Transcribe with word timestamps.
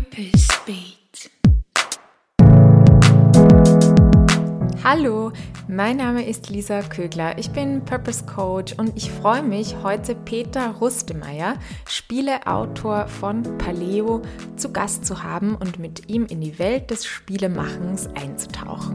Purpose 0.00 0.48
Beat. 0.64 1.30
Hallo, 4.82 5.30
mein 5.68 5.98
Name 5.98 6.26
ist 6.26 6.48
Lisa 6.48 6.80
Kögler. 6.80 7.36
Ich 7.36 7.50
bin 7.50 7.84
Purpose 7.84 8.24
Coach 8.24 8.72
und 8.78 8.96
ich 8.96 9.10
freue 9.10 9.42
mich, 9.42 9.76
heute 9.82 10.14
Peter 10.14 10.70
Rustemeyer, 10.70 11.56
Spieleautor 11.86 13.08
von 13.08 13.42
Paleo, 13.58 14.22
zu 14.56 14.72
Gast 14.72 15.04
zu 15.04 15.22
haben 15.22 15.54
und 15.54 15.78
mit 15.78 16.08
ihm 16.08 16.24
in 16.24 16.40
die 16.40 16.58
Welt 16.58 16.90
des 16.90 17.04
Spielemachens 17.04 18.08
einzutauchen. 18.14 18.94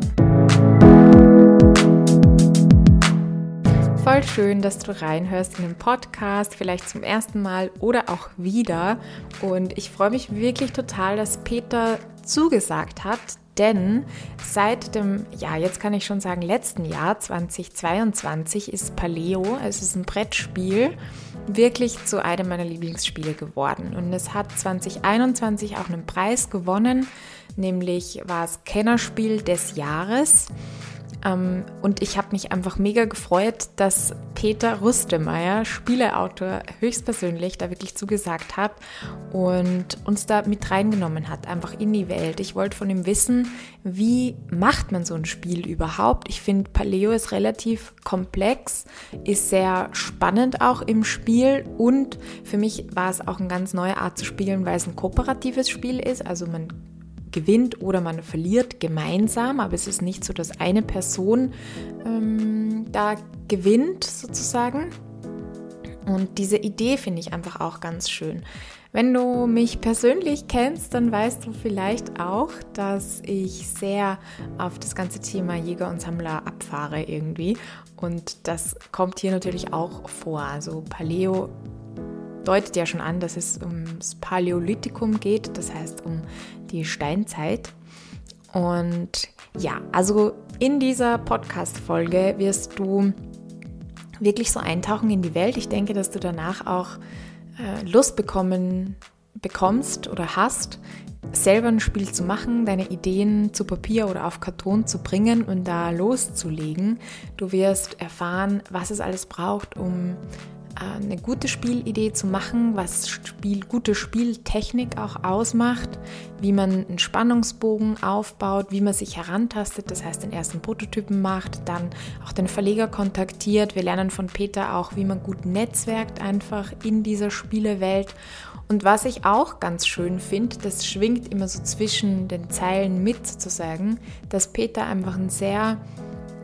Voll 4.05 4.21
schön, 4.21 4.61
dass 4.61 4.77
du 4.77 4.91
reinhörst 5.01 5.57
in 5.57 5.65
den 5.65 5.75
Podcast, 5.79 6.53
vielleicht 6.53 6.87
zum 6.87 7.01
ersten 7.01 7.41
Mal 7.41 7.71
oder 7.79 8.03
auch 8.07 8.29
wieder. 8.37 8.99
Und 9.41 9.75
ich 9.79 9.89
freue 9.89 10.11
mich 10.11 10.35
wirklich 10.35 10.73
total, 10.73 11.17
dass 11.17 11.39
Peter 11.39 11.97
zugesagt 12.23 13.03
hat, 13.03 13.17
denn 13.57 14.05
seit 14.43 14.93
dem, 14.93 15.25
ja, 15.35 15.57
jetzt 15.57 15.79
kann 15.79 15.95
ich 15.95 16.05
schon 16.05 16.21
sagen, 16.21 16.43
letzten 16.43 16.85
Jahr 16.85 17.19
2022 17.19 18.71
ist 18.71 18.95
Paleo, 18.95 19.57
es 19.65 19.81
ist 19.81 19.95
ein 19.95 20.03
Brettspiel, 20.03 20.95
wirklich 21.47 22.05
zu 22.05 22.23
einem 22.23 22.47
meiner 22.47 22.63
Lieblingsspiele 22.63 23.33
geworden. 23.33 23.95
Und 23.97 24.13
es 24.13 24.35
hat 24.35 24.51
2021 24.51 25.77
auch 25.77 25.89
einen 25.89 26.05
Preis 26.05 26.51
gewonnen, 26.51 27.07
nämlich 27.55 28.21
war 28.25 28.45
es 28.45 28.59
Kennerspiel 28.65 29.41
des 29.41 29.75
Jahres. 29.75 30.49
Ähm, 31.23 31.63
und 31.81 32.01
ich 32.01 32.17
habe 32.17 32.29
mich 32.31 32.51
einfach 32.51 32.77
mega 32.77 33.05
gefreut, 33.05 33.69
dass 33.75 34.15
Peter 34.33 34.79
Rustemeyer, 34.79 35.65
Spieleautor, 35.65 36.61
höchstpersönlich 36.79 37.57
da 37.57 37.69
wirklich 37.69 37.95
zugesagt 37.95 38.57
hat 38.57 38.73
und 39.31 39.97
uns 40.05 40.25
da 40.25 40.43
mit 40.45 40.69
reingenommen 40.71 41.29
hat, 41.29 41.47
einfach 41.47 41.79
in 41.79 41.93
die 41.93 42.09
Welt. 42.09 42.39
Ich 42.39 42.55
wollte 42.55 42.77
von 42.77 42.89
ihm 42.89 43.05
wissen, 43.05 43.47
wie 43.83 44.35
macht 44.49 44.91
man 44.91 45.05
so 45.05 45.13
ein 45.15 45.25
Spiel 45.25 45.67
überhaupt? 45.67 46.27
Ich 46.29 46.41
finde, 46.41 46.69
Paleo 46.71 47.11
ist 47.11 47.31
relativ 47.31 47.93
komplex, 48.03 48.85
ist 49.23 49.49
sehr 49.49 49.89
spannend 49.93 50.61
auch 50.61 50.81
im 50.81 51.03
Spiel 51.03 51.65
und 51.77 52.17
für 52.43 52.57
mich 52.57 52.85
war 52.95 53.09
es 53.09 53.25
auch 53.25 53.39
eine 53.39 53.47
ganz 53.47 53.73
neue 53.73 53.97
Art 53.97 54.17
zu 54.17 54.25
spielen, 54.25 54.65
weil 54.65 54.77
es 54.77 54.87
ein 54.87 54.95
kooperatives 54.95 55.69
Spiel 55.69 55.99
ist. 55.99 56.25
Also 56.25 56.47
man 56.47 56.67
gewinnt 57.35 57.81
oder 57.81 57.99
man 58.01 58.23
verliert 58.23 58.79
gemeinsam, 58.79 59.59
aber 59.59 59.73
es 59.73 59.87
ist 59.87 60.01
nicht 60.01 60.23
so, 60.23 60.31
dass 60.33 60.59
eine 60.61 60.81
Person 60.81 61.51
ähm, 62.05 62.85
da 62.91 63.15
gewinnt 63.49 64.05
sozusagen. 64.05 64.89
Und 66.07 66.37
diese 66.37 66.57
Idee 66.57 66.97
finde 66.97 67.19
ich 67.19 67.33
einfach 67.33 67.59
auch 67.59 67.81
ganz 67.81 68.09
schön. 68.09 68.43
Wenn 68.93 69.13
du 69.13 69.45
mich 69.47 69.81
persönlich 69.81 70.47
kennst, 70.47 70.93
dann 70.93 71.11
weißt 71.11 71.45
du 71.45 71.51
vielleicht 71.51 72.17
auch, 72.21 72.51
dass 72.71 73.21
ich 73.25 73.67
sehr 73.67 74.17
auf 74.57 74.79
das 74.79 74.95
ganze 74.95 75.19
Thema 75.19 75.55
Jäger 75.55 75.89
und 75.89 75.99
Sammler 75.99 76.47
abfahre 76.47 77.03
irgendwie. 77.03 77.57
Und 77.97 78.47
das 78.47 78.77
kommt 78.93 79.19
hier 79.19 79.31
natürlich 79.31 79.73
auch 79.73 80.07
vor. 80.07 80.39
Also 80.41 80.85
Paleo 80.89 81.49
deutet 82.47 82.75
ja 82.75 82.85
schon 82.85 83.01
an, 83.01 83.19
dass 83.19 83.37
es 83.37 83.59
ums 83.61 84.15
Paläolithikum 84.15 85.19
geht, 85.19 85.57
das 85.57 85.73
heißt 85.73 86.05
um 86.05 86.21
die 86.71 86.85
Steinzeit. 86.85 87.69
Und 88.53 89.27
ja, 89.57 89.81
also 89.91 90.33
in 90.59 90.79
dieser 90.79 91.17
Podcast-Folge 91.17 92.35
wirst 92.37 92.79
du 92.79 93.13
wirklich 94.19 94.51
so 94.51 94.59
eintauchen 94.59 95.09
in 95.09 95.21
die 95.21 95.35
Welt. 95.35 95.57
Ich 95.57 95.67
denke, 95.67 95.93
dass 95.93 96.09
du 96.09 96.19
danach 96.19 96.65
auch 96.65 96.97
äh, 97.59 97.85
Lust 97.85 98.15
bekommen 98.15 98.95
bekommst 99.41 100.07
oder 100.07 100.35
hast, 100.35 100.79
selber 101.33 101.67
ein 101.67 101.79
Spiel 101.79 102.11
zu 102.11 102.23
machen, 102.23 102.65
deine 102.65 102.89
Ideen 102.89 103.53
zu 103.53 103.65
Papier 103.65 104.09
oder 104.09 104.25
auf 104.25 104.39
Karton 104.39 104.87
zu 104.87 104.99
bringen 104.99 105.43
und 105.43 105.65
da 105.65 105.89
loszulegen. 105.89 106.99
Du 107.37 107.51
wirst 107.51 107.99
erfahren, 107.99 108.63
was 108.69 108.91
es 108.91 109.01
alles 109.01 109.25
braucht, 109.25 109.75
um 109.75 110.15
eine 110.75 111.17
gute 111.17 111.47
Spielidee 111.47 112.11
zu 112.11 112.27
machen, 112.27 112.75
was 112.75 113.07
Spiel, 113.09 113.61
gute 113.61 113.95
Spieltechnik 113.95 114.97
auch 114.97 115.23
ausmacht, 115.23 115.89
wie 116.41 116.51
man 116.51 116.85
einen 116.85 116.99
Spannungsbogen 116.99 118.03
aufbaut, 118.03 118.67
wie 118.71 118.81
man 118.81 118.93
sich 118.93 119.15
herantastet, 119.15 119.89
das 119.89 120.03
heißt 120.03 120.23
den 120.23 120.33
ersten 120.33 120.59
Prototypen 120.59 121.21
macht, 121.21 121.67
dann 121.67 121.89
auch 122.25 122.33
den 122.33 122.47
Verleger 122.47 122.87
kontaktiert. 122.87 123.75
Wir 123.75 123.83
lernen 123.83 124.09
von 124.09 124.27
Peter 124.27 124.75
auch, 124.75 124.95
wie 124.95 125.05
man 125.05 125.23
gut 125.23 125.45
netzwerkt 125.45 126.21
einfach 126.21 126.73
in 126.83 127.03
dieser 127.03 127.31
Spielewelt. 127.31 128.13
Und 128.67 128.83
was 128.83 129.05
ich 129.05 129.25
auch 129.25 129.59
ganz 129.59 129.85
schön 129.85 130.19
finde, 130.19 130.57
das 130.57 130.85
schwingt 130.87 131.31
immer 131.31 131.47
so 131.47 131.61
zwischen 131.61 132.27
den 132.27 132.49
Zeilen 132.49 133.03
mit 133.03 133.27
sozusagen, 133.27 133.99
dass 134.29 134.51
Peter 134.51 134.87
einfach 134.87 135.15
ein 135.15 135.29
sehr 135.29 135.77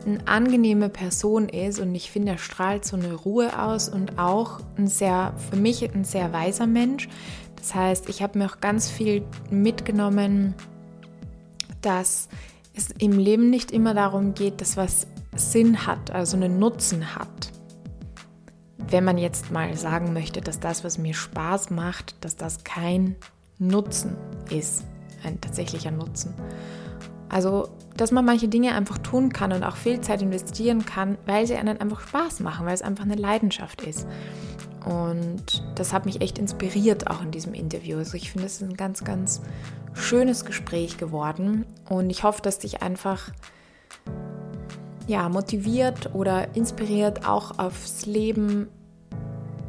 eine 0.06 0.26
angenehme 0.26 0.88
Person 0.88 1.48
ist 1.48 1.80
und 1.80 1.94
ich 1.94 2.10
finde, 2.10 2.32
er 2.32 2.38
strahlt 2.38 2.84
so 2.84 2.96
eine 2.96 3.14
Ruhe 3.14 3.58
aus 3.58 3.88
und 3.88 4.18
auch 4.18 4.60
ein 4.76 4.86
sehr, 4.86 5.34
für 5.50 5.56
mich 5.56 5.82
ein 5.94 6.04
sehr 6.04 6.32
weiser 6.32 6.66
Mensch. 6.66 7.08
Das 7.56 7.74
heißt, 7.74 8.08
ich 8.08 8.22
habe 8.22 8.38
mir 8.38 8.46
auch 8.46 8.60
ganz 8.60 8.90
viel 8.90 9.22
mitgenommen, 9.50 10.54
dass 11.80 12.28
es 12.74 12.90
im 12.90 13.18
Leben 13.18 13.50
nicht 13.50 13.70
immer 13.70 13.94
darum 13.94 14.34
geht, 14.34 14.60
dass 14.60 14.76
was 14.76 15.06
Sinn 15.34 15.86
hat, 15.86 16.10
also 16.10 16.36
einen 16.36 16.58
Nutzen 16.58 17.14
hat. 17.14 17.52
Wenn 18.78 19.04
man 19.04 19.16
jetzt 19.16 19.50
mal 19.50 19.76
sagen 19.76 20.12
möchte, 20.12 20.40
dass 20.40 20.60
das, 20.60 20.84
was 20.84 20.98
mir 20.98 21.14
Spaß 21.14 21.70
macht, 21.70 22.24
dass 22.24 22.36
das 22.36 22.64
kein 22.64 23.16
Nutzen 23.58 24.16
ist, 24.50 24.84
ein 25.24 25.40
tatsächlicher 25.40 25.90
Nutzen. 25.90 26.34
Also, 27.32 27.70
dass 27.96 28.12
man 28.12 28.26
manche 28.26 28.46
Dinge 28.46 28.74
einfach 28.74 28.98
tun 28.98 29.32
kann 29.32 29.52
und 29.52 29.64
auch 29.64 29.76
viel 29.76 30.02
Zeit 30.02 30.20
investieren 30.20 30.84
kann, 30.84 31.16
weil 31.24 31.46
sie 31.46 31.56
einem 31.56 31.78
einfach 31.80 32.00
Spaß 32.00 32.40
machen, 32.40 32.66
weil 32.66 32.74
es 32.74 32.82
einfach 32.82 33.04
eine 33.04 33.14
Leidenschaft 33.14 33.80
ist. 33.80 34.06
Und 34.84 35.64
das 35.74 35.94
hat 35.94 36.04
mich 36.04 36.20
echt 36.20 36.38
inspiriert 36.38 37.08
auch 37.08 37.22
in 37.22 37.30
diesem 37.30 37.54
Interview. 37.54 37.96
Also 37.96 38.18
ich 38.18 38.30
finde, 38.30 38.46
es 38.46 38.60
ist 38.60 38.68
ein 38.68 38.76
ganz, 38.76 39.02
ganz 39.02 39.40
schönes 39.94 40.44
Gespräch 40.44 40.98
geworden. 40.98 41.64
Und 41.88 42.10
ich 42.10 42.22
hoffe, 42.22 42.42
dass 42.42 42.58
dich 42.58 42.82
einfach 42.82 43.30
ja, 45.06 45.30
motiviert 45.30 46.14
oder 46.14 46.54
inspiriert, 46.54 47.26
auch 47.26 47.58
aufs 47.58 48.04
Leben 48.04 48.68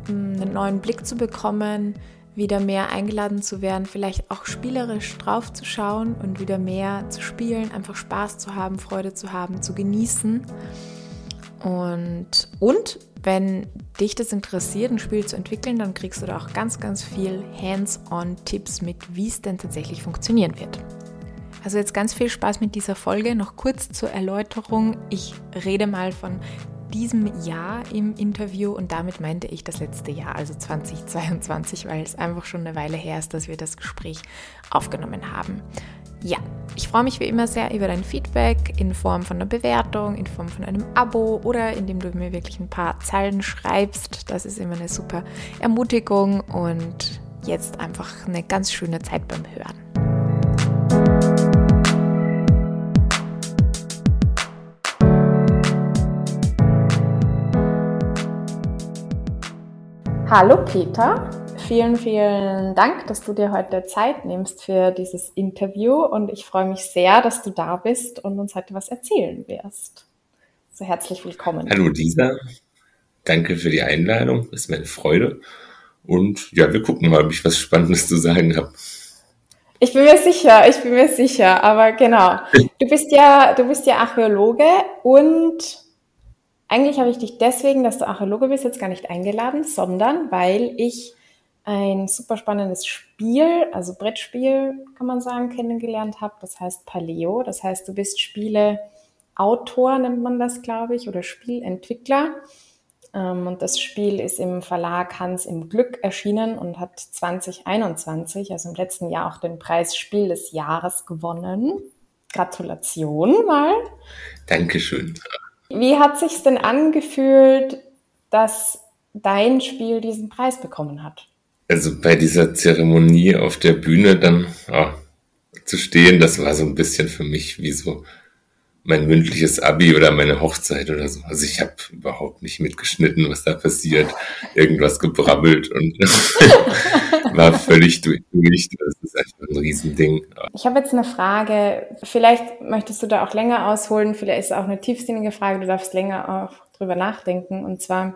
hm, 0.08 0.34
einen 0.42 0.54
neuen 0.54 0.80
Blick 0.82 1.06
zu 1.06 1.16
bekommen, 1.16 1.96
wieder 2.36 2.60
mehr 2.60 2.90
eingeladen 2.90 3.42
zu 3.42 3.62
werden, 3.62 3.86
vielleicht 3.86 4.30
auch 4.32 4.46
spielerisch 4.46 5.18
drauf 5.18 5.54
zu 5.54 5.66
schauen 5.66 6.16
und 6.16 6.40
wieder 6.40 6.58
mehr 6.58 7.10
zu 7.10 7.22
spielen, 7.22 7.72
einfach 7.72 7.96
Spaß 7.96 8.38
zu 8.38 8.56
haben, 8.56 8.80
Freude 8.80 9.14
zu 9.14 9.32
haben, 9.32 9.62
zu 9.62 9.74
genießen. 9.74 10.46
Und, 11.64 12.50
und 12.60 13.00
wenn 13.24 13.68
dich 14.00 14.16
das 14.16 14.34
interessiert, 14.34 14.92
ein 14.92 15.00
Spiel 15.00 15.26
zu 15.26 15.38
entwickeln, 15.38 15.78
dann 15.78 15.94
kriegst 15.94 16.22
du 16.22 16.26
da 16.26 16.38
auch 16.38 16.52
ganz, 16.54 16.80
ganz 16.80 17.04
viel 17.04 17.44
Hands-on-Tipps 17.62 18.82
mit, 18.82 19.16
wie 19.16 19.28
es 19.28 19.42
denn 19.42 19.58
tatsächlich 19.58 20.04
funktionieren 20.04 20.60
wird. 20.60 20.80
Also 21.64 21.78
jetzt 21.78 21.94
ganz 21.94 22.14
viel 22.14 22.30
Spaß 22.30 22.60
mit 22.60 22.76
dieser 22.76 22.96
Folge. 22.96 23.36
Noch 23.36 23.56
kurz 23.56 23.90
zur 23.90 24.10
Erläuterung. 24.10 24.98
Ich 25.10 25.34
rede 25.64 25.88
mal 25.88 26.12
von 26.12 26.42
diesem 26.94 27.44
Jahr 27.44 27.84
im 27.92 28.16
Interview 28.16 28.72
und 28.72 28.92
damit 28.92 29.20
meinte 29.20 29.48
ich 29.48 29.64
das 29.64 29.80
letzte 29.80 30.12
Jahr, 30.12 30.36
also 30.36 30.54
2022, 30.54 31.88
weil 31.88 32.04
es 32.04 32.16
einfach 32.16 32.46
schon 32.46 32.62
eine 32.62 32.76
Weile 32.76 32.98
her 32.98 33.18
ist, 33.20 33.34
dass 33.34 33.48
wir 33.48 33.58
das 33.58 33.78
Gespräch 33.78 34.22
aufgenommen 34.70 35.36
haben. 35.36 35.62
Ja, 36.22 36.38
ich 36.76 36.88
freue 36.88 37.04
mich 37.04 37.20
wie 37.20 37.26
immer 37.26 37.48
sehr 37.48 37.74
über 37.74 37.88
dein 37.88 38.04
Feedback 38.04 38.80
in 38.80 38.94
Form 38.94 39.24
von 39.24 39.38
einer 39.38 39.46
Bewertung, 39.46 40.16
in 40.16 40.28
Form 40.28 40.48
von 40.48 40.64
einem 40.64 40.86
Abo 40.94 41.42
oder 41.44 41.74
indem 41.74 42.00
du 42.00 42.16
mir 42.18 42.32
wirklich 42.32 42.60
ein 42.60 42.70
paar 42.70 43.00
Zeilen 43.02 43.42
schreibst. 43.42 44.30
Das 44.30 44.46
ist 44.46 44.60
immer 44.60 44.76
eine 44.76 44.88
super 44.88 45.24
Ermutigung 45.60 46.40
und 46.42 47.20
jetzt 47.46 47.80
einfach 47.80 48.26
eine 48.26 48.44
ganz 48.44 48.72
schöne 48.72 49.00
Zeit 49.00 49.28
beim 49.28 49.44
Hören. 49.54 49.83
Hallo 60.36 60.66
Peter, 60.66 61.30
vielen, 61.68 61.96
vielen 61.96 62.74
Dank, 62.74 63.06
dass 63.06 63.22
du 63.22 63.34
dir 63.34 63.52
heute 63.52 63.86
Zeit 63.86 64.26
nimmst 64.26 64.64
für 64.64 64.90
dieses 64.90 65.32
Interview 65.36 65.94
und 65.94 66.32
ich 66.32 66.44
freue 66.44 66.66
mich 66.66 66.80
sehr, 66.80 67.22
dass 67.22 67.44
du 67.44 67.52
da 67.52 67.76
bist 67.76 68.18
und 68.18 68.40
uns 68.40 68.56
heute 68.56 68.74
was 68.74 68.88
erzählen 68.90 69.48
wirst. 69.48 70.08
So 70.72 70.86
herzlich 70.86 71.24
willkommen. 71.24 71.70
Hallo 71.70 71.88
Lisa, 71.88 72.32
danke 73.26 73.58
für 73.58 73.70
die 73.70 73.84
Einladung, 73.84 74.50
das 74.50 74.62
ist 74.62 74.72
meine 74.72 74.86
Freude 74.86 75.40
und 76.04 76.52
ja, 76.52 76.74
wir 76.74 76.82
gucken 76.82 77.12
mal, 77.12 77.24
ob 77.24 77.32
ich 77.32 77.46
was 77.46 77.60
Spannendes 77.60 78.08
zu 78.08 78.18
sagen 78.18 78.58
habe. 78.58 78.74
Ich 79.78 79.94
bin 79.94 80.04
mir 80.04 80.18
sicher, 80.18 80.68
ich 80.68 80.78
bin 80.78 80.94
mir 80.96 81.10
sicher, 81.10 81.64
aber 81.64 81.92
genau. 81.92 82.40
Du 82.80 82.90
bist 82.90 83.12
ja, 83.12 83.54
du 83.54 83.66
bist 83.66 83.86
ja 83.86 83.98
Archäologe 83.98 84.66
und 85.04 85.83
eigentlich 86.74 87.00
habe 87.00 87.12
ich 87.12 87.20
dich 87.20 87.38
deswegen, 87.38 87.84
dass 87.84 88.00
du 88.00 88.08
Archäologe 88.08 88.48
bist, 88.48 88.64
jetzt 88.64 88.80
gar 88.80 88.88
nicht 88.90 89.08
eingeladen, 89.08 89.64
sondern 89.64 90.32
weil 90.32 90.74
ich 90.78 91.14
ein 91.66 92.08
super 92.08 92.36
spannendes 92.36 92.88
Spiel, 92.88 93.68
also 93.72 93.94
Brettspiel 93.94 94.84
kann 94.98 95.06
man 95.06 95.22
sagen, 95.22 95.50
kennengelernt 95.50 96.20
habe. 96.20 96.34
Das 96.42 96.60
heißt 96.60 96.88
Paleo. 96.88 97.44
Das 97.44 97.62
heißt, 97.62 97.88
du 97.88 97.94
bist 97.94 98.20
Spieleautor, 98.20 100.00
nennt 100.00 100.24
man 100.24 100.40
das, 100.40 100.64
glaube 100.64 100.96
ich, 100.96 101.08
oder 101.08 101.22
Spielentwickler. 101.22 102.38
Ähm, 103.14 103.46
und 103.46 103.62
das 103.62 103.80
Spiel 103.80 104.20
ist 104.20 104.40
im 104.40 104.64
Verlag 104.64 105.20
Hans 105.20 105.46
im 105.46 105.70
Glück 105.70 106.00
erschienen 106.02 106.58
und 106.58 106.80
hat 106.80 107.00
2021, 107.00 108.52
also 108.52 108.70
im 108.70 108.76
letzten 108.76 109.12
Jahr, 109.12 109.32
auch 109.32 109.38
den 109.38 109.60
Preis 109.60 109.96
Spiel 109.96 110.30
des 110.30 110.52
Jahres 110.54 111.06
gewonnen. 111.06 111.80
Gratulation 112.34 113.46
mal. 113.46 113.76
Dankeschön. 114.48 115.14
Wie 115.74 115.96
hat 115.96 116.20
sich's 116.20 116.44
denn 116.44 116.58
angefühlt, 116.58 117.80
dass 118.30 118.80
dein 119.14 119.60
Spiel 119.60 120.02
diesen 120.02 120.30
Preis 120.30 120.62
bekommen 120.62 121.04
hat? 121.04 121.28
Also 121.68 122.00
bei 122.00 122.16
dieser 122.16 122.54
Zeremonie 122.54 123.36
auf 123.36 123.58
der 123.58 123.74
Bühne 123.74 124.18
dann 124.18 124.48
ja, 124.68 124.94
zu 125.66 125.78
stehen, 125.78 126.20
das 126.20 126.40
war 126.40 126.54
so 126.54 126.64
ein 126.64 126.76
bisschen 126.76 127.08
für 127.08 127.24
mich 127.24 127.60
wie 127.60 127.72
so 127.72 128.04
mein 128.84 129.08
mündliches 129.08 129.60
Abi 129.60 129.96
oder 129.96 130.12
meine 130.12 130.42
Hochzeit 130.42 130.90
oder 130.90 131.08
so. 131.08 131.22
Also 131.24 131.46
ich 131.46 131.62
habe 131.62 131.74
überhaupt 131.92 132.44
nicht 132.44 132.60
mitgeschnitten, 132.60 133.30
was 133.30 133.44
da 133.44 133.54
passiert, 133.54 134.14
irgendwas 134.56 135.00
gebrabbelt 135.00 135.72
und 135.72 135.98
war 137.36 137.54
völlig 137.54 138.02
durch. 138.02 138.22
Das 138.32 138.96
ist 139.02 139.18
einfach 139.18 139.40
ein 139.50 139.58
Riesending. 139.58 140.26
Ich 140.54 140.66
habe 140.66 140.80
jetzt 140.80 140.94
eine 140.94 141.04
Frage. 141.04 141.88
Vielleicht 142.04 142.62
möchtest 142.62 143.04
du 143.04 143.08
da 143.08 143.26
auch 143.26 143.34
länger 143.34 143.68
ausholen. 143.70 144.16
Vielleicht 144.16 144.40
ist 144.40 144.46
es 144.48 144.52
auch 144.52 144.64
eine 144.64 144.80
tiefsinnige 144.80 145.32
Frage. 145.32 145.60
Du 145.60 145.68
darfst 145.68 145.94
länger 145.94 146.50
auch 146.52 146.54
drüber 146.78 146.96
nachdenken. 146.96 147.66
Und 147.66 147.82
zwar, 147.82 148.16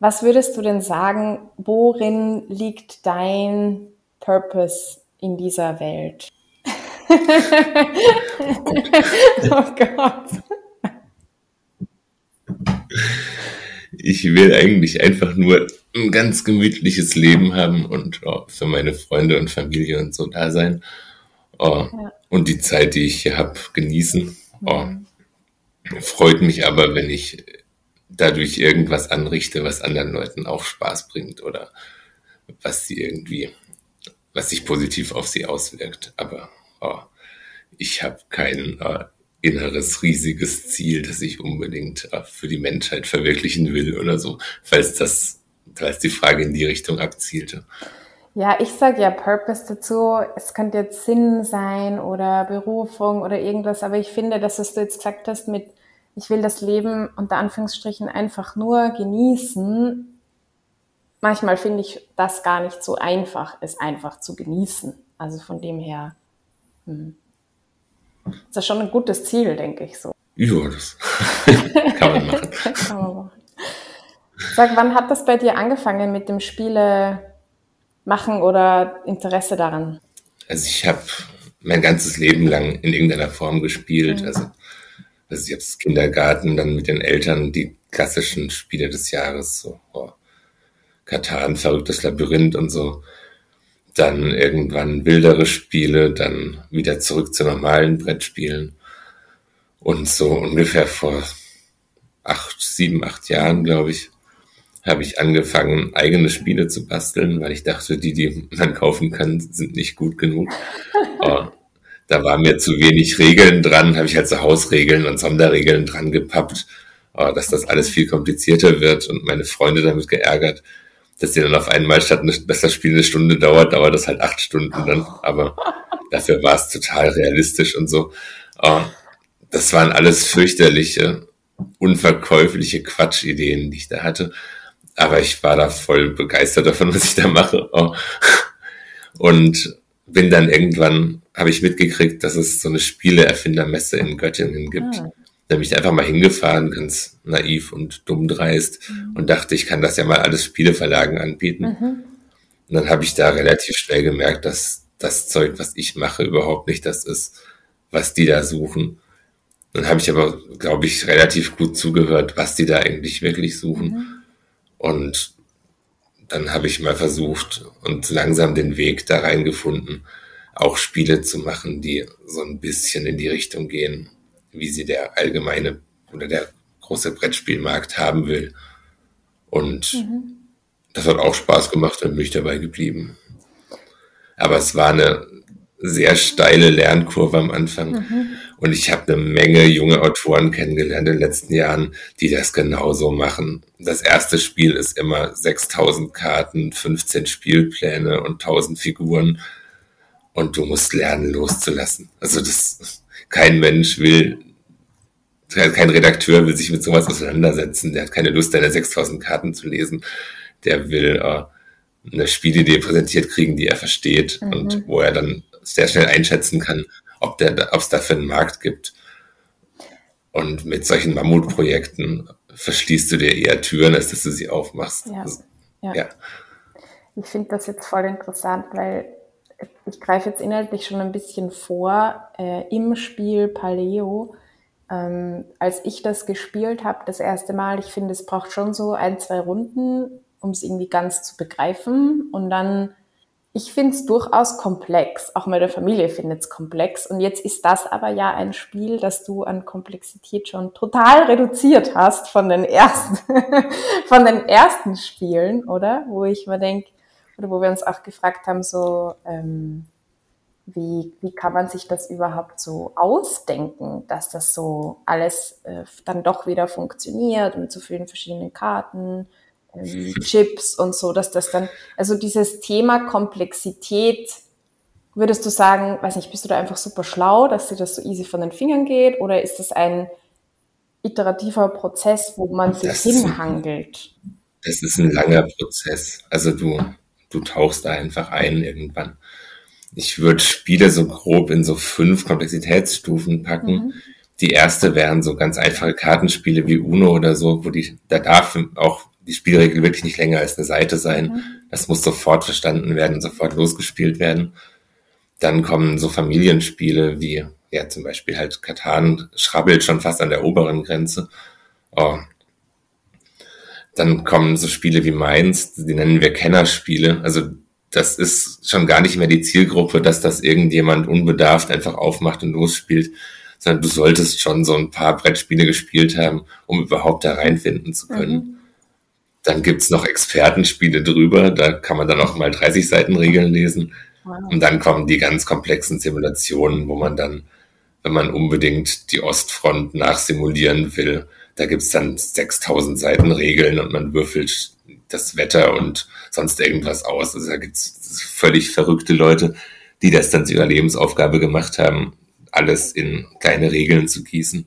was 0.00 0.22
würdest 0.22 0.56
du 0.56 0.62
denn 0.62 0.80
sagen, 0.80 1.50
worin 1.56 2.44
liegt 2.48 3.06
dein 3.06 3.88
Purpose 4.20 5.00
in 5.20 5.36
dieser 5.36 5.80
Welt? 5.80 6.28
oh 9.50 9.64
Gott. 9.76 10.42
Ich 14.00 14.24
will 14.24 14.54
eigentlich 14.54 15.02
einfach 15.02 15.34
nur 15.34 15.66
ein 15.94 16.10
ganz 16.10 16.44
gemütliches 16.44 17.14
Leben 17.14 17.54
haben 17.54 17.84
und 17.84 18.20
oh, 18.24 18.44
für 18.48 18.66
meine 18.66 18.94
Freunde 18.94 19.38
und 19.38 19.50
Familie 19.50 19.98
und 19.98 20.14
so 20.14 20.26
da 20.26 20.50
sein. 20.50 20.84
Oh, 21.58 21.88
ja. 21.90 22.12
Und 22.28 22.48
die 22.48 22.58
Zeit, 22.58 22.94
die 22.94 23.06
ich 23.06 23.22
hier 23.22 23.36
habe, 23.36 23.58
genießen. 23.72 24.36
Oh, 24.64 24.84
mhm. 24.84 25.06
Freut 26.00 26.42
mich 26.42 26.66
aber, 26.66 26.94
wenn 26.94 27.10
ich 27.10 27.44
dadurch 28.08 28.58
irgendwas 28.58 29.10
anrichte, 29.10 29.64
was 29.64 29.80
anderen 29.80 30.12
Leuten 30.12 30.46
auch 30.46 30.64
Spaß 30.64 31.08
bringt 31.08 31.42
oder 31.42 31.70
was 32.62 32.86
sie 32.86 33.00
irgendwie, 33.00 33.50
was 34.34 34.50
sich 34.50 34.64
positiv 34.64 35.12
auf 35.12 35.26
sie 35.26 35.46
auswirkt. 35.46 36.12
Aber 36.16 36.50
oh, 36.80 37.00
ich 37.76 38.02
habe 38.02 38.18
kein 38.28 38.78
äh, 38.80 39.04
inneres 39.40 40.02
riesiges 40.02 40.68
Ziel, 40.68 41.02
das 41.02 41.20
ich 41.20 41.40
unbedingt 41.40 42.12
äh, 42.12 42.24
für 42.24 42.48
die 42.48 42.58
Menschheit 42.58 43.06
verwirklichen 43.06 43.72
will 43.72 43.98
oder 43.98 44.18
so, 44.18 44.38
falls 44.62 44.94
das, 44.94 45.40
falls 45.74 45.98
die 46.00 46.10
Frage 46.10 46.42
in 46.42 46.54
die 46.54 46.64
Richtung 46.64 46.98
abzielte. 46.98 47.64
Ja, 48.34 48.56
ich 48.60 48.70
sage 48.70 49.02
ja 49.02 49.10
Purpose 49.10 49.64
dazu. 49.66 50.18
Es 50.36 50.54
könnte 50.54 50.78
jetzt 50.78 51.04
Sinn 51.04 51.44
sein 51.44 51.98
oder 51.98 52.44
Berufung 52.44 53.22
oder 53.22 53.38
irgendwas, 53.40 53.82
aber 53.82 53.98
ich 53.98 54.08
finde, 54.08 54.38
dass 54.38 54.58
was 54.58 54.74
du 54.74 54.80
jetzt 54.80 54.98
gesagt 54.98 55.26
hast 55.28 55.48
mit, 55.48 55.66
ich 56.14 56.30
will 56.30 56.42
das 56.42 56.60
Leben 56.60 57.08
unter 57.16 57.36
Anführungsstrichen 57.36 58.08
einfach 58.08 58.54
nur 58.54 58.90
genießen. 58.90 60.20
Manchmal 61.20 61.56
finde 61.56 61.80
ich 61.80 62.08
das 62.16 62.42
gar 62.42 62.62
nicht 62.62 62.82
so 62.82 62.96
einfach, 62.96 63.56
es 63.60 63.78
einfach 63.80 64.20
zu 64.20 64.36
genießen. 64.36 64.94
Also 65.16 65.40
von 65.40 65.60
dem 65.60 65.80
her 65.80 66.14
hm. 66.86 67.16
Das 68.48 68.58
ist 68.58 68.66
schon 68.66 68.80
ein 68.80 68.90
gutes 68.90 69.24
Ziel, 69.24 69.56
denke 69.56 69.84
ich 69.84 69.98
so. 69.98 70.12
Ja, 70.36 70.68
das 70.68 70.96
kann 71.98 72.12
man 72.12 72.26
machen. 72.26 72.50
kann 72.74 72.96
man 72.96 73.14
machen. 73.14 73.30
Sag, 74.54 74.76
wann 74.76 74.94
hat 74.94 75.10
das 75.10 75.24
bei 75.24 75.36
dir 75.36 75.56
angefangen 75.56 76.12
mit 76.12 76.28
dem 76.28 76.40
Spiele 76.40 77.34
machen 78.04 78.42
oder 78.42 79.02
Interesse 79.06 79.56
daran? 79.56 80.00
Also 80.48 80.66
ich 80.66 80.86
habe 80.86 81.02
mein 81.60 81.82
ganzes 81.82 82.18
Leben 82.18 82.46
lang 82.46 82.76
in 82.76 82.94
irgendeiner 82.94 83.28
Form 83.28 83.60
gespielt. 83.60 84.20
Mhm. 84.20 84.26
Also, 84.28 84.50
also 85.28 85.46
ich 85.46 85.52
habe 85.52 85.78
Kindergarten, 85.78 86.56
dann 86.56 86.74
mit 86.74 86.86
den 86.86 87.00
Eltern 87.00 87.52
die 87.52 87.76
klassischen 87.90 88.50
Spiele 88.50 88.88
des 88.88 89.10
Jahres, 89.10 89.60
so 89.60 89.80
oh, 89.92 90.10
Katan, 91.04 91.56
verrücktes 91.56 92.02
Labyrinth 92.02 92.54
und 92.54 92.70
so 92.70 93.02
dann 93.98 94.32
irgendwann 94.32 95.04
wildere 95.04 95.46
Spiele, 95.46 96.12
dann 96.12 96.62
wieder 96.70 97.00
zurück 97.00 97.34
zu 97.34 97.44
normalen 97.44 97.98
Brettspielen. 97.98 98.74
Und 99.80 100.08
so 100.08 100.32
ungefähr 100.32 100.86
vor 100.86 101.22
acht, 102.24 102.60
sieben, 102.60 103.04
acht 103.04 103.28
Jahren, 103.28 103.64
glaube 103.64 103.90
ich, 103.90 104.10
habe 104.84 105.02
ich 105.02 105.20
angefangen, 105.20 105.94
eigene 105.94 106.30
Spiele 106.30 106.68
zu 106.68 106.86
basteln, 106.86 107.40
weil 107.40 107.52
ich 107.52 107.62
dachte, 107.62 107.98
die, 107.98 108.12
die 108.12 108.48
man 108.50 108.74
kaufen 108.74 109.10
kann, 109.10 109.40
sind 109.40 109.76
nicht 109.76 109.96
gut 109.96 110.18
genug. 110.18 110.50
oh, 111.20 111.46
da 112.06 112.24
waren 112.24 112.42
mir 112.42 112.58
zu 112.58 112.72
wenig 112.78 113.18
Regeln 113.18 113.62
dran, 113.62 113.96
habe 113.96 114.06
ich 114.06 114.16
halt 114.16 114.28
so 114.28 114.40
Hausregeln 114.40 115.06
und 115.06 115.18
Sonderregeln 115.18 115.84
dran 115.84 116.10
gepappt, 116.10 116.66
dass 117.12 117.48
das 117.48 117.68
alles 117.68 117.88
viel 117.88 118.06
komplizierter 118.06 118.80
wird 118.80 119.08
und 119.08 119.24
meine 119.24 119.44
Freunde 119.44 119.82
damit 119.82 120.08
geärgert 120.08 120.62
dass 121.18 121.32
die 121.32 121.40
dann 121.40 121.54
auf 121.54 121.68
einmal 121.68 122.00
statt, 122.00 122.20
eine, 122.20 122.32
dass 122.32 122.60
das 122.60 122.72
Spiel 122.72 122.92
eine 122.92 123.02
Stunde 123.02 123.38
dauert, 123.38 123.72
dauert 123.72 123.94
das 123.94 124.06
halt 124.06 124.20
acht 124.20 124.40
Stunden 124.40 124.86
dann. 124.86 125.06
Aber 125.22 125.56
dafür 126.10 126.42
war 126.42 126.54
es 126.54 126.68
total 126.68 127.08
realistisch 127.08 127.76
und 127.76 127.88
so. 127.88 128.12
Uh, 128.64 128.82
das 129.50 129.72
waren 129.72 129.92
alles 129.92 130.26
fürchterliche, 130.26 131.26
unverkäufliche 131.78 132.82
Quatschideen, 132.82 133.70
die 133.70 133.78
ich 133.78 133.88
da 133.88 134.02
hatte. 134.02 134.32
Aber 134.96 135.20
ich 135.20 135.42
war 135.42 135.56
da 135.56 135.70
voll 135.70 136.10
begeistert 136.10 136.66
davon, 136.66 136.88
was 136.94 137.04
ich 137.04 137.14
da 137.14 137.28
mache. 137.28 137.68
Oh. 137.72 137.94
Und 139.18 139.76
bin 140.06 140.30
dann 140.30 140.48
irgendwann, 140.48 141.22
habe 141.34 141.50
ich 141.50 141.62
mitgekriegt, 141.62 142.22
dass 142.24 142.36
es 142.36 142.62
so 142.62 142.68
eine 142.68 142.78
Spieleerfindermesse 142.78 143.98
in 143.98 144.16
Göttingen 144.16 144.70
gibt. 144.70 144.96
Ah. 144.98 145.12
Da 145.48 145.56
bin 145.56 145.62
ich 145.62 145.76
einfach 145.76 145.92
mal 145.92 146.04
hingefahren, 146.04 146.70
ganz 146.70 147.18
naiv 147.24 147.72
und 147.72 148.02
dumm 148.08 148.28
dreist 148.28 148.90
mhm. 148.90 149.16
und 149.16 149.30
dachte, 149.30 149.54
ich 149.54 149.66
kann 149.66 149.80
das 149.80 149.96
ja 149.96 150.04
mal 150.04 150.18
alles 150.18 150.44
Spieleverlagen 150.44 151.18
anbieten. 151.18 151.64
Mhm. 151.64 152.04
Und 152.68 152.74
dann 152.74 152.90
habe 152.90 153.04
ich 153.04 153.14
da 153.14 153.30
relativ 153.30 153.76
schnell 153.76 154.02
gemerkt, 154.02 154.44
dass 154.44 154.84
das 154.98 155.28
Zeug, 155.28 155.58
was 155.58 155.72
ich 155.74 155.96
mache, 155.96 156.22
überhaupt 156.22 156.68
nicht 156.68 156.84
das 156.84 157.04
ist, 157.04 157.40
was 157.90 158.12
die 158.12 158.26
da 158.26 158.42
suchen. 158.42 158.98
Dann 159.72 159.86
habe 159.86 160.00
ich 160.00 160.10
aber, 160.10 160.38
glaube 160.58 160.86
ich, 160.86 161.06
relativ 161.06 161.56
gut 161.56 161.76
zugehört, 161.76 162.36
was 162.36 162.54
die 162.54 162.66
da 162.66 162.78
eigentlich 162.78 163.22
wirklich 163.22 163.58
suchen. 163.58 163.90
Mhm. 163.90 164.06
Und 164.76 165.34
dann 166.28 166.52
habe 166.52 166.66
ich 166.66 166.80
mal 166.80 166.94
versucht 166.94 167.64
und 167.82 168.10
langsam 168.10 168.54
den 168.54 168.76
Weg 168.76 169.06
da 169.06 169.20
reingefunden, 169.20 170.04
auch 170.54 170.76
Spiele 170.76 171.22
zu 171.22 171.38
machen, 171.38 171.80
die 171.80 172.06
so 172.26 172.42
ein 172.42 172.60
bisschen 172.60 173.06
in 173.06 173.16
die 173.16 173.28
Richtung 173.28 173.68
gehen, 173.68 174.10
wie 174.58 174.68
sie 174.68 174.84
der 174.84 175.16
allgemeine 175.16 175.80
oder 176.12 176.28
der 176.28 176.48
große 176.80 177.12
Brettspielmarkt 177.12 177.98
haben 177.98 178.26
will. 178.26 178.54
Und 179.50 179.92
mhm. 179.94 180.38
das 180.94 181.06
hat 181.06 181.18
auch 181.18 181.34
Spaß 181.34 181.70
gemacht 181.70 182.02
und 182.02 182.16
bin 182.16 182.24
ich 182.24 182.30
dabei 182.30 182.58
geblieben. 182.58 183.16
Aber 184.36 184.56
es 184.56 184.74
war 184.74 184.90
eine 184.90 185.26
sehr 185.80 186.16
steile 186.16 186.70
Lernkurve 186.70 187.38
am 187.38 187.50
Anfang. 187.50 187.92
Mhm. 187.92 188.26
Und 188.56 188.72
ich 188.72 188.90
habe 188.90 189.12
eine 189.12 189.22
Menge 189.22 189.64
junge 189.66 190.02
Autoren 190.02 190.50
kennengelernt 190.50 191.06
in 191.08 191.14
den 191.14 191.20
letzten 191.20 191.54
Jahren, 191.54 191.94
die 192.20 192.30
das 192.30 192.52
genauso 192.52 193.12
machen. 193.12 193.62
Das 193.78 194.02
erste 194.02 194.38
Spiel 194.38 194.72
ist 194.72 194.98
immer 194.98 195.34
6000 195.36 196.12
Karten, 196.12 196.72
15 196.72 197.26
Spielpläne 197.26 198.20
und 198.22 198.42
1000 198.42 198.78
Figuren. 198.78 199.40
Und 200.32 200.56
du 200.56 200.64
musst 200.64 200.92
lernen, 200.92 201.30
loszulassen. 201.30 202.10
Also 202.20 202.40
das, 202.40 203.04
kein 203.28 203.60
Mensch 203.60 203.98
will, 203.98 204.38
kein 205.48 205.90
Redakteur 205.90 206.46
will 206.46 206.56
sich 206.56 206.70
mit 206.70 206.82
sowas 206.82 207.06
auseinandersetzen. 207.06 207.92
Der 207.92 208.02
hat 208.02 208.12
keine 208.12 208.30
Lust, 208.30 208.52
deine 208.54 208.70
6000 208.70 209.22
Karten 209.22 209.54
zu 209.54 209.68
lesen. 209.68 210.04
Der 210.64 210.90
will 210.90 211.16
äh, 211.16 211.44
eine 212.12 212.26
Spielidee 212.26 212.78
präsentiert 212.78 213.30
kriegen, 213.30 213.56
die 213.56 213.66
er 213.66 213.76
versteht 213.76 214.40
mhm. 214.42 214.52
und 214.52 214.88
wo 214.88 215.00
er 215.00 215.12
dann 215.12 215.44
sehr 215.62 215.88
schnell 215.88 216.06
einschätzen 216.06 216.60
kann, 216.60 216.84
ob 217.20 217.40
es 217.40 217.88
dafür 217.88 218.16
einen 218.16 218.26
Markt 218.26 218.60
gibt. 218.60 218.94
Und 220.32 220.64
mit 220.64 220.86
solchen 220.86 221.14
Mammutprojekten 221.14 222.28
verschließt 222.54 223.12
du 223.12 223.16
dir 223.16 223.34
eher 223.36 223.60
Türen, 223.60 223.94
als 223.94 224.10
dass 224.10 224.22
du 224.22 224.30
sie 224.30 224.48
aufmachst. 224.48 225.06
Ja. 225.06 225.22
Also, 225.22 225.42
ja. 225.82 225.94
ja. 225.94 226.08
Ich 227.16 227.26
finde 227.26 227.48
das 227.48 227.66
jetzt 227.66 227.86
voll 227.86 228.04
interessant, 228.04 228.66
weil 228.72 229.06
ich 229.86 230.00
greife 230.00 230.30
jetzt 230.30 230.40
inhaltlich 230.40 230.86
schon 230.86 231.00
ein 231.00 231.12
bisschen 231.12 231.50
vor, 231.50 232.30
äh, 232.38 232.68
im 232.74 232.94
Spiel 232.94 233.48
Paleo, 233.48 234.34
ähm, 234.90 235.44
als 235.58 235.84
ich 235.84 236.02
das 236.02 236.26
gespielt 236.26 236.84
habe, 236.84 237.00
das 237.06 237.20
erste 237.20 237.52
Mal, 237.52 237.78
ich 237.78 237.86
finde, 237.86 238.12
es 238.12 238.24
braucht 238.24 238.52
schon 238.52 238.72
so 238.72 238.92
ein, 238.92 239.18
zwei 239.18 239.40
Runden, 239.40 240.24
um 240.40 240.50
es 240.50 240.62
irgendwie 240.62 240.88
ganz 240.88 241.22
zu 241.22 241.36
begreifen. 241.36 242.28
Und 242.32 242.48
dann, 242.48 242.94
ich 243.52 243.72
finde 243.72 243.94
es 243.94 244.06
durchaus 244.06 244.56
komplex. 244.56 245.34
Auch 245.36 245.46
meine 245.46 245.68
Familie 245.68 246.08
findet 246.08 246.40
es 246.40 246.48
komplex. 246.48 247.06
Und 247.06 247.20
jetzt 247.20 247.44
ist 247.44 247.64
das 247.64 247.86
aber 247.86 248.08
ja 248.08 248.34
ein 248.34 248.52
Spiel, 248.52 248.98
das 248.98 249.24
du 249.24 249.42
an 249.42 249.66
Komplexität 249.66 250.48
schon 250.48 250.72
total 250.72 251.24
reduziert 251.24 251.94
hast 251.94 252.28
von 252.28 252.48
den 252.48 252.64
ersten, 252.64 253.18
von 254.06 254.24
den 254.24 254.48
ersten 254.48 254.96
Spielen, 254.96 255.68
oder? 255.68 256.04
Wo 256.08 256.24
ich 256.24 256.46
mir 256.46 256.58
denke, 256.58 256.88
oder 257.36 257.50
wo 257.50 257.60
wir 257.60 257.68
uns 257.68 257.82
auch 257.82 258.02
gefragt 258.02 258.46
haben, 258.46 258.62
so, 258.62 259.14
ähm, 259.26 259.86
wie, 260.74 261.12
wie 261.20 261.32
kann 261.32 261.52
man 261.52 261.68
sich 261.68 261.88
das 261.88 262.10
überhaupt 262.10 262.60
so 262.60 262.92
ausdenken, 262.96 264.04
dass 264.06 264.28
das 264.28 264.52
so 264.52 264.98
alles 265.06 265.60
äh, 265.64 265.84
dann 266.04 266.22
doch 266.22 266.46
wieder 266.46 266.68
funktioniert 266.68 267.56
mit 267.56 267.72
so 267.72 267.80
vielen 267.80 268.06
verschiedenen 268.06 268.52
Karten, 268.52 269.26
ähm, 269.74 270.14
Chips 270.22 270.74
und 270.78 270.94
so, 270.94 271.12
dass 271.12 271.30
das 271.30 271.50
dann, 271.50 271.68
also 271.96 272.16
dieses 272.16 272.60
Thema 272.60 273.06
Komplexität, 273.06 274.30
würdest 275.14 275.44
du 275.46 275.50
sagen, 275.50 275.98
weiß 276.02 276.16
nicht, 276.16 276.30
bist 276.30 276.44
du 276.44 276.48
da 276.48 276.58
einfach 276.58 276.76
super 276.76 277.04
schlau, 277.04 277.48
dass 277.48 277.68
dir 277.68 277.76
das 277.76 277.96
so 277.96 278.02
easy 278.02 278.24
von 278.24 278.40
den 278.40 278.52
Fingern 278.52 278.84
geht 278.84 279.20
oder 279.20 279.42
ist 279.42 279.58
das 279.58 279.72
ein 279.72 280.08
iterativer 281.02 281.68
Prozess, 281.68 282.34
wo 282.36 282.46
man 282.54 282.74
sich 282.74 282.88
das 282.88 283.02
hinhangelt? 283.04 283.96
Ist 284.62 284.82
das 284.82 284.90
ist 284.90 284.98
ein 284.98 285.12
langer 285.12 285.46
Prozess. 285.58 286.24
Also 286.28 286.50
du, 286.50 286.78
du 287.30 287.40
tauchst 287.40 287.84
da 287.84 287.90
einfach 287.90 288.30
ein 288.30 288.62
irgendwann 288.62 289.16
ich 289.94 290.18
würde 290.18 290.40
Spiele 290.40 290.90
so 290.90 291.06
grob 291.06 291.50
in 291.50 291.64
so 291.64 291.74
fünf 291.74 292.24
Komplexitätsstufen 292.26 293.42
packen. 293.42 293.72
Mhm. 293.72 293.92
Die 294.40 294.50
erste 294.50 294.94
wären 294.94 295.22
so 295.22 295.34
ganz 295.34 295.58
einfache 295.58 295.94
Kartenspiele 295.94 296.66
wie 296.66 296.78
Uno 296.78 297.10
oder 297.10 297.34
so, 297.34 297.64
wo 297.64 297.70
die, 297.70 297.98
da 298.08 298.18
darf 298.18 298.56
auch 298.76 299.08
die 299.26 299.32
Spielregel 299.32 299.82
wirklich 299.82 300.04
nicht 300.04 300.16
länger 300.16 300.38
als 300.38 300.56
eine 300.56 300.64
Seite 300.64 300.96
sein. 300.98 301.26
Mhm. 301.26 301.42
Das 301.70 301.88
muss 301.88 302.02
sofort 302.02 302.44
verstanden 302.44 302.94
werden 302.96 303.20
sofort 303.20 303.54
losgespielt 303.54 304.18
werden. 304.18 304.54
Dann 305.40 305.62
kommen 305.62 305.98
so 305.98 306.08
Familienspiele 306.08 307.20
wie, 307.20 307.44
ja, 307.70 307.88
zum 307.88 308.02
Beispiel 308.02 308.38
halt 308.38 308.62
Katan 308.62 309.28
schrabbelt 309.36 309.84
schon 309.84 310.00
fast 310.00 310.20
an 310.20 310.30
der 310.30 310.44
oberen 310.44 310.82
Grenze. 310.82 311.28
Oh. 311.90 312.18
Dann 313.94 314.24
kommen 314.24 314.56
so 314.56 314.68
Spiele 314.68 315.04
wie 315.04 315.10
Mainz, 315.10 315.74
die 315.74 315.94
nennen 315.94 316.20
wir 316.20 316.32
Kennerspiele. 316.32 317.20
Also 317.22 317.50
das 317.98 318.16
ist 318.16 318.70
schon 318.70 318.86
gar 318.86 319.00
nicht 319.00 319.16
mehr 319.16 319.26
die 319.26 319.40
Zielgruppe, 319.40 320.00
dass 320.00 320.20
das 320.20 320.40
irgendjemand 320.40 321.08
unbedarft 321.08 321.70
einfach 321.70 321.94
aufmacht 321.94 322.44
und 322.44 322.52
losspielt, 322.52 323.10
sondern 323.58 323.82
du 323.82 323.88
solltest 323.88 324.40
schon 324.40 324.64
so 324.64 324.76
ein 324.76 324.90
paar 324.90 325.16
Brettspiele 325.16 325.66
gespielt 325.66 326.16
haben, 326.16 326.42
um 326.66 326.84
überhaupt 326.84 327.24
da 327.24 327.34
reinfinden 327.34 327.92
zu 327.92 328.06
können. 328.06 328.32
Mhm. 328.32 328.56
Dann 329.42 329.62
gibt's 329.62 329.90
noch 329.90 330.04
Expertenspiele 330.06 331.02
drüber, 331.02 331.50
da 331.50 331.72
kann 331.72 331.96
man 331.96 332.06
dann 332.06 332.20
auch 332.20 332.36
mal 332.36 332.52
30 332.52 332.88
Seiten 332.88 333.16
Regeln 333.16 333.52
lesen. 333.52 333.92
Wow. 334.22 334.36
Und 334.48 334.60
dann 334.60 334.78
kommen 334.78 335.08
die 335.08 335.18
ganz 335.18 335.44
komplexen 335.44 335.98
Simulationen, 335.98 336.86
wo 336.86 336.96
man 336.96 337.16
dann, 337.16 337.42
wenn 338.04 338.12
man 338.12 338.30
unbedingt 338.30 339.10
die 339.10 339.22
Ostfront 339.22 339.94
nachsimulieren 339.94 340.96
will, 340.96 341.26
da 341.56 341.66
gibt's 341.66 341.90
dann 341.90 342.16
6000 342.16 342.96
Seiten 342.96 343.32
Regeln 343.32 343.80
und 343.80 343.92
man 343.92 344.14
würfelt 344.14 344.70
das 345.08 345.36
Wetter 345.36 345.74
und 345.74 346.08
sonst 346.30 346.60
irgendwas 346.60 347.04
aus. 347.04 347.34
Also 347.34 347.48
da 347.50 347.56
gibt's 347.56 348.22
völlig 348.22 348.70
verrückte 348.70 349.12
Leute, 349.12 349.54
die 350.02 350.10
das 350.10 350.30
dann 350.30 350.46
zu 350.46 350.54
ihrer 350.54 350.66
Lebensaufgabe 350.66 351.40
gemacht 351.40 351.78
haben, 351.78 352.16
alles 352.52 352.92
in 352.92 353.26
kleine 353.40 353.72
Regeln 353.72 354.08
zu 354.08 354.22
gießen. 354.22 354.66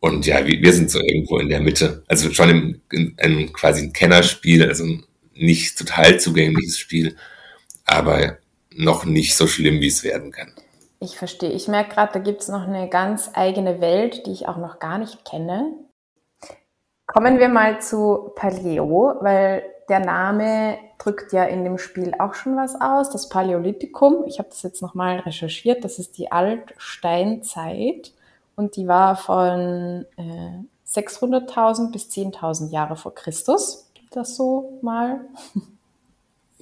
Und 0.00 0.26
ja, 0.26 0.46
wir 0.46 0.72
sind 0.72 0.90
so 0.90 0.98
irgendwo 0.98 1.38
in 1.38 1.50
der 1.50 1.60
Mitte. 1.60 2.02
Also 2.08 2.32
schon 2.32 2.48
im, 2.48 2.80
in, 2.90 3.14
in 3.18 3.52
quasi 3.52 3.82
ein 3.82 3.92
Kennerspiel, 3.92 4.66
also 4.66 4.86
nicht 5.34 5.78
total 5.78 6.18
zugängliches 6.18 6.78
Spiel, 6.78 7.16
aber 7.84 8.38
noch 8.74 9.04
nicht 9.04 9.36
so 9.36 9.46
schlimm, 9.46 9.80
wie 9.80 9.88
es 9.88 10.02
werden 10.02 10.30
kann. 10.30 10.52
Ich 11.00 11.16
verstehe. 11.16 11.52
Ich 11.52 11.68
merke 11.68 11.94
gerade, 11.94 12.12
da 12.12 12.18
gibt 12.18 12.42
es 12.42 12.48
noch 12.48 12.66
eine 12.66 12.88
ganz 12.88 13.30
eigene 13.34 13.80
Welt, 13.80 14.26
die 14.26 14.32
ich 14.32 14.48
auch 14.48 14.58
noch 14.58 14.78
gar 14.78 14.98
nicht 14.98 15.24
kenne. 15.24 15.72
Kommen 17.12 17.40
wir 17.40 17.48
mal 17.48 17.80
zu 17.80 18.30
Paleo, 18.36 19.16
weil 19.20 19.64
der 19.88 19.98
Name 19.98 20.78
drückt 20.98 21.32
ja 21.32 21.44
in 21.44 21.64
dem 21.64 21.76
Spiel 21.76 22.14
auch 22.18 22.34
schon 22.34 22.56
was 22.56 22.80
aus. 22.80 23.10
Das 23.10 23.28
Paläolithikum, 23.28 24.24
ich 24.26 24.38
habe 24.38 24.48
das 24.48 24.62
jetzt 24.62 24.80
nochmal 24.80 25.18
recherchiert, 25.18 25.84
das 25.84 25.98
ist 25.98 26.18
die 26.18 26.30
Altsteinzeit 26.30 28.12
und 28.54 28.76
die 28.76 28.86
war 28.86 29.16
von 29.16 30.06
äh, 30.16 30.88
600.000 30.88 31.90
bis 31.90 32.10
10.000 32.10 32.70
Jahre 32.70 32.94
vor 32.96 33.14
Christus. 33.14 33.90
Gibt 33.94 34.14
das 34.14 34.36
so 34.36 34.78
mal? 34.82 35.20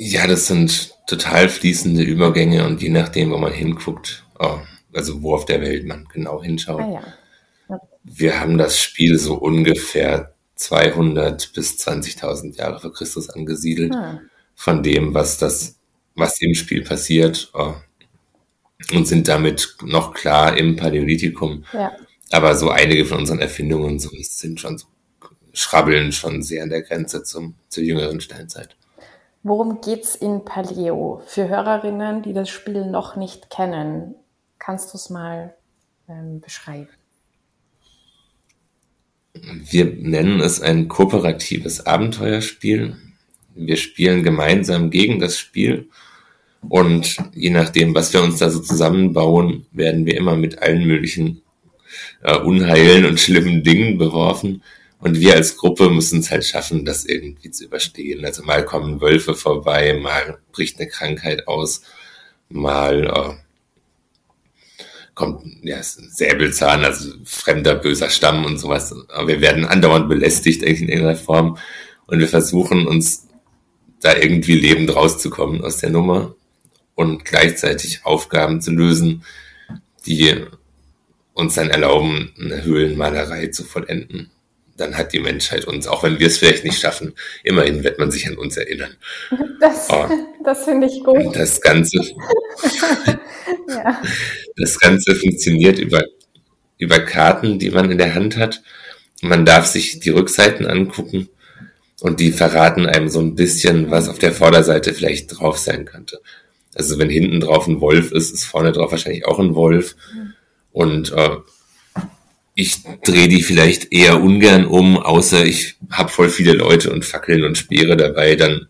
Ja, 0.01 0.29
das 0.29 0.47
sind 0.47 0.95
total 1.09 1.49
fließende 1.49 2.05
Übergänge 2.05 2.65
und 2.65 2.81
je 2.81 2.89
nachdem, 2.89 3.33
wo 3.33 3.37
man 3.37 3.53
hinguckt, 3.53 4.25
oh, 4.39 4.59
also 4.95 5.25
wo 5.25 5.35
auf 5.35 5.45
der 5.45 5.61
Welt 5.61 5.89
man 5.89 6.07
genau 6.13 6.41
hinschaut. 6.41 6.83
Ah. 6.83 7.03
Ja. 7.69 7.81
Wir 8.05 8.39
haben 8.39 8.59
das 8.59 8.79
Spiel 8.79 9.19
so 9.19 9.35
ungefähr 9.35 10.35
200 10.59 11.53
bis 11.53 11.77
20.000 11.77 12.57
Jahre 12.57 12.81
vor 12.81 12.93
Christus 12.93 13.31
angesiedelt, 13.31 13.95
hm. 13.95 14.21
von 14.55 14.83
dem, 14.83 15.15
was 15.15 15.39
das, 15.39 15.77
was 16.15 16.41
im 16.41 16.55
Spiel 16.55 16.83
passiert, 16.83 17.51
oh, 17.55 17.75
und 18.93 19.07
sind 19.07 19.29
damit 19.29 19.77
noch 19.83 20.15
klar 20.15 20.57
im 20.57 20.77
Paläolithikum. 20.77 21.65
Ja. 21.73 21.93
Aber 22.31 22.55
so 22.57 22.71
einige 22.71 23.05
von 23.05 23.19
unseren 23.19 23.39
Erfindungen 23.39 23.99
so 23.99 24.11
sind 24.21 24.61
schon 24.61 24.79
so, 24.79 24.87
schrabbeln 25.53 26.13
schon 26.13 26.43
sehr 26.43 26.63
an 26.63 26.71
der 26.71 26.83
Grenze 26.83 27.23
zum, 27.23 27.55
zur 27.69 27.85
jüngeren 27.85 28.21
Steinzeit. 28.21 28.77
Worum 29.45 29.81
geht's 29.81 30.17
in 30.17 30.45
Paleo? 30.45 31.23
Für 31.27 31.49
Hörerinnen, 31.49 32.23
die 32.23 32.33
das 32.33 32.49
Spiel 32.49 32.85
noch 32.85 33.17
nicht 33.17 33.51
kennen, 33.51 34.15
kannst 34.59 34.93
du 34.93 34.99
es 34.99 35.09
mal 35.09 35.55
ähm, 36.09 36.41
beschreiben? 36.41 36.89
Wir 39.71 39.85
nennen 39.85 40.41
es 40.41 40.61
ein 40.61 40.89
kooperatives 40.89 41.87
Abenteuerspiel. 41.87 42.97
Wir 43.55 43.77
spielen 43.77 44.23
gemeinsam 44.23 44.91
gegen 44.91 45.19
das 45.19 45.39
Spiel 45.39 45.89
und 46.63 47.17
je 47.35 47.51
nachdem, 47.51 47.95
was 47.95 48.13
wir 48.13 48.23
uns 48.23 48.39
da 48.39 48.51
so 48.51 48.61
zusammenbauen, 48.61 49.67
werden 49.73 50.07
wir 50.07 50.17
immer 50.17 50.37
mit 50.37 50.61
allen 50.61 50.87
möglichen 50.87 51.43
äh, 52.23 52.37
Unheilen 52.37 53.05
und 53.05 53.21
schlimmen 53.21 53.63
Dingen 53.63 53.99
beworfen. 53.99 54.63
Und 55.01 55.21
wir 55.21 55.35
als 55.35 55.57
Gruppe 55.57 55.91
müssen 55.91 56.21
es 56.21 56.31
halt 56.31 56.45
schaffen, 56.45 56.85
das 56.85 57.05
irgendwie 57.05 57.51
zu 57.53 57.65
überstehen. 57.65 58.25
Also 58.25 58.43
mal 58.43 58.65
kommen 58.65 59.01
Wölfe 59.01 59.35
vorbei, 59.35 59.99
mal 60.03 60.39
bricht 60.51 60.81
eine 60.81 60.89
Krankheit 60.89 61.47
aus, 61.47 61.83
mal 62.49 63.05
äh, 63.05 63.48
kommt 65.19 65.43
ja, 65.63 65.83
Säbelzahn, 65.83 66.85
also 66.85 67.13
fremder, 67.25 67.75
böser 67.75 68.09
Stamm 68.09 68.45
und 68.45 68.59
sowas. 68.59 68.95
Aber 69.09 69.27
wir 69.27 69.41
werden 69.41 69.65
andauernd 69.65 70.09
belästigt 70.09 70.63
eigentlich 70.63 70.83
in 70.83 70.89
irgendeiner 70.89 71.19
Form. 71.19 71.59
Und 72.07 72.21
wir 72.21 72.29
versuchen 72.29 72.87
uns 72.87 73.27
da 74.01 74.17
irgendwie 74.17 74.55
lebend 74.55 74.95
rauszukommen 74.95 75.65
aus 75.65 75.79
der 75.79 75.91
Nummer 75.91 76.37
und 76.95 77.25
gleichzeitig 77.25 78.05
Aufgaben 78.05 78.61
zu 78.61 78.71
lösen, 78.71 79.25
die 80.07 80.37
uns 81.35 81.55
dann 81.55 81.71
erlauben, 81.71 82.33
eine 82.39 82.63
Höhlenmalerei 82.63 83.49
zu 83.49 83.65
vollenden. 83.65 84.31
Dann 84.77 84.97
hat 84.97 85.13
die 85.13 85.19
Menschheit 85.19 85.65
uns, 85.65 85.89
auch 85.89 86.05
wenn 86.05 86.21
wir 86.21 86.29
es 86.29 86.39
vielleicht 86.39 86.65
nicht 86.65 86.79
schaffen, 86.79 87.15
immerhin 87.43 87.83
wird 87.83 87.99
man 87.99 88.13
sich 88.13 88.29
an 88.29 88.39
uns 88.39 88.57
erinnern. 88.57 88.97
Das, 89.59 89.89
oh. 89.91 90.07
das 90.45 90.65
finde 90.65 90.87
ich 90.87 91.03
gut. 91.03 91.19
Und 91.19 91.35
das 91.35 91.61
Ganze, 91.61 91.99
ja. 93.69 94.01
Das 94.59 94.79
Ganze 94.79 95.15
funktioniert 95.15 95.79
über, 95.79 96.03
über 96.79 96.99
Karten, 96.99 97.59
die 97.59 97.71
man 97.71 97.91
in 97.91 97.99
der 97.99 98.15
Hand 98.15 98.37
hat. 98.37 98.63
Man 99.23 99.45
darf 99.45 99.67
sich 99.67 100.01
die 100.01 100.11
Rückseiten 100.11 100.67
angucken 100.67 101.29
und 102.01 102.21
die 102.21 102.33
verraten 102.33 102.87
einem 102.87 103.09
so 103.09 103.21
ein 103.21 103.35
bisschen, 103.35 103.91
was 103.91 104.09
auf 104.09 104.19
der 104.19 104.33
Vorderseite 104.33 104.95
vielleicht 104.95 105.39
drauf 105.39 105.59
sein 105.59 105.85
könnte. 105.85 106.21
Also 106.75 106.99
wenn 106.99 107.11
hinten 107.11 107.41
drauf 107.41 107.67
ein 107.67 107.81
Wolf 107.81 108.13
ist, 108.13 108.31
ist 108.33 108.45
vorne 108.45 108.73
drauf 108.73 108.93
wahrscheinlich 108.93 109.27
auch 109.27 109.39
ein 109.39 109.55
Wolf. 109.55 109.97
Und 110.71 111.13
äh, 111.13 111.37
ich 112.55 112.83
drehe 113.05 113.29
die 113.29 113.43
vielleicht 113.43 113.93
eher 113.93 114.21
ungern 114.21 114.67
um, 114.67 114.97
außer 114.97 115.45
ich 115.45 115.77
habe 115.91 116.11
voll 116.11 116.29
viele 116.29 116.53
Leute 116.53 116.93
und 116.93 117.05
Fackeln 117.05 117.45
und 117.45 117.59
Speere 117.59 117.97
dabei, 117.97 118.37
dann 118.37 118.69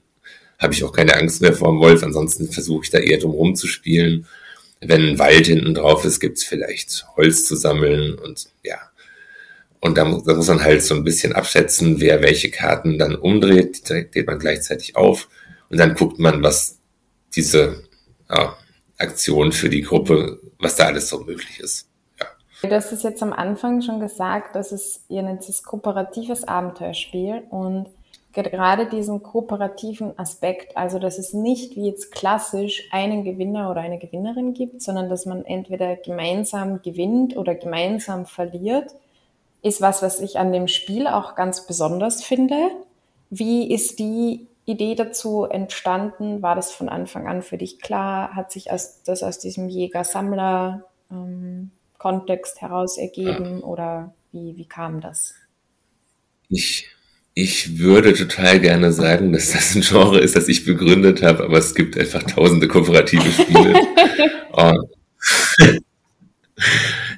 habe 0.59 0.75
ich 0.75 0.85
auch 0.85 0.92
keine 0.92 1.14
Angst 1.16 1.40
mehr 1.40 1.52
vor 1.52 1.68
dem 1.68 1.80
Wolf. 1.80 2.02
Ansonsten 2.02 2.50
versuche 2.50 2.85
ich 2.85 2.90
da 2.90 2.99
eher 2.99 3.18
drum 3.18 3.30
rumzuspielen 3.33 4.26
wenn 4.80 5.02
ein 5.02 5.18
Wald 5.18 5.47
hinten 5.47 5.75
drauf 5.75 6.04
ist, 6.04 6.20
gibt's 6.20 6.44
vielleicht 6.44 7.06
Holz 7.16 7.44
zu 7.44 7.56
sammeln 7.56 8.14
und 8.18 8.49
ja. 8.62 8.78
Und 9.80 9.97
da, 9.97 10.04
da 10.04 10.35
muss 10.35 10.49
man 10.49 10.62
halt 10.62 10.82
so 10.82 10.94
ein 10.94 11.04
bisschen 11.04 11.32
abschätzen, 11.32 12.00
wer 12.00 12.20
welche 12.20 12.50
Karten 12.50 12.99
dann 12.99 13.14
umdreht, 13.14 13.88
die 13.88 14.11
dreht 14.11 14.26
man 14.26 14.38
gleichzeitig 14.38 14.97
auf 14.97 15.28
und 15.68 15.78
dann 15.78 15.94
guckt 15.94 16.18
man, 16.18 16.42
was 16.42 16.78
diese 17.35 17.85
ja, 18.28 18.56
Aktion 18.97 19.52
für 19.52 19.68
die 19.68 19.82
Gruppe, 19.82 20.40
was 20.58 20.76
da 20.76 20.87
alles 20.87 21.08
so 21.08 21.20
möglich 21.20 21.61
ist. 21.61 21.88
Du 22.62 22.70
hast 22.70 22.90
es 22.90 23.04
jetzt 23.04 23.23
am 23.23 23.32
Anfang 23.32 23.82
schon 23.82 24.00
gesagt, 24.00 24.56
dass 24.56 24.73
es, 24.73 25.04
ihr 25.08 25.23
nennt 25.23 25.49
es 25.49 25.62
kooperatives 25.62 26.42
Abenteuerspiel 26.42 27.44
und 27.50 27.87
gerade 28.42 28.87
diesen 28.87 29.23
kooperativen 29.23 30.18
Aspekt, 30.18 30.76
also 30.76 30.99
dass 30.99 31.18
es 31.18 31.33
nicht 31.33 31.76
wie 31.76 31.87
jetzt 31.87 32.12
klassisch 32.12 32.88
einen 32.90 33.25
Gewinner 33.25 33.71
oder 33.71 33.80
eine 33.80 33.99
Gewinnerin 33.99 34.54
gibt, 34.54 34.83
sondern 34.83 35.09
dass 35.09 35.26
man 35.26 35.45
entweder 35.45 35.97
gemeinsam 35.97 36.83
gewinnt 36.83 37.37
oder 37.37 37.54
gemeinsam 37.54 38.26
verliert, 38.26 38.95
ist 39.62 39.80
was, 39.80 40.02
was 40.02 40.21
ich 40.21 40.38
an 40.38 40.52
dem 40.52 40.68
Spiel 40.68 41.07
auch 41.07 41.35
ganz 41.35 41.66
besonders 41.66 42.23
finde. 42.23 42.71
Wie 43.30 43.73
ist 43.73 43.99
die 43.99 44.47
Idee 44.64 44.95
dazu 44.95 45.45
entstanden? 45.45 46.42
War 46.42 46.54
das 46.54 46.73
von 46.73 46.88
Anfang 46.88 47.26
an 47.26 47.42
für 47.42 47.59
dich 47.59 47.80
klar? 47.80 48.35
Hat 48.35 48.52
sich 48.52 48.64
das 48.64 49.23
aus 49.23 49.38
diesem 49.38 49.68
Jäger-Sammler-Kontext 49.68 52.57
ähm, 52.57 52.68
heraus 52.68 52.99
ergeben 52.99 53.62
oder 53.62 54.14
wie, 54.33 54.57
wie 54.57 54.66
kam 54.66 55.00
das? 55.00 55.35
Ich 56.49 56.88
ich 57.40 57.78
würde 57.78 58.14
total 58.14 58.59
gerne 58.59 58.92
sagen, 58.92 59.33
dass 59.33 59.52
das 59.52 59.76
ein 59.76 59.83
Genre 59.83 60.18
ist, 60.18 60.35
das 60.35 60.49
ich 60.49 60.64
begründet 60.64 61.23
habe, 61.23 61.45
aber 61.45 61.59
es 61.59 61.73
gibt 61.73 61.97
einfach 61.97 62.25
tausende 62.25 62.66
kooperative 62.66 63.30
Spiele. 63.30 63.80
oh. 64.52 64.73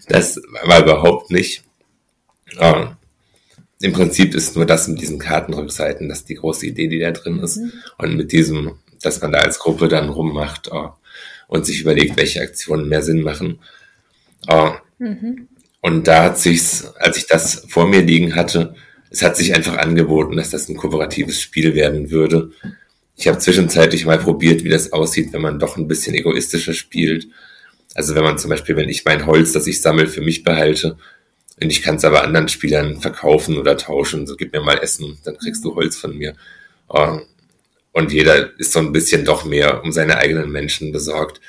das 0.09 0.39
war 0.65 0.83
überhaupt 0.83 1.31
nicht. 1.31 1.65
Oh. 2.61 2.89
Im 3.81 3.95
Prinzip 3.95 4.35
ist 4.35 4.57
nur 4.57 4.67
das 4.67 4.89
mit 4.89 5.01
diesen 5.01 5.19
Kartenrückseiten, 5.19 6.11
das 6.11 6.27
die 6.27 6.35
große 6.35 6.67
Idee, 6.67 6.89
die 6.89 6.99
da 6.99 7.13
drin 7.13 7.39
ist. 7.39 7.57
Mhm. 7.57 7.73
Und 7.97 8.17
mit 8.19 8.33
diesem, 8.33 8.73
dass 9.01 9.23
man 9.23 9.33
da 9.33 9.39
als 9.39 9.59
Gruppe 9.59 9.89
dann 9.89 10.11
rummacht 10.11 10.71
oh, 10.71 10.91
und 11.49 11.65
sich 11.65 11.81
überlegt, 11.81 12.19
welche 12.19 12.43
Aktionen 12.43 12.91
mehr 12.91 13.03
Sinn 13.03 13.23
machen. 13.23 13.59
Mhm. 14.99 15.49
Und 15.81 16.07
da 16.07 16.25
hat 16.25 16.39
sich's, 16.39 16.93
als 16.99 17.17
ich 17.17 17.27
das 17.27 17.65
vor 17.69 17.89
mir 17.89 18.03
liegen 18.03 18.35
hatte, 18.35 18.75
es 19.11 19.23
hat 19.23 19.37
sich 19.37 19.55
einfach 19.55 19.77
angeboten, 19.77 20.37
dass 20.37 20.51
das 20.51 20.69
ein 20.69 20.77
kooperatives 20.77 21.41
Spiel 21.41 21.75
werden 21.75 22.11
würde. 22.11 22.53
Ich 23.17 23.29
habe 23.29 23.39
zwischenzeitlich 23.39 24.07
mal 24.07 24.19
probiert, 24.19 24.65
wie 24.65 24.69
das 24.69 24.93
aussieht, 24.93 25.33
wenn 25.33 25.43
man 25.43 25.59
doch 25.59 25.77
ein 25.77 25.89
bisschen 25.89 26.15
egoistischer 26.15 26.73
spielt. 26.73 27.27
Also 27.95 28.15
wenn 28.15 28.23
man 28.23 28.39
zum 28.39 28.51
Beispiel, 28.51 28.77
wenn 28.77 28.89
ich 28.89 29.05
mein 29.05 29.27
Holz, 29.27 29.53
das 29.53 29.67
ich 29.67 29.83
sammle, 29.83 30.07
für 30.07 30.21
mich 30.21 30.45
behalte 30.45 30.97
und 31.61 31.71
ich 31.71 31.83
kann 31.83 31.97
es 31.97 32.05
aber 32.05 32.23
anderen 32.23 32.49
Spielern 32.49 33.01
verkaufen 33.01 33.59
oder 33.59 33.77
tauschen, 33.77 34.27
so 34.27 34.37
gib 34.37 34.53
mir 34.53 34.61
mal 34.61 34.79
Essen, 34.79 35.19
dann 35.25 35.37
kriegst 35.37 35.65
du 35.65 35.75
Holz 35.75 35.97
von 35.97 36.17
mir. 36.17 36.35
Ähm, 36.95 37.23
und 37.93 38.13
jeder 38.13 38.59
ist 38.59 38.73
so 38.73 38.79
ein 38.79 38.93
bisschen 38.93 39.25
doch 39.25 39.45
mehr 39.45 39.83
um 39.83 39.91
seine 39.91 40.17
eigenen 40.17 40.51
Menschen 40.51 40.93
besorgt. 40.93 41.41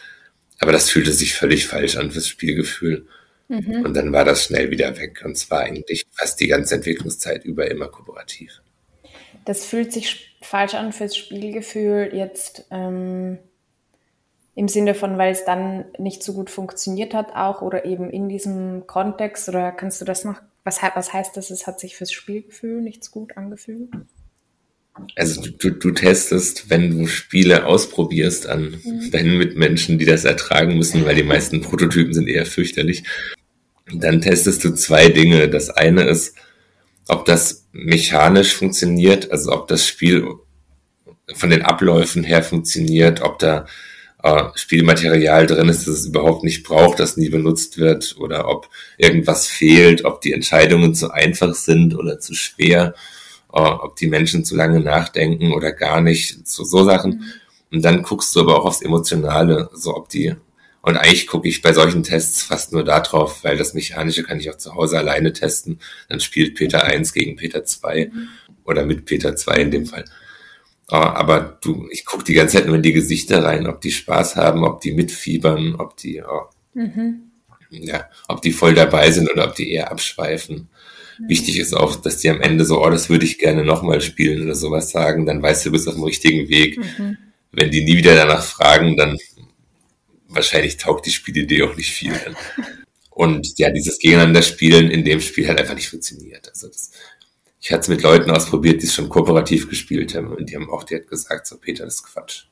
Aber 0.60 0.72
das 0.72 0.90
fühlte 0.90 1.12
sich 1.14 1.36
völlig 1.36 1.68
falsch 1.68 1.96
an 1.96 2.12
fürs 2.12 2.28
Spielgefühl. 2.28 3.06
Mhm. 3.52 3.86
Und 3.86 3.94
dann 3.96 4.14
war 4.14 4.24
das 4.24 4.46
schnell 4.46 4.72
wieder 4.72 4.98
weg. 4.98 5.24
Und 5.26 5.38
zwar 5.38 5.62
eigentlich 5.62 6.06
fast 6.12 6.40
die 6.40 6.48
ganze 6.48 6.76
Entwicklungszeit 6.76 7.44
über 7.44 7.70
immer 7.70 7.90
kooperativ. 7.90 8.62
Das 9.44 9.66
fühlt 9.66 9.92
sich 9.92 10.38
falsch 10.42 10.74
an 10.74 10.94
fürs 10.94 11.18
Spielgefühl 11.18 12.12
jetzt 12.14 12.66
ähm, 12.72 13.40
im 14.56 14.68
Sinne 14.70 14.96
von, 14.96 15.18
weil 15.18 15.34
es 15.34 15.44
dann 15.44 15.86
nicht 15.98 16.24
so 16.24 16.34
gut 16.34 16.50
funktioniert 16.50 17.14
hat 17.14 17.36
auch 17.36 17.62
oder 17.62 17.84
eben 17.84 18.10
in 18.10 18.30
diesem 18.30 18.88
Kontext 18.88 19.50
oder 19.50 19.72
kannst 19.72 20.00
du 20.00 20.06
das 20.06 20.24
noch, 20.24 20.42
was, 20.64 20.82
was 20.96 21.12
heißt 21.12 21.36
das, 21.36 21.50
es 21.50 21.68
hat 21.68 21.80
sich 21.80 21.98
fürs 21.98 22.14
Spielgefühl 22.14 22.82
nicht 22.82 23.04
so 23.04 23.12
gut 23.12 23.36
angefühlt? 23.36 23.90
Also 25.16 25.42
du, 25.42 25.72
du 25.72 25.92
testest, 25.92 26.70
wenn 26.70 26.92
du 26.92 27.08
Spiele 27.08 27.66
ausprobierst 27.66 28.48
an 28.48 28.80
mhm. 28.84 29.12
deinen 29.12 29.38
Mitmenschen, 29.38 29.98
die 29.98 30.06
das 30.06 30.26
ertragen 30.26 30.78
müssen, 30.78 31.06
weil 31.06 31.16
die 31.16 31.24
meisten 31.24 31.62
Prototypen 31.62 32.14
sind 32.14 32.28
eher 32.28 32.46
fürchterlich, 32.46 33.04
dann 33.94 34.22
testest 34.22 34.64
du 34.64 34.74
zwei 34.74 35.10
Dinge. 35.10 35.50
Das 35.50 35.70
eine 35.70 36.04
ist, 36.04 36.36
ob 37.08 37.26
das 37.26 37.68
mechanisch 37.72 38.56
funktioniert, 38.56 39.32
also 39.32 39.52
ob 39.52 39.68
das 39.68 39.86
Spiel 39.86 40.26
von 41.34 41.50
den 41.50 41.62
Abläufen 41.62 42.24
her 42.24 42.44
funktioniert, 42.44 43.22
ob 43.22 43.40
da 43.40 43.66
äh, 44.24 44.44
Spielmaterial 44.56 45.48
drin 45.48 45.70
ist, 45.70 45.88
das 45.88 46.00
es 46.00 46.06
überhaupt 46.08 46.44
nicht 46.44 46.64
braucht, 46.64 47.00
das 47.00 47.18
nie 47.18 47.30
benutzt 47.30 47.78
wird, 47.78 48.16
oder 48.20 48.48
ob 48.48 48.70
irgendwas 48.98 49.48
fehlt, 49.48 50.06
ob 50.06 50.22
die 50.22 50.34
Entscheidungen 50.34 50.94
zu 50.94 51.12
einfach 51.12 51.56
sind 51.56 51.96
oder 51.96 52.20
zu 52.20 52.34
schwer, 52.34 52.94
äh, 53.54 53.60
ob 53.60 53.96
die 53.96 54.08
Menschen 54.08 54.46
zu 54.46 54.56
lange 54.56 54.80
nachdenken 54.80 55.54
oder 55.54 55.72
gar 55.72 56.02
nicht, 56.02 56.48
so, 56.48 56.64
so 56.64 56.84
Sachen. 56.84 57.34
Und 57.72 57.84
dann 57.84 58.04
guckst 58.04 58.36
du 58.36 58.42
aber 58.42 58.60
auch 58.60 58.66
aufs 58.66 58.82
Emotionale, 58.82 59.70
so 59.74 59.96
ob 59.96 60.10
die 60.10 60.36
und 60.82 60.98
eigentlich 60.98 61.28
gucke 61.28 61.48
ich 61.48 61.62
bei 61.62 61.74
solchen 61.74 62.04
Tests 62.04 62.42
fast 62.44 62.74
nur 62.74 62.84
darauf, 62.84 63.44
weil 63.44 63.58
das 63.58 63.74
Mechanische 63.74 64.24
kann 64.24 64.40
ich 64.40 64.50
auch 64.50 64.58
zu 64.58 64.74
Hause 64.74 64.98
alleine 64.98 65.32
testen. 65.32 65.80
Dann 66.10 66.20
spielt 66.20 66.56
Peter 66.56 66.84
1 66.84 67.14
gegen 67.14 67.36
Peter 67.36 67.64
2 67.64 68.10
mhm. 68.12 68.28
oder 68.64 68.86
mit 68.86 69.06
Peter 69.06 69.36
2 69.36 69.56
in 69.58 69.72
dem 69.72 69.86
Fall. 69.86 70.06
Ah, 70.88 71.14
aber 71.14 71.58
du, 71.62 71.88
ich 71.92 72.04
gucke 72.04 72.24
die 72.24 72.34
ganze 72.34 72.58
Zeit 72.58 72.66
nur 72.66 72.76
in 72.76 72.82
die 72.82 72.94
Gesichter 72.94 73.44
rein, 73.44 73.68
ob 73.68 73.80
die 73.80 73.92
Spaß 73.92 74.36
haben, 74.36 74.66
ob 74.66 74.82
die 74.82 74.92
mitfiebern, 74.92 75.76
ob 75.76 75.96
die, 75.98 76.22
oh, 76.22 76.50
mhm. 76.74 77.32
ja, 77.70 78.10
ob 78.28 78.42
die 78.42 78.52
voll 78.52 78.74
dabei 78.74 79.10
sind 79.12 79.32
oder 79.32 79.46
ob 79.46 79.56
die 79.56 79.72
eher 79.72 79.92
abschweifen. 79.92 80.68
Mhm. 81.20 81.30
Wichtig 81.30 81.60
ist 81.60 81.74
auch, 81.74 81.96
dass 81.96 82.18
die 82.18 82.30
am 82.30 82.42
Ende 82.42 82.66
so, 82.66 82.84
oh, 82.84 82.90
das 82.90 83.10
würde 83.10 83.26
ich 83.26 83.38
gerne 83.38 83.64
nochmal 83.64 84.02
spielen 84.02 84.44
oder 84.44 84.56
sowas 84.56 84.90
sagen, 84.90 85.26
dann 85.26 85.42
weißt 85.42 85.64
du, 85.64 85.70
du 85.70 85.74
bist 85.74 85.88
auf 85.88 85.94
dem 85.94 86.04
richtigen 86.04 86.50
Weg. 86.50 86.78
Mhm. 86.78 87.18
Wenn 87.54 87.72
die 87.72 87.84
nie 87.84 87.98
wieder 87.98 88.16
danach 88.16 88.44
fragen, 88.44 88.98
dann 88.98 89.18
wahrscheinlich 90.34 90.78
taugt 90.78 91.06
die 91.06 91.12
Spielidee 91.12 91.64
auch 91.64 91.76
nicht 91.76 91.92
viel. 91.92 92.14
Und 93.10 93.58
ja, 93.60 93.70
dieses 93.70 94.00
Gegeneinander 94.00 94.42
spielen 94.42 94.90
in 94.90 95.04
dem 95.04 95.22
Spiel 95.22 95.48
hat 95.48 95.60
einfach 95.60 95.76
nicht 95.76 95.90
funktioniert. 95.90 96.50
Also 96.50 96.68
das, 96.68 96.92
ich 97.60 97.72
hatte 97.72 97.82
es 97.82 97.88
mit 97.88 98.02
Leuten 98.02 98.32
ausprobiert, 98.32 98.82
die 98.82 98.88
es 98.88 98.94
schon 98.94 99.10
kooperativ 99.10 99.70
gespielt 99.70 100.16
haben 100.16 100.34
und 100.34 100.50
die 100.50 100.56
haben 100.56 100.72
auch 100.72 100.84
direkt 100.84 101.10
gesagt, 101.10 101.46
so 101.46 101.58
Peter, 101.58 101.86
das 101.86 101.96
ist 101.96 102.04
Quatsch. 102.04 102.46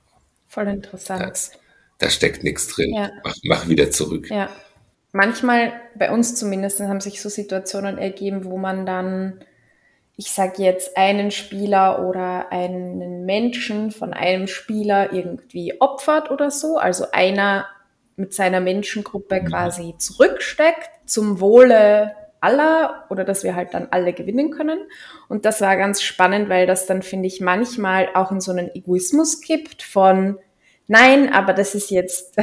Voll 0.47 0.67
interessant. 0.67 1.21
Das, 1.21 1.51
da 1.99 2.09
steckt 2.09 2.43
nichts 2.43 2.67
drin. 2.67 2.93
Ja. 2.93 3.11
Mach, 3.23 3.35
mach 3.43 3.67
wieder 3.67 3.91
zurück. 3.91 4.29
Ja. 4.29 4.49
Manchmal, 5.11 5.73
bei 5.95 6.11
uns 6.11 6.35
zumindest, 6.35 6.79
haben 6.81 7.01
sich 7.01 7.21
so 7.21 7.29
Situationen 7.29 7.97
ergeben, 7.97 8.45
wo 8.45 8.57
man 8.57 8.85
dann 8.85 9.43
ich 10.19 10.31
sage 10.31 10.61
jetzt, 10.61 10.97
einen 10.97 11.31
Spieler 11.31 12.05
oder 12.05 12.51
einen 12.51 13.25
Menschen 13.25 13.89
von 13.89 14.13
einem 14.13 14.47
Spieler 14.47 15.13
irgendwie 15.13 15.79
opfert 15.79 16.29
oder 16.29 16.51
so, 16.51 16.77
also 16.77 17.05
einer 17.13 17.67
mit 18.17 18.33
seiner 18.33 18.59
Menschengruppe 18.59 19.39
mhm. 19.39 19.45
quasi 19.45 19.95
zurücksteckt 19.97 20.89
zum 21.05 21.39
Wohle 21.39 22.17
aller 22.41 23.05
oder 23.09 23.23
dass 23.23 23.45
wir 23.45 23.55
halt 23.55 23.73
dann 23.73 23.87
alle 23.91 24.11
gewinnen 24.11 24.51
können. 24.51 24.79
Und 25.29 25.45
das 25.45 25.61
war 25.61 25.77
ganz 25.77 26.01
spannend, 26.01 26.49
weil 26.49 26.67
das 26.67 26.85
dann, 26.85 27.01
finde 27.01 27.27
ich, 27.27 27.39
manchmal 27.39 28.09
auch 28.13 28.33
in 28.33 28.41
so 28.41 28.51
einen 28.51 28.75
Egoismus 28.75 29.39
kippt 29.39 29.83
von, 29.83 30.37
nein, 30.89 31.31
aber 31.31 31.53
das 31.53 31.75
ist 31.75 31.91
jetzt, 31.91 32.35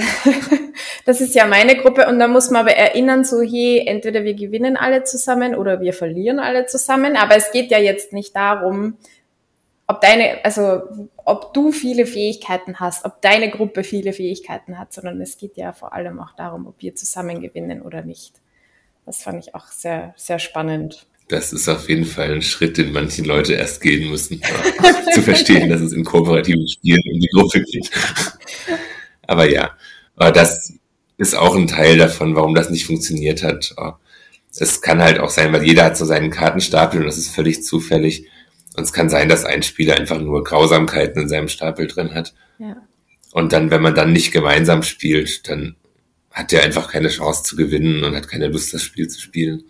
das 1.05 1.21
ist 1.21 1.35
ja 1.35 1.47
meine 1.47 1.77
Gruppe 1.77 2.07
und 2.07 2.19
da 2.19 2.29
muss 2.29 2.51
man 2.51 2.63
aber 2.63 2.75
erinnern, 2.75 3.25
so 3.25 3.43
hey, 3.43 3.85
entweder 3.87 4.25
wir 4.25 4.35
gewinnen 4.35 4.77
alle 4.77 5.05
zusammen 5.05 5.55
oder 5.55 5.81
wir 5.81 5.93
verlieren 5.93 6.39
alle 6.39 6.65
zusammen, 6.65 7.17
aber 7.17 7.37
es 7.37 7.51
geht 7.51 7.71
ja 7.71 7.79
jetzt 7.79 8.13
nicht 8.13 8.35
darum, 8.35 8.97
ob 9.89 10.01
deine, 10.01 10.45
also 10.45 10.83
ob 11.17 11.53
du 11.53 11.73
viele 11.73 12.07
Fähigkeiten 12.07 12.81
hast, 12.81 13.05
ob 13.05 13.21
deine 13.21 13.51
Gruppe 13.51 13.85
viele 13.85 14.13
Fähigkeiten 14.13 14.79
hat, 14.79 14.93
sondern 14.93 15.21
es 15.21 15.37
geht 15.37 15.57
ja 15.57 15.73
vor 15.73 15.93
allem 15.93 16.21
auch 16.21 16.33
darum, 16.37 16.67
ob 16.67 16.75
wir 16.79 16.95
zusammen 16.95 17.41
gewinnen 17.41 17.83
oder 17.83 18.03
nicht. 18.03 18.41
Das 19.05 19.23
fand 19.23 19.39
ich 19.39 19.55
auch 19.55 19.67
sehr, 19.67 20.15
sehr 20.17 20.39
spannend 20.39 21.07
das 21.29 21.53
ist 21.53 21.69
auf 21.69 21.89
jeden 21.89 22.05
Fall 22.05 22.33
ein 22.33 22.43
Schritt, 22.43 22.79
den 22.79 22.93
manche 22.93 23.23
Leute 23.23 23.55
erst 23.55 23.81
gehen 23.81 24.11
müssen, 24.11 24.41
zu 25.15 25.23
verstehen, 25.23 25.69
dass 25.69 25.81
es 25.81 25.93
in 25.93 26.05
kooperativen 26.05 26.69
Spielen 26.69 27.03
um 27.12 27.21
die 27.21 27.29
Gruppe 27.29 27.62
geht. 27.62 27.91
Aber 29.27 29.51
ja, 29.51 29.77
aber 30.15 30.31
das 30.31 30.73
ist 31.19 31.35
auch 31.35 31.57
ein 31.57 31.67
Teil 31.67 31.99
davon, 31.99 32.37
warum 32.37 32.55
das 32.55 32.71
nicht 32.71 32.87
funktioniert 32.87 33.43
hat. 33.43 33.75
Es 34.57 34.81
kann 34.81 35.03
halt 35.03 35.19
auch 35.19 35.31
sein, 35.31 35.53
weil 35.53 35.65
jeder 35.65 35.85
hat 35.85 35.97
so 35.97 36.05
seinen 36.05 36.31
Kartenstapel 36.31 37.01
und 37.01 37.07
das 37.07 37.19
ist 37.19 37.35
völlig 37.35 37.65
zufällig. 37.65 38.29
Und 38.77 38.85
es 38.85 38.93
kann 38.93 39.11
sein, 39.11 39.29
dass 39.29 39.45
ein 39.45 39.65
Spieler 39.65 39.97
einfach 39.97 40.21
nur 40.21 40.45
Grausamkeiten 40.45 41.23
in 41.23 41.29
seinem 41.29 41.49
Stapel 41.49 41.89
drin 41.89 42.15
hat. 42.15 42.35
Ja. 42.61 42.77
Und 43.33 43.53
dann, 43.53 43.71
wenn 43.71 43.83
man 43.83 43.97
dann 43.97 44.12
nicht 44.12 44.33
gemeinsam 44.33 44.85
spielt, 44.85 45.49
dann 45.49 45.75
hat 46.31 46.53
er 46.53 46.62
einfach 46.62 46.91
keine 46.91 47.09
Chance 47.09 47.43
zu 47.43 47.57
gewinnen 47.57 48.05
und 48.05 48.15
hat 48.15 48.29
keine 48.29 48.47
Lust, 48.49 48.73
das 48.73 48.83
Spiel 48.83 49.09
zu 49.09 49.21
spielen. 49.21 49.65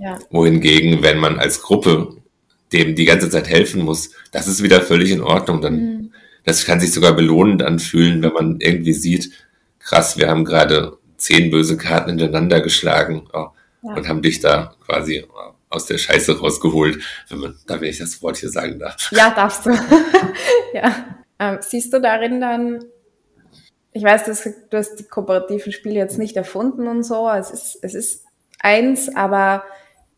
Ja. 0.00 0.18
Wohingegen, 0.30 1.02
wenn 1.02 1.18
man 1.18 1.38
als 1.38 1.62
Gruppe 1.62 2.16
dem 2.72 2.94
die 2.94 3.04
ganze 3.04 3.28
Zeit 3.30 3.48
helfen 3.48 3.82
muss, 3.82 4.10
das 4.32 4.48
ist 4.48 4.62
wieder 4.62 4.80
völlig 4.80 5.10
in 5.10 5.20
Ordnung. 5.22 5.60
Dann, 5.60 5.74
mhm. 5.74 6.12
das 6.44 6.64
kann 6.64 6.80
sich 6.80 6.92
sogar 6.92 7.12
belohnend 7.12 7.62
anfühlen, 7.62 8.22
wenn 8.22 8.32
man 8.32 8.60
irgendwie 8.60 8.92
sieht, 8.92 9.32
krass, 9.78 10.16
wir 10.16 10.28
haben 10.28 10.44
gerade 10.44 10.96
zehn 11.16 11.50
böse 11.50 11.76
Karten 11.76 12.10
hintereinander 12.10 12.60
geschlagen 12.60 13.28
oh, 13.32 13.48
ja. 13.82 13.94
und 13.94 14.08
haben 14.08 14.22
dich 14.22 14.40
da 14.40 14.74
quasi 14.86 15.24
aus 15.68 15.86
der 15.86 15.98
Scheiße 15.98 16.38
rausgeholt, 16.38 17.02
wenn 17.28 17.38
man, 17.38 17.58
da 17.66 17.80
wenn 17.80 17.88
ich 17.88 17.98
das 17.98 18.22
Wort 18.22 18.38
hier 18.38 18.50
sagen 18.50 18.78
darf. 18.78 19.10
Ja, 19.12 19.30
darfst 19.30 19.66
du. 19.66 19.70
ja. 20.74 21.18
Ähm, 21.38 21.58
siehst 21.60 21.92
du 21.92 22.00
darin 22.00 22.40
dann, 22.40 22.84
ich 23.92 24.02
weiß, 24.02 24.24
du 24.70 24.76
hast 24.76 24.96
die 24.96 25.04
kooperativen 25.04 25.72
Spiele 25.72 25.96
jetzt 25.96 26.18
nicht 26.18 26.36
erfunden 26.36 26.86
und 26.86 27.02
so, 27.02 27.28
es 27.30 27.50
ist, 27.50 27.78
es 27.82 27.94
ist 27.94 28.24
eins, 28.58 29.14
aber 29.14 29.64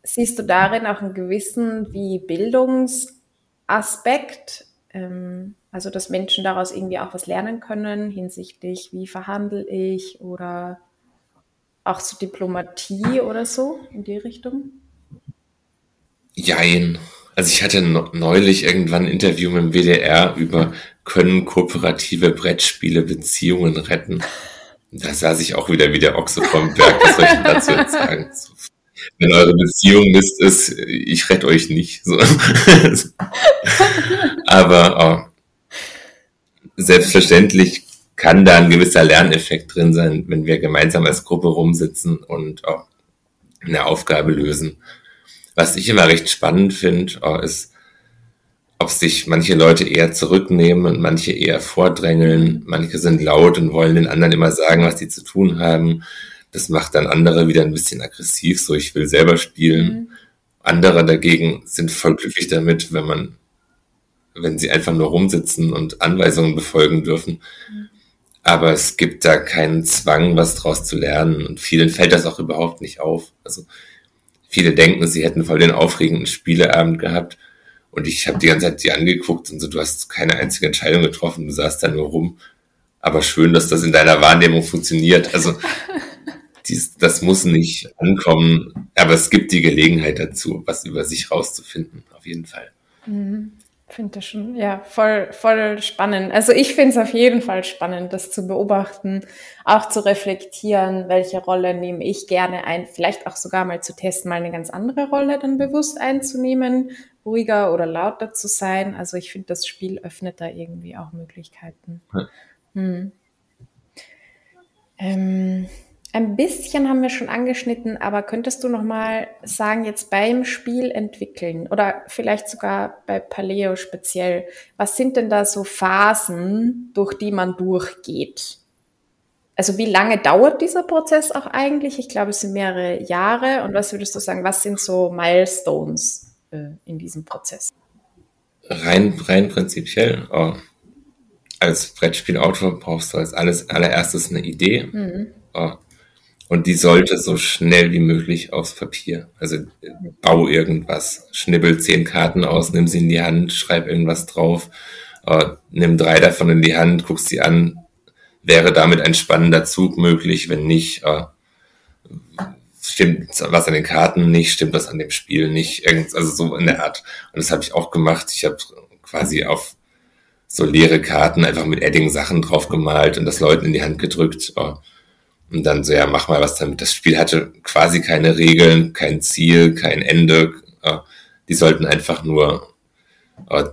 siehst 0.03 0.37
du 0.37 0.43
darin 0.43 0.85
auch 0.85 1.01
einen 1.01 1.13
gewissen 1.13 1.91
wie 1.93 2.19
Bildungsaspekt 2.19 3.23
Aspekt, 3.67 4.65
ähm, 4.91 5.55
also 5.71 5.89
dass 5.89 6.09
Menschen 6.09 6.43
daraus 6.43 6.71
irgendwie 6.71 6.99
auch 6.99 7.13
was 7.13 7.25
lernen 7.25 7.59
können 7.59 8.11
hinsichtlich, 8.11 8.89
wie 8.91 9.07
verhandle 9.07 9.67
ich 9.67 10.21
oder 10.21 10.79
auch 11.83 11.99
so 11.99 12.17
Diplomatie 12.17 13.21
oder 13.21 13.45
so 13.45 13.79
in 13.91 14.03
die 14.03 14.17
Richtung? 14.17 14.71
Jein. 16.35 16.97
Also 17.35 17.49
ich 17.49 17.63
hatte 17.63 17.81
neulich 17.81 18.63
irgendwann 18.63 19.05
ein 19.05 19.11
Interview 19.11 19.49
mit 19.49 19.63
dem 19.63 19.73
WDR 19.73 20.35
über 20.35 20.73
können 21.03 21.45
kooperative 21.45 22.29
Brettspiele 22.29 23.01
Beziehungen 23.01 23.75
retten. 23.77 24.23
Da 24.91 25.13
saß 25.13 25.41
ich 25.41 25.55
auch 25.55 25.69
wieder 25.69 25.91
wie 25.91 25.99
der 25.99 26.17
Ochse 26.17 26.43
vom 26.43 26.71
Berg. 26.75 26.95
Was 27.03 27.15
soll 27.15 27.25
ich 27.25 27.43
dazu 27.43 27.71
jetzt 27.71 27.91
sagen? 27.93 28.29
Wenn 29.19 29.33
eure 29.33 29.53
Beziehung 29.53 30.11
Mist 30.11 30.41
ist, 30.41 30.79
ich 30.79 31.29
rette 31.29 31.47
euch 31.47 31.69
nicht. 31.69 32.05
So. 32.05 32.17
Aber 34.47 34.97
oh, 34.99 35.19
selbstverständlich 36.77 37.83
kann 38.15 38.45
da 38.45 38.57
ein 38.57 38.69
gewisser 38.69 39.03
Lerneffekt 39.03 39.75
drin 39.75 39.93
sein, 39.93 40.25
wenn 40.27 40.45
wir 40.45 40.59
gemeinsam 40.59 41.05
als 41.05 41.23
Gruppe 41.23 41.47
rumsitzen 41.47 42.17
und 42.17 42.61
oh, 42.67 42.81
eine 43.61 43.85
Aufgabe 43.85 44.31
lösen. 44.31 44.77
Was 45.55 45.75
ich 45.75 45.89
immer 45.89 46.07
recht 46.07 46.29
spannend 46.29 46.73
finde, 46.73 47.13
oh, 47.21 47.37
ist, 47.37 47.71
ob 48.79 48.89
sich 48.89 49.27
manche 49.27 49.55
Leute 49.55 49.87
eher 49.87 50.11
zurücknehmen 50.11 50.85
und 50.85 51.01
manche 51.01 51.31
eher 51.31 51.59
vordrängeln. 51.59 52.63
Manche 52.65 52.97
sind 52.97 53.21
laut 53.21 53.57
und 53.57 53.71
wollen 53.71 53.95
den 53.95 54.07
anderen 54.07 54.33
immer 54.33 54.51
sagen, 54.51 54.83
was 54.83 54.99
sie 54.99 55.07
zu 55.07 55.23
tun 55.23 55.59
haben. 55.59 56.03
Das 56.53 56.69
macht 56.69 56.95
dann 56.95 57.07
andere 57.07 57.47
wieder 57.47 57.63
ein 57.63 57.73
bisschen 57.73 58.01
aggressiv, 58.01 58.61
so 58.61 58.73
ich 58.73 58.95
will 58.95 59.07
selber 59.07 59.37
spielen. 59.37 59.87
Mhm. 59.87 60.09
Andere 60.59 61.05
dagegen 61.05 61.63
sind 61.65 61.91
voll 61.91 62.15
glücklich 62.15 62.47
damit, 62.47 62.93
wenn 62.93 63.05
man, 63.05 63.35
wenn 64.33 64.57
sie 64.57 64.71
einfach 64.71 64.93
nur 64.93 65.07
rumsitzen 65.07 65.73
und 65.73 66.01
Anweisungen 66.01 66.55
befolgen 66.55 67.03
dürfen. 67.03 67.41
Mhm. 67.69 67.89
Aber 68.43 68.71
es 68.71 68.97
gibt 68.97 69.25
da 69.25 69.37
keinen 69.37 69.83
Zwang, 69.83 70.37
was 70.37 70.55
draus 70.55 70.85
zu 70.85 70.97
lernen. 70.97 71.45
Und 71.45 71.59
vielen 71.59 71.89
fällt 71.89 72.13
das 72.13 72.25
auch 72.25 72.39
überhaupt 72.39 72.81
nicht 72.81 72.99
auf. 73.01 73.33
Also 73.43 73.65
viele 74.47 74.73
denken, 74.73 75.07
sie 75.07 75.23
hätten 75.23 75.43
voll 75.43 75.59
den 75.59 75.71
aufregenden 75.71 76.27
Spieleabend 76.27 76.99
gehabt 76.99 77.37
und 77.93 78.07
ich 78.07 78.27
habe 78.27 78.39
die 78.39 78.47
ganze 78.47 78.65
Zeit 78.65 78.83
die 78.83 78.91
angeguckt 78.91 79.51
und 79.51 79.59
so, 79.59 79.67
du 79.67 79.79
hast 79.79 80.09
keine 80.09 80.35
einzige 80.35 80.65
Entscheidung 80.65 81.03
getroffen, 81.03 81.45
du 81.45 81.53
saßt 81.53 81.83
da 81.83 81.89
nur 81.89 82.07
rum. 82.07 82.39
Aber 82.99 83.21
schön, 83.21 83.53
dass 83.53 83.67
das 83.67 83.83
in 83.83 83.91
deiner 83.91 84.19
Wahrnehmung 84.19 84.63
funktioniert. 84.63 85.31
Also 85.35 85.55
dies, 86.67 86.95
das 86.95 87.21
muss 87.21 87.45
nicht 87.45 87.93
ankommen, 87.99 88.89
aber 88.95 89.13
es 89.13 89.29
gibt 89.29 89.51
die 89.51 89.61
Gelegenheit 89.61 90.19
dazu, 90.19 90.63
was 90.65 90.85
über 90.85 91.03
sich 91.03 91.31
rauszufinden, 91.31 92.03
auf 92.13 92.25
jeden 92.25 92.45
Fall. 92.45 92.71
Mhm 93.05 93.53
finde 93.93 94.15
das 94.15 94.25
schon, 94.25 94.55
ja, 94.55 94.79
voll, 94.83 95.31
voll 95.31 95.81
spannend. 95.81 96.31
Also 96.33 96.51
ich 96.51 96.75
finde 96.75 96.91
es 96.91 96.97
auf 96.97 97.13
jeden 97.13 97.41
Fall 97.41 97.63
spannend, 97.63 98.11
das 98.11 98.31
zu 98.31 98.47
beobachten, 98.47 99.21
auch 99.63 99.89
zu 99.89 100.05
reflektieren, 100.05 101.07
welche 101.07 101.39
Rolle 101.39 101.73
nehme 101.73 102.03
ich 102.03 102.27
gerne 102.27 102.65
ein, 102.65 102.87
vielleicht 102.87 103.27
auch 103.27 103.35
sogar 103.35 103.65
mal 103.65 103.81
zu 103.81 103.95
testen, 103.95 104.29
mal 104.29 104.35
eine 104.35 104.51
ganz 104.51 104.69
andere 104.69 105.09
Rolle 105.09 105.39
dann 105.39 105.57
bewusst 105.57 105.99
einzunehmen, 105.99 106.91
ruhiger 107.25 107.73
oder 107.73 107.85
lauter 107.85 108.33
zu 108.33 108.47
sein. 108.47 108.95
Also 108.95 109.17
ich 109.17 109.31
finde, 109.31 109.47
das 109.47 109.65
Spiel 109.65 109.99
öffnet 109.99 110.41
da 110.41 110.47
irgendwie 110.47 110.97
auch 110.97 111.13
Möglichkeiten. 111.13 112.01
Hm. 112.73 113.11
Ähm, 114.97 115.67
ein 116.13 116.35
bisschen 116.35 116.87
haben 116.87 117.01
wir 117.01 117.09
schon 117.09 117.27
angeschnitten, 117.27 117.97
aber 117.97 118.21
könntest 118.21 118.63
du 118.63 118.69
noch 118.69 118.83
mal 118.83 119.27
sagen, 119.41 119.83
jetzt 119.83 120.11
beim 120.11 120.45
Spiel 120.45 120.91
entwickeln 120.91 121.67
oder 121.67 122.03
vielleicht 122.07 122.47
sogar 122.49 123.01
bei 123.07 123.19
Paleo 123.19 123.75
speziell, 123.75 124.45
was 124.77 124.95
sind 124.95 125.17
denn 125.17 125.31
da 125.31 125.43
so 125.43 125.63
Phasen, 125.63 126.91
durch 126.93 127.15
die 127.15 127.31
man 127.31 127.57
durchgeht? 127.57 128.59
Also 129.55 129.79
wie 129.79 129.87
lange 129.87 130.19
dauert 130.19 130.61
dieser 130.61 130.83
Prozess 130.83 131.31
auch 131.31 131.47
eigentlich? 131.47 131.97
Ich 131.97 132.09
glaube, 132.09 132.29
es 132.29 132.41
sind 132.41 132.53
mehrere 132.53 133.01
Jahre. 133.03 133.63
Und 133.63 133.73
was 133.73 133.91
würdest 133.91 134.15
du 134.15 134.19
sagen, 134.19 134.43
was 134.43 134.63
sind 134.63 134.79
so 134.79 135.11
Milestones 135.11 136.35
äh, 136.51 136.71
in 136.85 136.99
diesem 136.99 137.25
Prozess? 137.25 137.69
Rein, 138.67 139.19
rein 139.27 139.49
prinzipiell. 139.49 140.27
Oh. 140.31 140.53
Als 141.59 141.93
Brettspielautor 141.93 142.79
brauchst 142.79 143.13
du 143.13 143.17
als 143.17 143.33
alles 143.33 143.69
allererstes 143.69 144.29
eine 144.29 144.41
Idee. 144.41 144.89
Mhm. 144.91 145.27
Oh 145.53 145.73
und 146.49 146.67
die 146.67 146.75
sollte 146.75 147.17
so 147.17 147.37
schnell 147.37 147.91
wie 147.91 147.99
möglich 147.99 148.53
aufs 148.53 148.75
Papier. 148.75 149.29
Also 149.39 149.57
bau 150.21 150.47
irgendwas, 150.47 151.27
schnibbel 151.31 151.79
zehn 151.79 152.03
Karten 152.03 152.45
aus, 152.45 152.73
nimm 152.73 152.87
sie 152.87 152.99
in 152.99 153.09
die 153.09 153.21
Hand, 153.21 153.53
schreib 153.53 153.87
irgendwas 153.87 154.25
drauf, 154.25 154.69
äh, 155.25 155.45
nimm 155.71 155.97
drei 155.97 156.19
davon 156.19 156.49
in 156.49 156.61
die 156.61 156.75
Hand, 156.75 157.05
guck 157.05 157.19
sie 157.19 157.41
an. 157.41 157.79
Wäre 158.43 158.73
damit 158.73 158.99
ein 159.01 159.13
spannender 159.13 159.63
Zug 159.63 159.97
möglich? 159.97 160.49
Wenn 160.49 160.67
nicht, 160.67 161.03
äh, 161.03 161.23
stimmt 162.81 163.29
was 163.49 163.67
an 163.67 163.73
den 163.73 163.83
Karten 163.83 164.29
nicht, 164.29 164.51
stimmt 164.51 164.73
was 164.73 164.89
an 164.89 164.99
dem 164.99 165.11
Spiel 165.11 165.49
nicht, 165.49 165.85
irgend, 165.85 166.13
also 166.13 166.29
so 166.29 166.55
in 166.57 166.65
der 166.65 166.83
Art. 166.83 167.03
Und 167.31 167.41
das 167.41 167.51
habe 167.51 167.63
ich 167.63 167.73
auch 167.73 167.89
gemacht. 167.89 168.31
Ich 168.35 168.43
habe 168.43 168.57
quasi 169.01 169.45
auf 169.45 169.75
so 170.47 170.65
leere 170.65 171.01
Karten 171.01 171.45
einfach 171.45 171.65
mit 171.65 171.81
Edding 171.81 172.09
Sachen 172.09 172.41
drauf 172.41 172.67
gemalt 172.67 173.17
und 173.17 173.25
das 173.25 173.39
Leuten 173.39 173.65
in 173.65 173.73
die 173.73 173.81
Hand 173.81 173.97
gedrückt. 173.97 174.53
Äh, 174.57 174.73
und 175.53 175.63
dann 175.63 175.83
so, 175.83 175.93
ja, 175.93 176.07
mach 176.07 176.27
mal 176.27 176.41
was 176.41 176.55
damit. 176.55 176.81
Das 176.81 176.93
Spiel 176.93 177.17
hatte 177.17 177.53
quasi 177.63 178.01
keine 178.01 178.37
Regeln, 178.37 178.93
kein 178.93 179.21
Ziel, 179.21 179.75
kein 179.75 180.01
Ende. 180.01 180.53
Die 181.47 181.53
sollten 181.53 181.85
einfach 181.85 182.23
nur 182.23 182.73
äh, 183.49 183.65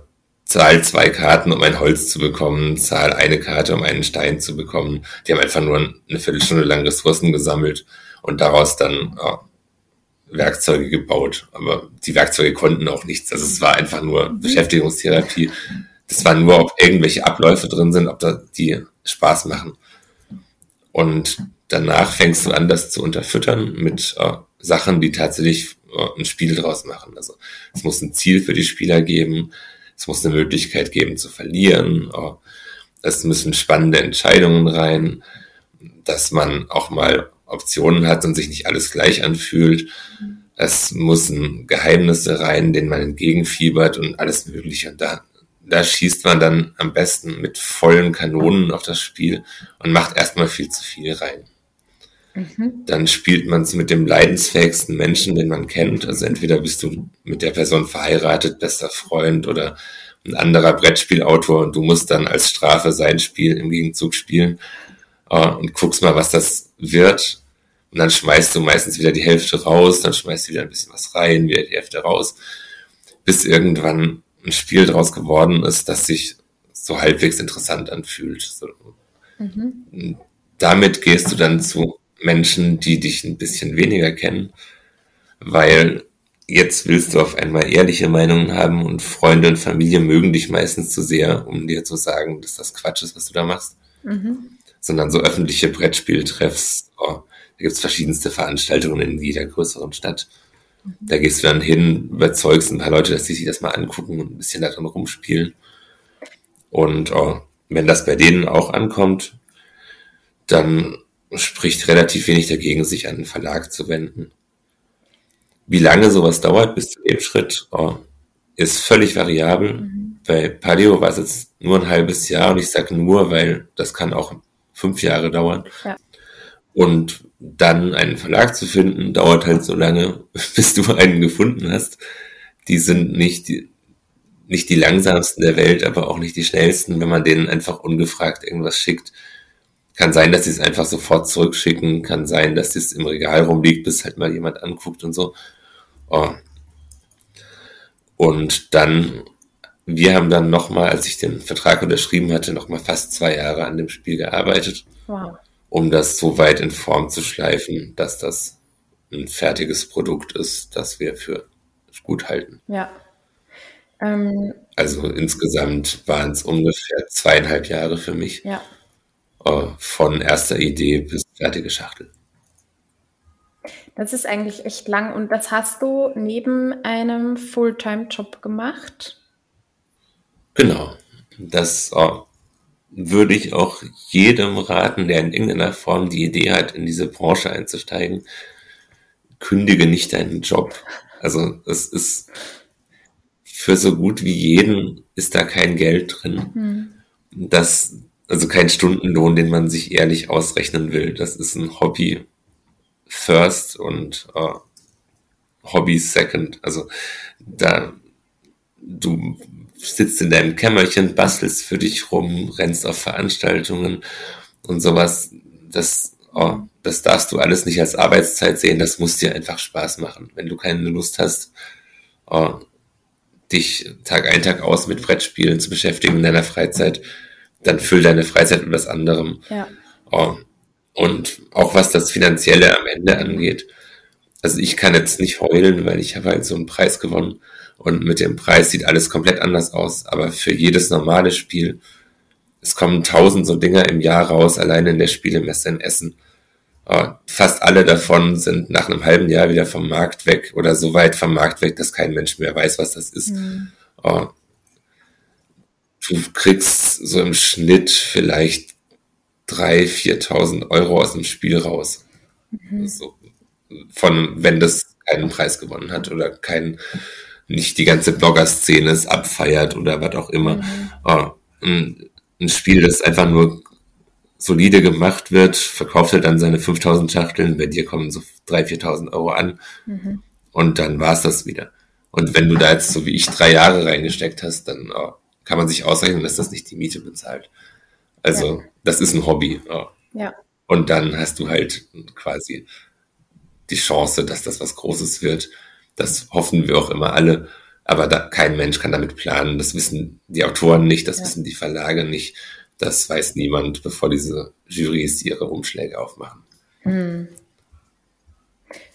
Zahl 0.45 0.83
zwei 0.83 1.09
Karten, 1.09 1.51
um 1.53 1.61
ein 1.63 1.79
Holz 1.79 2.09
zu 2.09 2.19
bekommen, 2.19 2.77
Zahl 2.77 3.13
eine 3.13 3.39
Karte, 3.39 3.73
um 3.73 3.83
einen 3.83 4.03
Stein 4.03 4.41
zu 4.41 4.57
bekommen. 4.57 5.05
Die 5.25 5.31
haben 5.31 5.39
einfach 5.39 5.61
nur 5.61 5.77
eine 5.77 6.19
Viertelstunde 6.19 6.65
lang 6.65 6.81
Ressourcen 6.81 7.31
gesammelt 7.31 7.85
und 8.21 8.41
daraus 8.41 8.75
dann 8.75 9.17
äh, 9.17 10.37
Werkzeuge 10.37 10.89
gebaut. 10.89 11.47
Aber 11.53 11.89
die 12.05 12.15
Werkzeuge 12.15 12.53
konnten 12.53 12.87
auch 12.89 13.05
nichts. 13.05 13.31
Also 13.31 13.45
es 13.45 13.61
war 13.61 13.75
einfach 13.75 14.01
nur. 14.01 14.29
Beschäftigungstherapie. 14.39 15.49
Das 16.07 16.25
war 16.25 16.35
nur, 16.35 16.59
ob 16.59 16.73
irgendwelche 16.77 17.25
Abläufe 17.25 17.69
drin 17.69 17.93
sind, 17.93 18.09
ob 18.09 18.19
da 18.19 18.41
die 18.57 18.83
Spaß 19.05 19.45
machen. 19.45 19.77
Und 20.91 21.37
danach 21.71 22.13
fängst 22.13 22.45
du 22.45 22.51
an, 22.51 22.67
das 22.67 22.91
zu 22.91 23.03
unterfüttern 23.03 23.73
mit 23.73 24.15
äh, 24.17 24.33
Sachen, 24.59 25.01
die 25.01 25.11
tatsächlich 25.11 25.75
äh, 25.95 26.19
ein 26.19 26.25
Spiel 26.25 26.55
draus 26.55 26.85
machen. 26.85 27.13
Also 27.15 27.35
es 27.73 27.83
muss 27.83 28.01
ein 28.01 28.13
Ziel 28.13 28.41
für 28.41 28.53
die 28.53 28.63
Spieler 28.63 29.01
geben, 29.01 29.51
es 29.97 30.07
muss 30.07 30.25
eine 30.25 30.35
Möglichkeit 30.35 30.91
geben 30.91 31.17
zu 31.17 31.29
verlieren, 31.29 32.09
äh, 32.13 32.31
es 33.03 33.23
müssen 33.23 33.53
spannende 33.53 33.99
Entscheidungen 33.99 34.67
rein, 34.67 35.23
dass 36.03 36.31
man 36.31 36.69
auch 36.69 36.89
mal 36.89 37.31
Optionen 37.45 38.07
hat 38.07 38.23
und 38.25 38.35
sich 38.35 38.47
nicht 38.47 38.67
alles 38.67 38.91
gleich 38.91 39.23
anfühlt. 39.23 39.89
Es 40.55 40.91
müssen 40.91 41.65
Geheimnisse 41.65 42.39
rein, 42.39 42.73
denen 42.73 42.89
man 42.89 43.01
entgegenfiebert 43.01 43.97
und 43.97 44.19
alles 44.19 44.45
Mögliche. 44.45 44.91
Und 44.91 45.01
da 45.01 45.23
da 45.71 45.83
schießt 45.83 46.25
man 46.25 46.39
dann 46.39 46.73
am 46.77 46.93
besten 46.93 47.39
mit 47.39 47.57
vollen 47.57 48.11
Kanonen 48.11 48.71
auf 48.71 48.83
das 48.83 48.99
Spiel 48.99 49.43
und 49.79 49.91
macht 49.91 50.17
erstmal 50.17 50.47
viel 50.47 50.69
zu 50.69 50.83
viel 50.83 51.13
rein. 51.13 51.45
Mhm. 52.33 52.83
Dann 52.85 53.07
spielt 53.07 53.47
man 53.47 53.63
es 53.63 53.73
mit 53.73 53.89
dem 53.89 54.07
leidensfähigsten 54.07 54.95
Menschen, 54.95 55.35
den 55.35 55.47
man 55.47 55.67
kennt. 55.67 56.07
Also 56.07 56.25
entweder 56.25 56.59
bist 56.59 56.81
du 56.83 57.09
mit 57.23 57.41
der 57.41 57.51
Person 57.51 57.87
verheiratet, 57.87 58.59
bester 58.59 58.89
Freund 58.89 59.47
oder 59.47 59.77
ein 60.25 60.35
anderer 60.35 60.73
Brettspielautor 60.73 61.63
und 61.63 61.75
du 61.75 61.81
musst 61.81 62.11
dann 62.11 62.27
als 62.27 62.49
Strafe 62.49 62.91
sein 62.91 63.19
Spiel 63.19 63.57
im 63.57 63.69
Gegenzug 63.69 64.13
spielen 64.13 64.59
uh, 65.31 65.57
und 65.57 65.73
guckst 65.73 66.01
mal, 66.01 66.15
was 66.15 66.31
das 66.31 66.71
wird. 66.77 67.41
Und 67.91 67.99
dann 67.99 68.11
schmeißt 68.11 68.55
du 68.55 68.61
meistens 68.61 68.99
wieder 68.99 69.11
die 69.11 69.23
Hälfte 69.23 69.61
raus, 69.63 70.01
dann 70.01 70.13
schmeißt 70.13 70.47
du 70.47 70.51
wieder 70.53 70.61
ein 70.61 70.69
bisschen 70.69 70.93
was 70.93 71.13
rein, 71.15 71.47
wieder 71.47 71.63
die 71.63 71.75
Hälfte 71.75 71.99
raus, 71.99 72.35
bis 73.25 73.45
irgendwann 73.45 74.23
ein 74.45 74.51
Spiel 74.51 74.85
daraus 74.85 75.11
geworden 75.11 75.63
ist, 75.63 75.89
das 75.89 76.05
sich 76.05 76.37
so 76.71 77.01
halbwegs 77.01 77.39
interessant 77.39 77.89
anfühlt. 77.89 78.41
So. 78.41 78.67
Mhm. 79.37 80.17
Damit 80.57 81.01
gehst 81.01 81.31
du 81.31 81.35
dann 81.35 81.59
zu 81.59 81.99
Menschen, 82.23 82.79
die 82.79 82.99
dich 82.99 83.23
ein 83.23 83.37
bisschen 83.37 83.75
weniger 83.75 84.11
kennen, 84.11 84.53
weil 85.39 86.03
jetzt 86.47 86.87
willst 86.87 87.13
du 87.13 87.21
auf 87.21 87.35
einmal 87.35 87.71
ehrliche 87.71 88.09
Meinungen 88.09 88.53
haben 88.53 88.85
und 88.85 89.01
Freunde 89.01 89.47
und 89.47 89.57
Familie 89.57 89.99
mögen 89.99 90.33
dich 90.33 90.49
meistens 90.49 90.89
zu 90.89 91.01
sehr, 91.01 91.47
um 91.47 91.67
dir 91.67 91.83
zu 91.83 91.95
sagen, 91.95 92.41
dass 92.41 92.55
das 92.55 92.73
Quatsch 92.73 93.03
ist, 93.03 93.15
was 93.15 93.25
du 93.27 93.33
da 93.33 93.43
machst. 93.43 93.77
Mhm. 94.03 94.57
Sondern 94.79 95.11
so 95.11 95.21
öffentliche 95.21 95.69
Brettspieltreffs, 95.69 96.89
oh, 96.97 97.21
da 97.23 97.57
gibt's 97.57 97.79
verschiedenste 97.79 98.31
Veranstaltungen 98.31 99.01
in 99.01 99.21
jeder 99.21 99.45
größeren 99.45 99.93
Stadt. 99.93 100.27
Da 100.99 101.19
gehst 101.19 101.43
du 101.43 101.47
dann 101.47 101.61
hin, 101.61 102.09
überzeugst 102.09 102.71
ein 102.71 102.79
paar 102.79 102.89
Leute, 102.89 103.13
dass 103.13 103.23
die 103.23 103.33
sich 103.33 103.45
das 103.45 103.61
mal 103.61 103.69
angucken 103.69 104.19
und 104.19 104.31
ein 104.31 104.37
bisschen 104.37 104.63
daran 104.63 104.85
rumspielen. 104.85 105.53
Und 106.71 107.11
oh, 107.11 107.41
wenn 107.69 107.87
das 107.87 108.05
bei 108.05 108.15
denen 108.15 108.47
auch 108.47 108.73
ankommt, 108.73 109.35
dann 110.47 110.97
spricht 111.35 111.87
relativ 111.87 112.27
wenig 112.27 112.47
dagegen, 112.47 112.83
sich 112.83 113.07
an 113.07 113.17
den 113.17 113.25
Verlag 113.25 113.71
zu 113.71 113.87
wenden. 113.87 114.31
Wie 115.67 115.79
lange 115.79 116.11
sowas 116.11 116.41
dauert 116.41 116.75
bis 116.75 116.89
zu 116.89 117.01
dem 117.03 117.19
Schritt, 117.19 117.67
oh, 117.71 117.97
ist 118.55 118.79
völlig 118.79 119.15
variabel. 119.15 119.73
Mhm. 119.73 120.19
Bei 120.25 120.49
Paleo 120.49 120.99
war 121.01 121.09
es 121.09 121.17
jetzt 121.17 121.51
nur 121.59 121.79
ein 121.79 121.87
halbes 121.87 122.27
Jahr 122.29 122.51
und 122.51 122.59
ich 122.59 122.69
sage 122.69 122.95
nur, 122.95 123.31
weil 123.31 123.69
das 123.75 123.93
kann 123.93 124.13
auch 124.13 124.35
fünf 124.73 125.01
Jahre 125.01 125.31
dauern. 125.31 125.63
Ja. 125.83 125.97
Und 126.73 127.23
dann 127.39 127.93
einen 127.95 128.17
Verlag 128.17 128.55
zu 128.55 128.65
finden, 128.65 129.13
dauert 129.13 129.45
halt 129.45 129.63
so 129.63 129.75
lange, 129.75 130.23
bis 130.55 130.73
du 130.73 130.93
einen 130.93 131.21
gefunden 131.21 131.71
hast. 131.71 131.97
Die 132.67 132.77
sind 132.77 133.13
nicht 133.13 133.47
die, 133.47 133.69
nicht 134.47 134.69
die 134.69 134.75
langsamsten 134.75 135.41
der 135.43 135.55
Welt, 135.55 135.83
aber 135.83 136.09
auch 136.09 136.19
nicht 136.19 136.35
die 136.35 136.43
schnellsten, 136.43 136.99
wenn 136.99 137.09
man 137.09 137.23
denen 137.23 137.47
einfach 137.47 137.79
ungefragt 137.79 138.43
irgendwas 138.43 138.77
schickt. 138.77 139.11
Kann 140.01 140.13
sein, 140.13 140.31
dass 140.31 140.45
sie 140.45 140.49
es 140.49 140.59
einfach 140.59 140.85
sofort 140.85 141.29
zurückschicken, 141.29 142.01
kann 142.01 142.25
sein, 142.25 142.55
dass 142.55 142.75
es 142.75 142.91
im 142.91 143.05
Regal 143.05 143.43
rumliegt, 143.43 143.83
bis 143.83 144.03
halt 144.03 144.17
mal 144.17 144.33
jemand 144.33 144.63
anguckt 144.63 145.03
und 145.03 145.13
so. 145.13 145.35
Oh. 146.09 146.29
Und 148.17 148.73
dann, 148.73 149.23
wir 149.85 150.15
haben 150.15 150.29
dann 150.29 150.49
nochmal, 150.49 150.89
als 150.89 151.05
ich 151.07 151.17
den 151.17 151.39
Vertrag 151.39 151.81
unterschrieben 151.81 152.33
hatte, 152.33 152.53
nochmal 152.53 152.79
fast 152.79 153.13
zwei 153.13 153.35
Jahre 153.35 153.65
an 153.65 153.77
dem 153.77 153.89
Spiel 153.89 154.17
gearbeitet. 154.17 154.85
Wow 155.07 155.37
um 155.71 155.89
das 155.89 156.17
so 156.17 156.37
weit 156.37 156.59
in 156.59 156.69
Form 156.69 157.09
zu 157.09 157.21
schleifen, 157.21 157.93
dass 157.95 158.17
das 158.17 158.57
ein 159.11 159.29
fertiges 159.29 159.87
Produkt 159.87 160.33
ist, 160.33 160.75
das 160.75 160.99
wir 160.99 161.15
für 161.15 161.47
gut 162.03 162.27
halten. 162.27 162.61
Ja. 162.67 162.91
Ähm, 164.01 164.53
also 164.75 165.07
insgesamt 165.07 166.05
waren 166.07 166.31
es 166.31 166.43
ungefähr 166.43 167.07
zweieinhalb 167.07 167.67
Jahre 167.69 167.97
für 167.97 168.13
mich. 168.13 168.43
Ja. 168.43 168.61
Äh, 169.45 169.67
von 169.77 170.21
erster 170.21 170.59
Idee 170.59 171.01
bis 171.01 171.23
fertige 171.33 171.69
Schachtel. 171.69 172.11
Das 173.95 174.13
ist 174.13 174.25
eigentlich 174.25 174.65
echt 174.65 174.87
lang. 174.87 175.13
Und 175.13 175.29
das 175.29 175.51
hast 175.51 175.81
du 175.81 176.11
neben 176.15 176.73
einem 176.83 177.37
Fulltime-Job 177.37 178.41
gemacht? 178.41 179.21
Genau. 180.53 180.95
Das 181.37 181.91
oh, 181.93 182.25
würde 182.89 183.33
ich 183.33 183.53
auch 183.53 183.83
jedem 184.09 184.57
raten, 184.57 185.07
der 185.07 185.19
in 185.21 185.33
irgendeiner 185.33 185.73
Form 185.73 186.09
die 186.09 186.23
Idee 186.23 186.51
hat, 186.51 186.73
in 186.73 186.85
diese 186.85 187.07
Branche 187.07 187.51
einzusteigen, 187.51 188.23
kündige 189.39 189.87
nicht 189.87 190.13
deinen 190.13 190.41
Job. 190.41 190.73
Also 191.19 191.61
es 191.65 191.87
ist 191.87 192.31
für 193.43 193.77
so 193.77 193.95
gut 193.95 194.23
wie 194.23 194.33
jeden 194.33 195.03
ist 195.15 195.35
da 195.35 195.43
kein 195.43 195.75
Geld 195.75 196.15
drin. 196.21 196.45
Mhm. 196.53 196.93
Das, 197.49 197.97
also 198.31 198.47
kein 198.47 198.69
Stundenlohn, 198.69 199.35
den 199.35 199.49
man 199.49 199.69
sich 199.69 199.91
ehrlich 199.91 200.29
ausrechnen 200.29 200.93
will. 200.93 201.13
Das 201.13 201.35
ist 201.35 201.55
ein 201.55 201.81
Hobby 201.81 202.25
first 203.05 203.75
und 203.75 204.27
uh, 204.33 204.59
Hobby 205.63 205.99
second. 205.99 206.59
Also 206.61 206.87
da 207.39 207.93
du 208.81 209.37
sitzt 209.75 210.21
in 210.21 210.29
deinem 210.29 210.55
Kämmerchen, 210.55 211.13
bastelst 211.13 211.65
für 211.65 211.77
dich 211.77 212.11
rum, 212.11 212.49
rennst 212.57 212.85
auf 212.85 212.97
Veranstaltungen 212.97 214.01
und 214.61 214.79
sowas. 214.79 215.31
Das, 215.69 216.15
oh, 216.33 216.59
das 216.83 217.01
darfst 217.01 217.33
du 217.33 217.39
alles 217.39 217.65
nicht 217.65 217.81
als 217.81 217.95
Arbeitszeit 217.95 218.59
sehen, 218.59 218.79
das 218.79 218.97
muss 218.97 219.17
dir 219.17 219.35
einfach 219.35 219.59
Spaß 219.59 219.97
machen. 219.97 220.31
Wenn 220.35 220.47
du 220.47 220.55
keine 220.55 220.89
Lust 220.89 221.19
hast, 221.19 221.51
oh, 222.27 222.59
dich 223.51 223.93
Tag 224.05 224.25
ein, 224.33 224.41
Tag 224.41 224.61
aus 224.61 224.87
mit 224.87 225.01
Brettspielen 225.01 225.59
zu 225.59 225.69
beschäftigen 225.69 226.15
in 226.17 226.23
deiner 226.23 226.43
Freizeit, 226.43 227.01
dann 227.63 227.79
füll 227.79 228.01
deine 228.01 228.23
Freizeit 228.23 228.63
mit 228.63 228.73
was 228.73 228.87
anderem. 228.87 229.41
Ja. 229.49 229.67
Oh, 230.11 230.37
und 230.93 231.41
auch 231.51 231.73
was 231.73 231.91
das 231.91 232.11
Finanzielle 232.11 232.77
am 232.77 232.85
Ende 232.87 233.17
angeht. 233.17 233.67
Also 234.41 234.59
ich 234.59 234.75
kann 234.75 234.93
jetzt 234.93 235.19
nicht 235.19 235.39
heulen, 235.39 235.85
weil 235.85 235.99
ich 235.99 236.15
habe 236.15 236.29
halt 236.29 236.45
so 236.45 236.55
einen 236.55 236.65
Preis 236.65 236.99
gewonnen 236.99 237.39
und 237.77 238.03
mit 238.03 238.19
dem 238.19 238.35
Preis 238.35 238.71
sieht 238.71 238.85
alles 238.85 239.09
komplett 239.09 239.39
anders 239.39 239.73
aus. 239.73 240.05
Aber 240.05 240.31
für 240.31 240.53
jedes 240.53 240.89
normale 240.89 241.31
Spiel, 241.31 241.79
es 242.59 242.75
kommen 242.75 243.03
tausend 243.03 243.47
so 243.47 243.55
Dinger 243.55 243.89
im 243.89 244.01
Jahr 244.01 244.27
raus, 244.27 244.59
alleine 244.59 244.89
in 244.89 244.99
der 244.99 245.07
Spielemesse 245.07 245.69
in 245.69 245.79
Essen. 245.79 246.15
Fast 247.25 247.63
alle 247.63 247.85
davon 247.85 248.35
sind 248.35 248.69
nach 248.69 248.89
einem 248.89 249.05
halben 249.05 249.29
Jahr 249.29 249.49
wieder 249.49 249.65
vom 249.65 249.87
Markt 249.87 250.25
weg 250.25 250.51
oder 250.55 250.75
so 250.75 250.93
weit 250.93 251.15
vom 251.15 251.33
Markt 251.33 251.61
weg, 251.61 251.75
dass 251.77 251.93
kein 251.93 252.13
Mensch 252.13 252.37
mehr 252.37 252.53
weiß, 252.53 252.79
was 252.79 252.93
das 252.93 253.11
ist. 253.11 253.29
Mhm. 253.29 253.71
Du 256.11 256.19
kriegst 256.33 257.07
so 257.07 257.21
im 257.21 257.33
Schnitt 257.33 257.89
vielleicht 257.89 258.75
drei, 259.47 259.87
viertausend 259.87 260.69
Euro 260.69 260.99
aus 260.99 261.13
dem 261.13 261.23
Spiel 261.23 261.57
raus. 261.57 262.05
Mhm. 262.51 262.85
So, 262.85 263.15
von, 263.93 264.43
wenn 264.43 264.59
das 264.59 264.97
keinen 265.05 265.29
Preis 265.29 265.57
gewonnen 265.59 265.91
hat 265.91 266.11
oder 266.11 266.29
keinen 266.29 266.79
nicht 267.47 267.77
die 267.77 267.85
ganze 267.85 268.11
Blogger-Szene 268.11 268.89
es 268.91 269.07
abfeiert 269.07 269.77
oder 269.77 270.01
was 270.01 270.15
auch 270.15 270.29
immer. 270.31 270.57
Mhm. 270.57 270.91
Oh, 271.05 271.31
ein, 271.61 272.09
ein, 272.41 272.49
Spiel, 272.49 272.81
das 272.81 273.01
einfach 273.01 273.29
nur 273.29 273.61
solide 274.37 274.81
gemacht 274.81 275.31
wird, 275.31 275.55
verkauft 275.55 276.11
er 276.11 276.19
dann 276.19 276.39
seine 276.39 276.59
5000 276.59 277.09
Schachteln, 277.09 277.57
bei 277.57 277.67
dir 277.67 277.85
kommen 277.85 278.11
so 278.11 278.21
3.000, 278.49 278.81
4.000 278.81 279.13
Euro 279.13 279.29
an 279.29 279.59
mhm. 279.85 280.23
und 280.51 280.77
dann 280.77 280.99
war's 280.99 281.21
das 281.21 281.45
wieder. 281.45 281.71
Und 282.11 282.35
wenn 282.35 282.49
du 282.49 282.55
da 282.55 282.73
jetzt 282.73 282.91
so 282.91 283.05
wie 283.05 283.15
ich 283.15 283.27
drei 283.27 283.53
Jahre 283.53 283.85
reingesteckt 283.85 284.43
hast, 284.43 284.67
dann 284.67 284.91
oh, 284.93 285.13
kann 285.43 285.57
man 285.57 285.67
sich 285.67 285.83
ausrechnen, 285.83 286.23
dass 286.23 286.35
das 286.35 286.51
nicht 286.51 286.69
die 286.69 286.75
Miete 286.75 286.99
bezahlt. 286.99 287.49
Also 288.23 288.59
ja. 288.59 288.65
das 288.83 289.01
ist 289.01 289.13
ein 289.13 289.25
Hobby. 289.25 289.61
Oh. 289.69 289.87
Ja. 290.13 290.33
Und 290.67 290.89
dann 290.89 291.17
hast 291.17 291.39
du 291.39 291.49
halt 291.49 291.87
quasi 292.15 292.65
die 293.69 293.75
Chance, 293.75 294.25
dass 294.25 294.43
das 294.43 294.59
was 294.59 294.75
Großes 294.75 295.21
wird. 295.21 295.49
Das 295.95 296.29
hoffen 296.31 296.67
wir 296.67 296.77
auch 296.77 296.89
immer 296.89 297.13
alle. 297.13 297.49
Aber 297.83 298.07
da, 298.07 298.19
kein 298.19 298.55
Mensch 298.57 298.79
kann 298.79 298.91
damit 298.91 299.15
planen. 299.15 299.57
Das 299.57 299.73
wissen 299.73 300.21
die 300.27 300.45
Autoren 300.45 300.85
nicht, 300.85 301.07
das 301.07 301.17
ja. 301.17 301.25
wissen 301.25 301.43
die 301.43 301.53
Verlage 301.53 302.05
nicht. 302.05 302.35
Das 302.77 303.09
weiß 303.09 303.35
niemand, 303.35 303.83
bevor 303.83 304.09
diese 304.09 304.53
Jurys 304.67 305.23
ihre 305.23 305.45
Umschläge 305.45 305.99
aufmachen. 305.99 306.43
Mhm. 306.83 307.27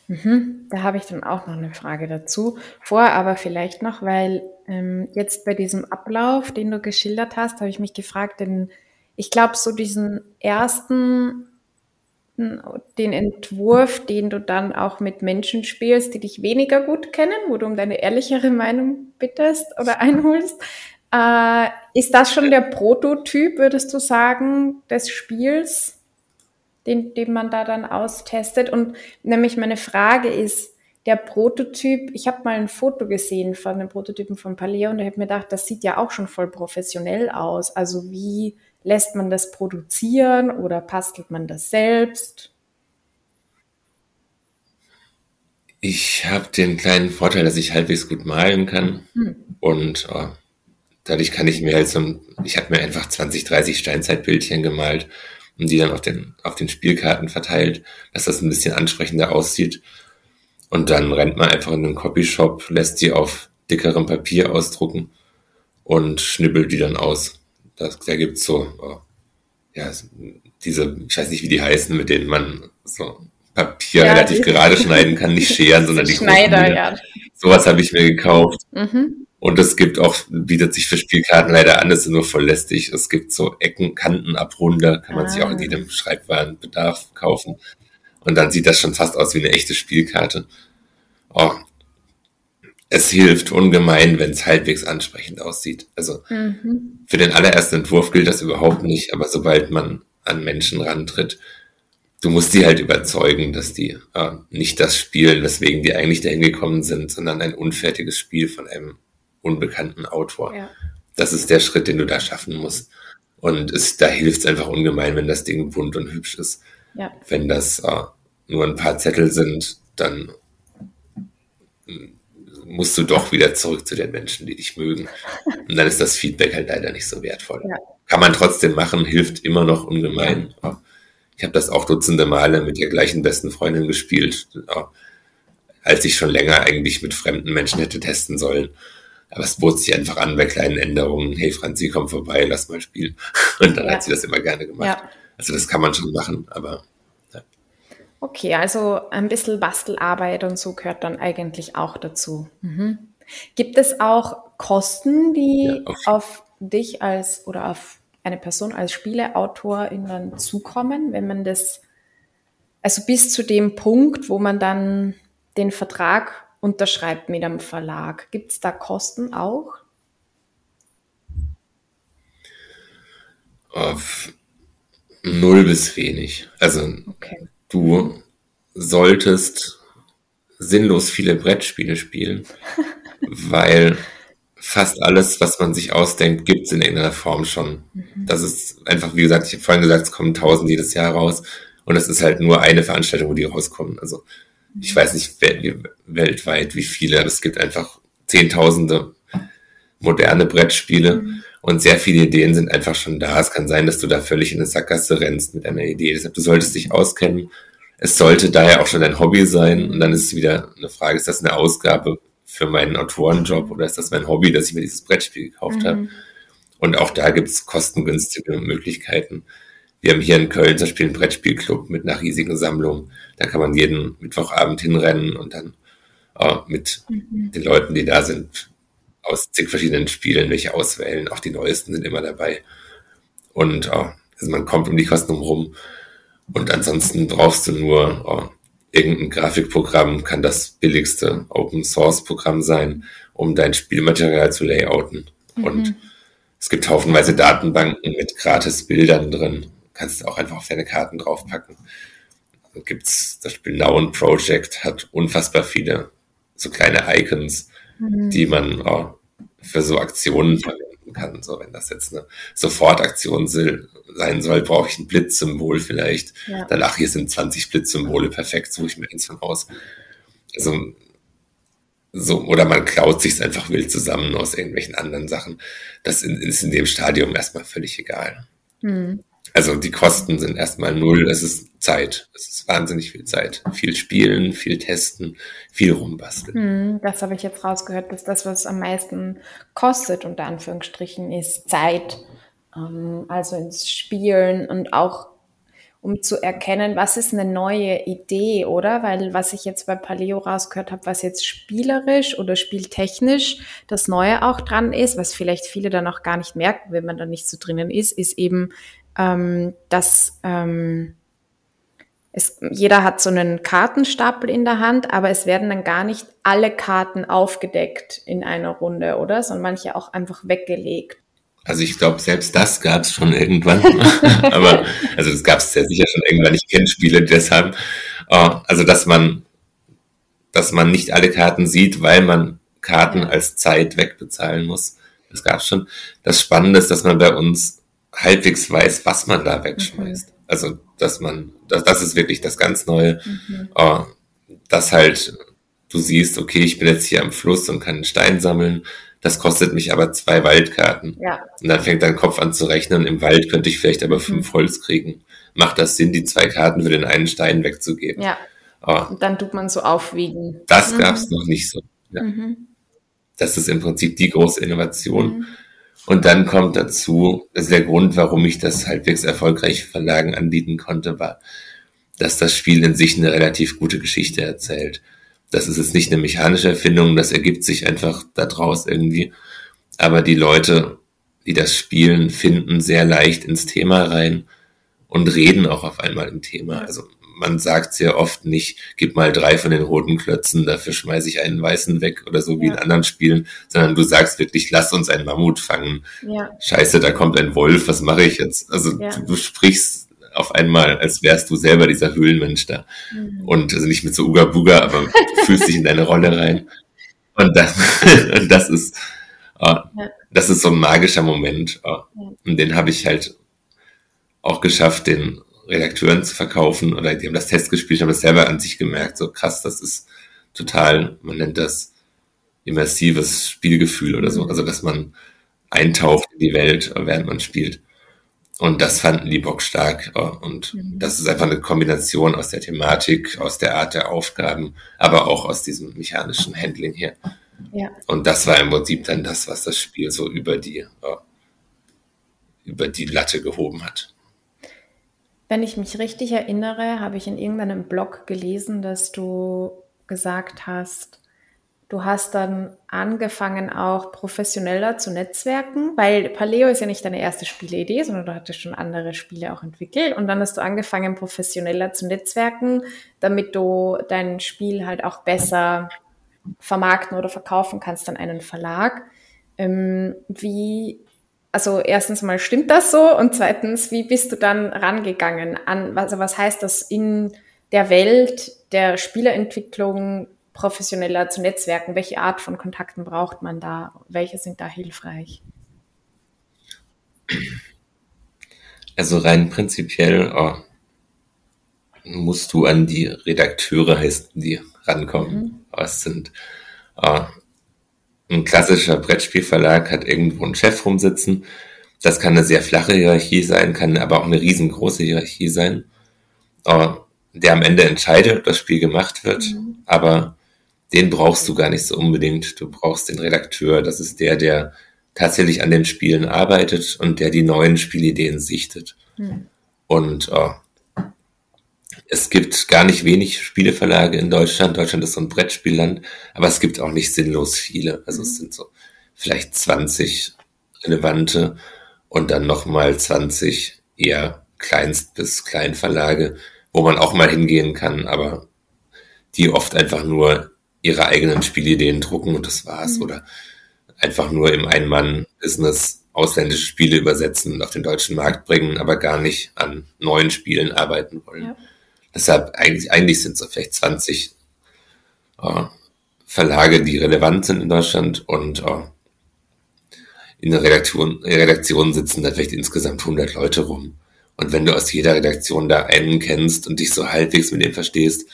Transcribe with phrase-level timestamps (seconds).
[0.08, 0.66] Mhm.
[0.70, 2.58] Da habe ich dann auch noch eine Frage dazu.
[2.80, 7.70] Vorher aber vielleicht noch, weil ähm, jetzt bei diesem Ablauf, den du geschildert hast, habe
[7.70, 8.70] ich mich gefragt, denn
[9.16, 11.48] ich glaube, so diesen ersten
[12.38, 17.56] den Entwurf, den du dann auch mit Menschen spielst, die dich weniger gut kennen, wo
[17.56, 20.60] du um deine ehrlichere Meinung bittest oder einholst.
[21.12, 25.95] Äh, ist das schon der Prototyp, würdest du sagen, des Spiels,
[26.86, 28.70] den, den man da dann austestet?
[28.70, 30.74] Und nämlich meine Frage ist,
[31.06, 35.06] der Prototyp, ich habe mal ein Foto gesehen von dem Prototypen von Paleo und ich
[35.06, 37.76] habe mir gedacht, das sieht ja auch schon voll professionell aus.
[37.76, 42.52] Also wie Lässt man das produzieren oder bastelt man das selbst?
[45.80, 49.34] Ich habe den kleinen Vorteil, dass ich halbwegs gut malen kann hm.
[49.58, 50.28] und oh,
[51.02, 55.08] dadurch kann ich mir halt so, ich habe mir einfach 20, 30 Steinzeitbildchen gemalt
[55.58, 59.82] und die dann auf den, auf den Spielkarten verteilt, dass das ein bisschen ansprechender aussieht.
[60.68, 65.10] Und dann rennt man einfach in den Copyshop, lässt die auf dickerem Papier ausdrucken
[65.84, 67.40] und schnibbelt die dann aus.
[67.76, 69.00] Das, da gibt's so, oh,
[69.74, 69.90] ja,
[70.64, 73.20] diese, ich weiß nicht, wie die heißen, mit denen man so
[73.54, 76.96] Papier ja, relativ gerade schneiden kann, nicht scheren, sondern die Schneider, ja.
[77.34, 78.60] Sowas habe ich mir gekauft.
[78.72, 79.25] Mhm.
[79.38, 82.92] Und es gibt auch, bietet sich für Spielkarten leider an, das ist nur voll lästig.
[82.92, 85.28] Es gibt so Ecken, Kanten, Abrunder, kann man ah.
[85.28, 85.62] sich auch in ah.
[85.62, 87.56] jedem Schreibwarenbedarf kaufen.
[88.20, 90.46] Und dann sieht das schon fast aus wie eine echte Spielkarte.
[91.32, 91.52] Oh,
[92.88, 95.86] es hilft ungemein, wenn es halbwegs ansprechend aussieht.
[95.96, 97.00] Also mhm.
[97.06, 101.38] für den allerersten Entwurf gilt das überhaupt nicht, aber sobald man an Menschen rantritt,
[102.22, 106.40] du musst die halt überzeugen, dass die äh, nicht das spielen, weswegen die eigentlich dahin
[106.40, 108.98] gekommen sind, sondern ein unfertiges Spiel von einem
[109.46, 110.54] unbekannten Autor.
[110.54, 110.70] Ja.
[111.16, 112.90] Das ist der Schritt, den du da schaffen musst.
[113.38, 116.62] Und es, da hilft es einfach ungemein, wenn das Ding bunt und hübsch ist.
[116.94, 117.12] Ja.
[117.28, 118.02] Wenn das äh,
[118.48, 120.30] nur ein paar Zettel sind, dann
[122.64, 125.08] musst du doch wieder zurück zu den Menschen, die dich mögen.
[125.68, 127.62] Und dann ist das Feedback halt leider nicht so wertvoll.
[127.68, 127.76] Ja.
[128.06, 130.54] Kann man trotzdem machen, hilft immer noch ungemein.
[131.36, 134.48] Ich habe das auch dutzende Male mit der gleichen besten Freundin gespielt,
[135.82, 138.70] als ich schon länger eigentlich mit fremden Menschen hätte testen sollen.
[139.30, 141.32] Aber es bot sich einfach an bei kleinen Änderungen.
[141.32, 143.16] Hey Franzi, komm vorbei, lass mal spielen.
[143.60, 143.92] Und dann ja.
[143.92, 144.86] hat sie das immer gerne gemacht.
[144.86, 145.10] Ja.
[145.36, 146.82] Also das kann man schon machen, aber
[148.20, 152.48] Okay, also ein bisschen Bastelarbeit und so gehört dann eigentlich auch dazu.
[152.62, 152.98] Mhm.
[153.54, 158.92] Gibt es auch Kosten, die ja, auf, auf dich als oder auf eine Person als
[158.92, 161.82] Spieleautorin dann zukommen, wenn man das,
[162.82, 165.14] also bis zu dem Punkt, wo man dann
[165.56, 168.30] den Vertrag unterschreibt mit einem Verlag.
[168.30, 169.74] Gibt es da Kosten auch?
[173.70, 174.32] Auf
[175.22, 176.48] null bis wenig.
[176.58, 178.22] Also okay du
[178.74, 179.80] solltest
[180.58, 182.46] sinnlos viele Brettspiele spielen,
[183.20, 183.96] weil
[184.54, 187.84] fast alles, was man sich ausdenkt, gibt es in irgendeiner Form schon.
[187.94, 188.04] Mhm.
[188.26, 191.42] Das ist einfach, wie gesagt, ich habe vorhin gesagt, es kommen tausend jedes Jahr raus
[191.84, 193.98] und es ist halt nur eine Veranstaltung, wo die rauskommen.
[193.98, 194.24] Also
[194.80, 195.36] ich weiß nicht
[196.06, 199.14] weltweit, wie viele, es gibt einfach zehntausende
[200.00, 201.42] moderne Brettspiele mhm.
[201.62, 203.40] und sehr viele Ideen sind einfach schon da.
[203.40, 206.12] Es kann sein, dass du da völlig in eine Sackgasse rennst mit einer Idee.
[206.12, 207.50] Deshalb, du solltest dich auskennen.
[207.98, 211.16] Es sollte daher auch schon dein Hobby sein und dann ist es wieder eine Frage,
[211.16, 214.82] ist das eine Ausgabe für meinen Autorenjob oder ist das mein Hobby, dass ich mir
[214.82, 215.86] dieses Brettspiel gekauft mhm.
[215.86, 216.08] habe?
[216.78, 219.44] Und auch da gibt es kostengünstige Möglichkeiten.
[220.06, 223.10] Wir haben hier in Köln zum Beispiel einen Brettspielclub mit einer riesigen Sammlung.
[223.38, 225.74] Da kann man jeden Mittwochabend hinrennen und dann
[226.38, 227.50] äh, mit mhm.
[227.50, 228.70] den Leuten, die da sind,
[229.24, 231.26] aus zig verschiedenen Spielen welche auswählen.
[231.26, 232.62] Auch die neuesten sind immer dabei.
[233.52, 235.74] Und oh, also man kommt um die Kosten rum.
[236.52, 238.48] Und ansonsten brauchst du nur oh,
[238.92, 245.28] irgendein Grafikprogramm, kann das billigste Open Source Programm sein, um dein Spielmaterial zu layouten.
[245.56, 245.64] Mhm.
[245.64, 245.94] Und
[246.60, 249.66] es gibt haufenweise Datenbanken mit gratis Bildern drin.
[249.96, 251.76] Kannst auch einfach auf deine Karten draufpacken.
[252.74, 256.10] Dann gibt's das Spiel Noun Project, hat unfassbar viele
[256.54, 258.30] so kleine Icons, mhm.
[258.30, 259.18] die man oh,
[259.60, 261.42] für so Aktionen verwenden kann.
[261.42, 266.34] So, wenn das jetzt eine Sofortaktion sein soll, brauche ich ein Blitzsymbol vielleicht.
[266.46, 266.64] Ja.
[266.64, 269.66] Dann, ach, hier sind 20 Blitzsymbole, perfekt, suche ich mir eins von aus.
[270.54, 270.92] Also,
[272.12, 275.60] so, oder man klaut sich einfach wild zusammen aus irgendwelchen anderen Sachen.
[276.02, 278.46] Das ist in dem Stadium erstmal völlig egal.
[278.80, 279.22] Mhm.
[279.56, 281.30] Also die Kosten sind erstmal null.
[281.30, 282.28] Es ist Zeit.
[282.34, 283.62] Es ist wahnsinnig viel Zeit.
[283.72, 285.38] Viel spielen, viel testen,
[285.72, 286.56] viel rumbasteln.
[286.56, 289.38] Hm, das habe ich jetzt rausgehört, dass das, was am meisten
[289.72, 292.18] kostet, unter Anführungsstrichen, ist Zeit.
[292.76, 295.28] Ähm, also ins Spielen und auch
[296.02, 299.02] um zu erkennen, was ist eine neue Idee, oder?
[299.02, 304.42] Weil was ich jetzt bei Paleo rausgehört habe, was jetzt spielerisch oder spieltechnisch das Neue
[304.42, 307.48] auch dran ist, was vielleicht viele dann auch gar nicht merken, wenn man da nicht
[307.48, 308.68] so drinnen ist, ist eben
[309.18, 311.16] ähm, dass ähm,
[312.32, 316.26] es, jeder hat so einen Kartenstapel in der Hand, aber es werden dann gar nicht
[316.42, 319.42] alle Karten aufgedeckt in einer Runde, oder?
[319.42, 321.16] Sondern manche auch einfach weggelegt.
[321.64, 323.82] Also ich glaube, selbst das gab es schon irgendwann.
[324.52, 324.84] aber
[325.16, 326.54] also das gab es sehr sicher schon irgendwann.
[326.54, 327.74] Ich kenne Spiele deshalb.
[328.28, 329.46] Oh, also dass man,
[330.52, 334.96] dass man nicht alle Karten sieht, weil man Karten als Zeit wegbezahlen muss.
[335.30, 335.88] Das gab es schon.
[336.22, 337.82] Das Spannende ist, dass man bei uns
[338.16, 340.28] halbwegs weiß, was man da wegschmeißt.
[340.28, 340.34] Mhm.
[340.46, 343.68] Also, dass man, das, das ist wirklich das ganz Neue, mhm.
[343.78, 344.04] uh,
[344.68, 345.36] dass halt
[345.88, 348.82] du siehst, okay, ich bin jetzt hier am Fluss und kann einen Stein sammeln,
[349.20, 351.16] das kostet mich aber zwei Waldkarten.
[351.20, 351.40] Ja.
[351.60, 354.48] Und dann fängt dein Kopf an zu rechnen, im Wald könnte ich vielleicht aber fünf
[354.48, 354.52] mhm.
[354.52, 355.22] Holz kriegen.
[355.54, 358.22] Macht das Sinn, die zwei Karten für den einen Stein wegzugeben?
[358.22, 358.36] Ja.
[358.86, 360.60] Uh, und dann tut man so aufwiegen.
[360.66, 360.98] Das mhm.
[360.98, 361.80] gab es noch nicht so.
[362.10, 362.22] Ja.
[362.22, 362.68] Mhm.
[363.36, 365.38] Das ist im Prinzip die große Innovation.
[365.38, 365.46] Mhm.
[366.06, 371.18] Und dann kommt dazu, ist der Grund, warum ich das halbwegs erfolgreich Verlagen anbieten konnte,
[371.18, 371.40] war,
[372.18, 375.02] dass das Spiel in sich eine relativ gute Geschichte erzählt.
[375.50, 379.32] Das ist jetzt nicht eine mechanische Erfindung, das ergibt sich einfach daraus irgendwie.
[379.98, 380.98] Aber die Leute,
[381.44, 384.44] die das spielen, finden sehr leicht ins Thema rein
[385.08, 386.82] und reden auch auf einmal im Thema.
[386.82, 391.28] Also man sagt sehr oft nicht, gib mal drei von den roten Klötzen, dafür schmeiße
[391.28, 392.72] ich einen weißen weg oder so wie ja.
[392.72, 396.04] in anderen Spielen, sondern du sagst wirklich, lass uns einen Mammut fangen.
[396.22, 396.50] Ja.
[396.60, 398.72] Scheiße, da kommt ein Wolf, was mache ich jetzt?
[398.72, 399.10] Also ja.
[399.10, 402.86] du, du, sprichst auf einmal, als wärst du selber dieser Höhlenmensch da.
[403.12, 403.42] Mhm.
[403.46, 405.10] Und also nicht mit so Uga Buga, aber du
[405.44, 406.68] fühlst dich in deine Rolle rein.
[407.34, 407.76] Und das,
[408.40, 408.96] und das ist,
[409.60, 409.90] Ja.
[410.30, 411.80] Das ist so ein magischer Moment.
[412.44, 413.36] Und den habe ich halt
[414.42, 418.48] auch geschafft, den Redakteuren zu verkaufen oder die haben das Test gespielt, haben das selber
[418.48, 420.08] an sich gemerkt, so krass, das ist
[420.54, 421.92] total, man nennt das
[422.64, 424.50] immersives Spielgefühl oder so, mhm.
[424.50, 425.14] also dass man
[425.70, 427.80] eintaucht in die Welt, während man spielt.
[428.58, 430.12] Und das fanden die Bock stark.
[430.40, 430.98] Und mhm.
[430.98, 435.44] das ist einfach eine Kombination aus der Thematik, aus der Art der Aufgaben, aber auch
[435.44, 437.16] aus diesem mechanischen Handling hier.
[437.72, 437.90] Ja.
[438.06, 440.86] Und das war im Prinzip dann das, was das Spiel so über die,
[442.64, 444.14] über die Latte gehoben hat.
[445.48, 449.70] Wenn ich mich richtig erinnere, habe ich in irgendeinem Blog gelesen, dass du
[450.06, 451.20] gesagt hast,
[451.88, 457.46] du hast dann angefangen auch professioneller zu netzwerken, weil Paleo ist ja nicht deine erste
[457.46, 461.92] Spieleidee, sondern du hattest schon andere Spiele auch entwickelt und dann hast du angefangen professioneller
[461.92, 462.82] zu netzwerken,
[463.20, 465.88] damit du dein Spiel halt auch besser
[466.58, 469.02] vermarkten oder verkaufen kannst an einen Verlag.
[469.58, 471.05] Ähm, wie
[471.56, 476.18] also erstens mal stimmt das so und zweitens, wie bist du dann rangegangen an, also
[476.18, 477.32] was heißt das in
[477.72, 481.94] der Welt der Spielerentwicklung professioneller zu netzwerken?
[481.94, 483.94] Welche Art von Kontakten braucht man da?
[484.06, 485.40] Welche sind da hilfreich?
[488.94, 490.56] Also rein prinzipiell oh,
[492.04, 495.42] musst du an die Redakteure, heißt die, rankommen.
[495.42, 495.60] Mhm.
[495.74, 496.32] Es sind
[496.96, 497.24] oh,
[498.30, 501.44] ein klassischer Brettspielverlag hat irgendwo einen Chef rumsitzen.
[502.02, 505.84] Das kann eine sehr flache Hierarchie sein, kann aber auch eine riesengroße Hierarchie sein,
[506.64, 506.88] äh,
[507.32, 509.44] der am Ende entscheidet, ob das Spiel gemacht wird.
[509.44, 509.76] Mhm.
[509.86, 510.36] Aber
[510.92, 512.60] den brauchst du gar nicht so unbedingt.
[512.60, 513.82] Du brauchst den Redakteur.
[513.82, 514.72] Das ist der, der
[515.14, 518.96] tatsächlich an den Spielen arbeitet und der die neuen Spielideen sichtet.
[519.16, 519.46] Mhm.
[519.86, 520.50] Und äh,
[522.08, 524.76] es gibt gar nicht wenig Spieleverlage in Deutschland.
[524.76, 526.02] Deutschland ist so ein Brettspielland,
[526.34, 528.02] aber es gibt auch nicht sinnlos viele.
[528.06, 528.36] Also es mhm.
[528.36, 528.70] sind so
[529.14, 530.34] vielleicht 20
[530.84, 531.56] relevante
[532.08, 536.36] und dann nochmal 20 eher Kleinst- bis Kleinverlage,
[536.72, 538.48] wo man auch mal hingehen kann, aber
[539.34, 540.52] die oft einfach nur
[540.82, 542.96] ihre eigenen Spielideen drucken und das war's.
[542.96, 543.02] Mhm.
[543.02, 543.24] Oder
[543.98, 549.20] einfach nur im Ein-Mann-Business ausländische Spiele übersetzen und auf den deutschen Markt bringen, aber gar
[549.20, 551.44] nicht an neuen Spielen arbeiten wollen.
[551.44, 551.56] Ja.
[552.16, 554.30] Deshalb eigentlich, eigentlich sind es vielleicht 20
[555.42, 555.64] äh,
[556.24, 558.84] Verlage, die relevant sind in Deutschland und äh,
[560.40, 563.96] in der Redaktion, Redaktion sitzen da vielleicht insgesamt 100 Leute rum.
[564.38, 567.74] Und wenn du aus jeder Redaktion da einen kennst und dich so halbwegs mit ihm
[567.74, 568.26] verstehst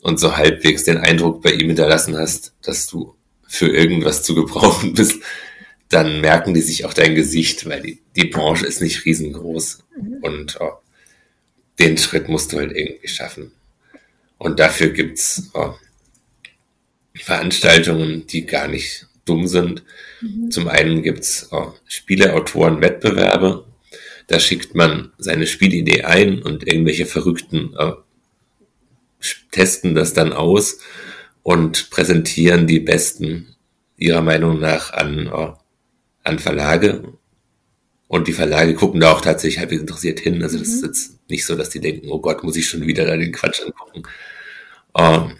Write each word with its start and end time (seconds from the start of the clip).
und 0.00 0.18
so 0.18 0.36
halbwegs 0.36 0.82
den 0.82 0.98
Eindruck 0.98 1.42
bei 1.42 1.52
ihm 1.52 1.68
hinterlassen 1.68 2.18
hast, 2.18 2.54
dass 2.62 2.88
du 2.88 3.14
für 3.46 3.68
irgendwas 3.68 4.24
zu 4.24 4.34
gebrauchen 4.34 4.92
bist, 4.94 5.20
dann 5.90 6.20
merken 6.20 6.54
die 6.54 6.60
sich 6.60 6.84
auch 6.86 6.94
dein 6.94 7.14
Gesicht, 7.14 7.68
weil 7.68 7.82
die, 7.82 8.00
die 8.16 8.24
Branche 8.24 8.66
ist 8.66 8.80
nicht 8.80 9.04
riesengroß. 9.04 9.78
Mhm. 9.96 10.14
Und 10.22 10.60
oh, 10.60 10.72
den 11.82 11.98
Schritt 11.98 12.28
musst 12.28 12.52
du 12.52 12.58
halt 12.58 12.72
irgendwie 12.72 13.08
schaffen. 13.08 13.52
Und 14.38 14.60
dafür 14.60 14.90
gibt's 14.90 15.50
oh, 15.54 15.74
Veranstaltungen, 17.14 18.26
die 18.26 18.46
gar 18.46 18.68
nicht 18.68 19.06
dumm 19.24 19.46
sind. 19.46 19.82
Mhm. 20.20 20.50
Zum 20.50 20.68
einen 20.68 21.02
gibt's 21.02 21.48
oh, 21.50 21.72
Spieleautoren-Wettbewerbe. 21.86 23.64
Da 24.28 24.40
schickt 24.40 24.74
man 24.74 25.12
seine 25.18 25.46
Spielidee 25.46 26.02
ein 26.02 26.42
und 26.42 26.66
irgendwelche 26.66 27.06
Verrückten 27.06 27.74
oh, 27.76 27.94
testen 29.50 29.94
das 29.94 30.12
dann 30.12 30.32
aus 30.32 30.78
und 31.42 31.90
präsentieren 31.90 32.66
die 32.66 32.80
besten 32.80 33.56
ihrer 33.96 34.22
Meinung 34.22 34.58
nach 34.58 34.92
an, 34.92 35.28
oh, 35.32 35.54
an 36.24 36.38
Verlage 36.38 37.12
und 38.12 38.28
die 38.28 38.34
Verlage 38.34 38.74
gucken 38.74 39.00
da 39.00 39.12
auch 39.12 39.22
tatsächlich 39.22 39.58
halbwegs 39.58 39.80
interessiert 39.80 40.20
hin. 40.20 40.42
Also 40.42 40.58
das 40.58 40.68
mhm. 40.68 40.74
ist 40.74 40.82
jetzt 40.84 41.18
nicht 41.32 41.44
so, 41.44 41.56
dass 41.56 41.70
die 41.70 41.80
denken, 41.80 42.08
oh 42.08 42.20
Gott, 42.20 42.44
muss 42.44 42.56
ich 42.56 42.68
schon 42.68 42.86
wieder 42.86 43.04
da 43.04 43.16
den 43.16 43.32
Quatsch 43.32 43.62
angucken. 43.62 44.04
Ähm, 44.96 45.36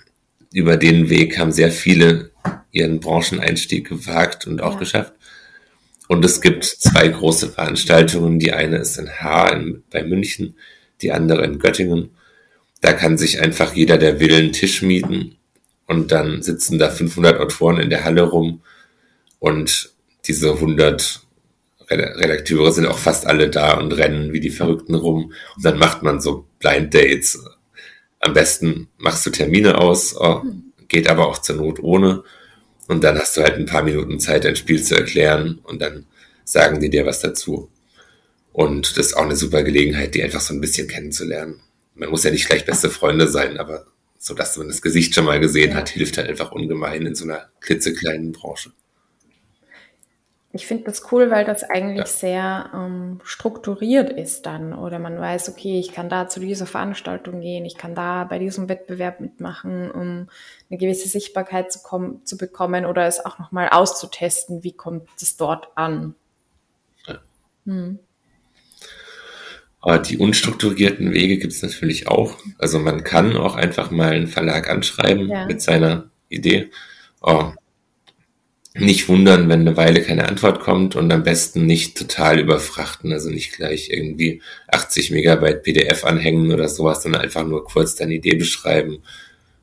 über 0.53 0.77
den 0.77 1.09
Weg 1.09 1.39
haben 1.39 1.53
sehr 1.53 1.71
viele 1.71 2.33
ihren 2.73 2.99
Brancheneinstieg 3.01 3.89
gewagt 3.89 4.47
und 4.47 4.61
auch 4.61 4.75
ja. 4.75 4.79
geschafft. 4.81 5.13
Und 6.09 6.25
es 6.25 6.41
gibt 6.41 6.65
zwei 6.65 7.09
große 7.09 7.51
Veranstaltungen. 7.51 8.39
Die 8.39 8.53
eine 8.53 8.79
ist 8.79 8.99
in 8.99 9.09
Haar 9.09 9.55
in, 9.55 9.83
bei 9.91 10.03
München, 10.03 10.57
die 11.01 11.13
andere 11.13 11.45
in 11.45 11.59
Göttingen. 11.59 12.11
Da 12.81 12.93
kann 12.93 13.17
sich 13.17 13.41
einfach 13.41 13.75
jeder, 13.75 13.99
der 13.99 14.19
will, 14.19 14.35
einen 14.35 14.53
Tisch 14.53 14.83
mieten. 14.83 15.37
Und 15.87 16.11
dann 16.11 16.43
sitzen 16.43 16.79
da 16.79 16.91
500 16.91 17.39
Autoren 17.39 17.79
in 17.79 17.91
der 17.91 18.05
Halle 18.05 18.23
rum. 18.23 18.63
Und 19.39 19.93
diese 20.27 20.53
100 20.53 21.23
Redakteure 21.93 22.73
sind 22.73 22.87
auch 22.87 22.99
fast 22.99 23.27
alle 23.27 23.51
da 23.51 23.75
und 23.79 23.93
rennen 23.93 24.33
wie 24.33 24.41
die 24.41 24.51
Verrückten 24.51 24.95
rum. 24.95 25.33
Und 25.57 25.65
dann 25.65 25.79
macht 25.79 26.03
man 26.03 26.21
so 26.21 26.47
Blind 26.59 26.95
Dates. 26.95 27.45
Am 28.21 28.35
besten 28.35 28.89
machst 28.99 29.27
du 29.27 29.31
Termine 29.31 29.79
aus, 29.79 30.17
oh, 30.17 30.43
geht 30.89 31.09
aber 31.09 31.27
auch 31.27 31.39
zur 31.39 31.57
Not 31.57 31.81
ohne. 31.81 32.23
Und 32.89 33.05
dann 33.05 33.19
hast 33.19 33.37
du 33.37 33.43
halt 33.43 33.55
ein 33.55 33.67
paar 33.67 33.83
Minuten 33.83 34.21
Zeit, 34.21 34.45
ein 34.45 34.57
Spiel 34.57 34.83
zu 34.83 34.95
erklären 34.95 35.61
und 35.63 35.81
dann 35.81 36.07
sagen 36.45 36.81
die 36.81 36.91
dir 36.91 37.07
was 37.07 37.21
dazu. 37.21 37.71
Und 38.53 38.97
das 38.99 39.07
ist 39.07 39.17
auch 39.17 39.25
eine 39.25 39.37
super 39.37 39.63
Gelegenheit, 39.63 40.15
die 40.15 40.23
einfach 40.23 40.41
so 40.41 40.53
ein 40.53 40.61
bisschen 40.61 40.89
kennenzulernen. 40.89 41.61
Man 41.95 42.11
muss 42.11 42.25
ja 42.25 42.31
nicht 42.31 42.47
gleich 42.47 42.67
beste 42.67 42.91
Freunde 42.91 43.29
sein, 43.29 43.59
aber 43.59 43.87
so 44.19 44.35
dass 44.35 44.57
man 44.57 44.69
das 44.69 44.83
Gesicht 44.83 45.15
schon 45.15 45.25
mal 45.25 45.41
gesehen 45.41 45.75
hat, 45.75 45.89
hilft 45.89 46.17
halt 46.17 46.29
einfach 46.29 46.53
ungemein 46.53 47.07
in 47.07 47.15
so 47.17 47.25
einer 47.25 47.51
klitzekleinen 47.61 48.31
Branche. 48.31 48.73
Ich 50.55 50.67
finde 50.67 50.85
das 50.85 51.11
cool, 51.11 51.31
weil 51.31 51.47
das 51.47 51.65
eigentlich 51.65 51.99
ja. 52.01 52.07
sehr 52.07 52.71
ähm, 52.75 53.21
strukturiert 53.25 54.11
ist 54.11 54.45
dann. 54.45 54.75
Oder 54.75 54.99
man 54.99 55.19
weiß, 55.19 55.49
okay, 55.49 55.81
ich 55.81 55.93
kann 55.93 56.11
da 56.11 56.29
zu 56.29 56.41
dieser 56.41 56.67
Veranstaltung 56.67 57.41
gehen, 57.41 57.65
ich 57.65 57.79
kann 57.79 57.95
da 57.95 58.25
bei 58.25 58.39
diesem 58.39 58.69
Wettbewerb 58.69 59.21
mitmachen, 59.21 59.91
um 59.91 60.29
eine 60.69 60.79
gewisse 60.79 61.09
Sichtbarkeit 61.09 61.73
zu, 61.73 61.81
zu 62.25 62.37
bekommen 62.37 62.85
oder 62.85 63.07
es 63.07 63.25
auch 63.25 63.39
nochmal 63.39 63.71
auszutesten, 63.71 64.63
wie 64.63 64.73
kommt 64.73 65.09
es 65.23 65.39
dort 65.39 65.69
an. 65.75 66.15
Ja. 67.07 67.19
Hm. 67.65 67.99
Aber 69.81 69.99
die 69.99 70.19
unstrukturierten 70.19 71.13
Wege 71.13 71.39
gibt 71.39 71.55
es 71.55 71.63
natürlich 71.63 72.09
auch. 72.09 72.37
Also 72.59 72.79
man 72.79 73.05
kann 73.05 73.39
auch 73.39 73.57
einfach 73.57 73.91
mal 73.91 74.13
einen 74.13 74.29
Verlag 74.29 74.69
anschreiben 74.69 75.29
ja. 75.29 75.47
mit 75.47 75.63
seiner 75.63 76.11
Idee. 76.29 76.71
Oh, 77.23 77.53
nicht 78.75 79.09
wundern, 79.09 79.49
wenn 79.49 79.61
eine 79.61 79.77
Weile 79.77 80.03
keine 80.03 80.29
Antwort 80.29 80.61
kommt 80.61 80.97
und 80.97 81.13
am 81.13 81.23
besten 81.23 81.67
nicht 81.67 81.97
total 81.97 82.39
überfrachten, 82.39 83.13
also 83.13 83.29
nicht 83.29 83.53
gleich 83.53 83.91
irgendwie 83.91 84.41
80 84.69 85.11
Megabyte 85.11 85.63
PDF 85.63 86.05
anhängen 86.05 86.53
oder 86.53 86.69
sowas, 86.69 87.03
sondern 87.03 87.21
einfach 87.21 87.45
nur 87.45 87.65
kurz 87.65 87.97
deine 87.97 88.15
Idee 88.15 88.35
beschreiben 88.35 89.03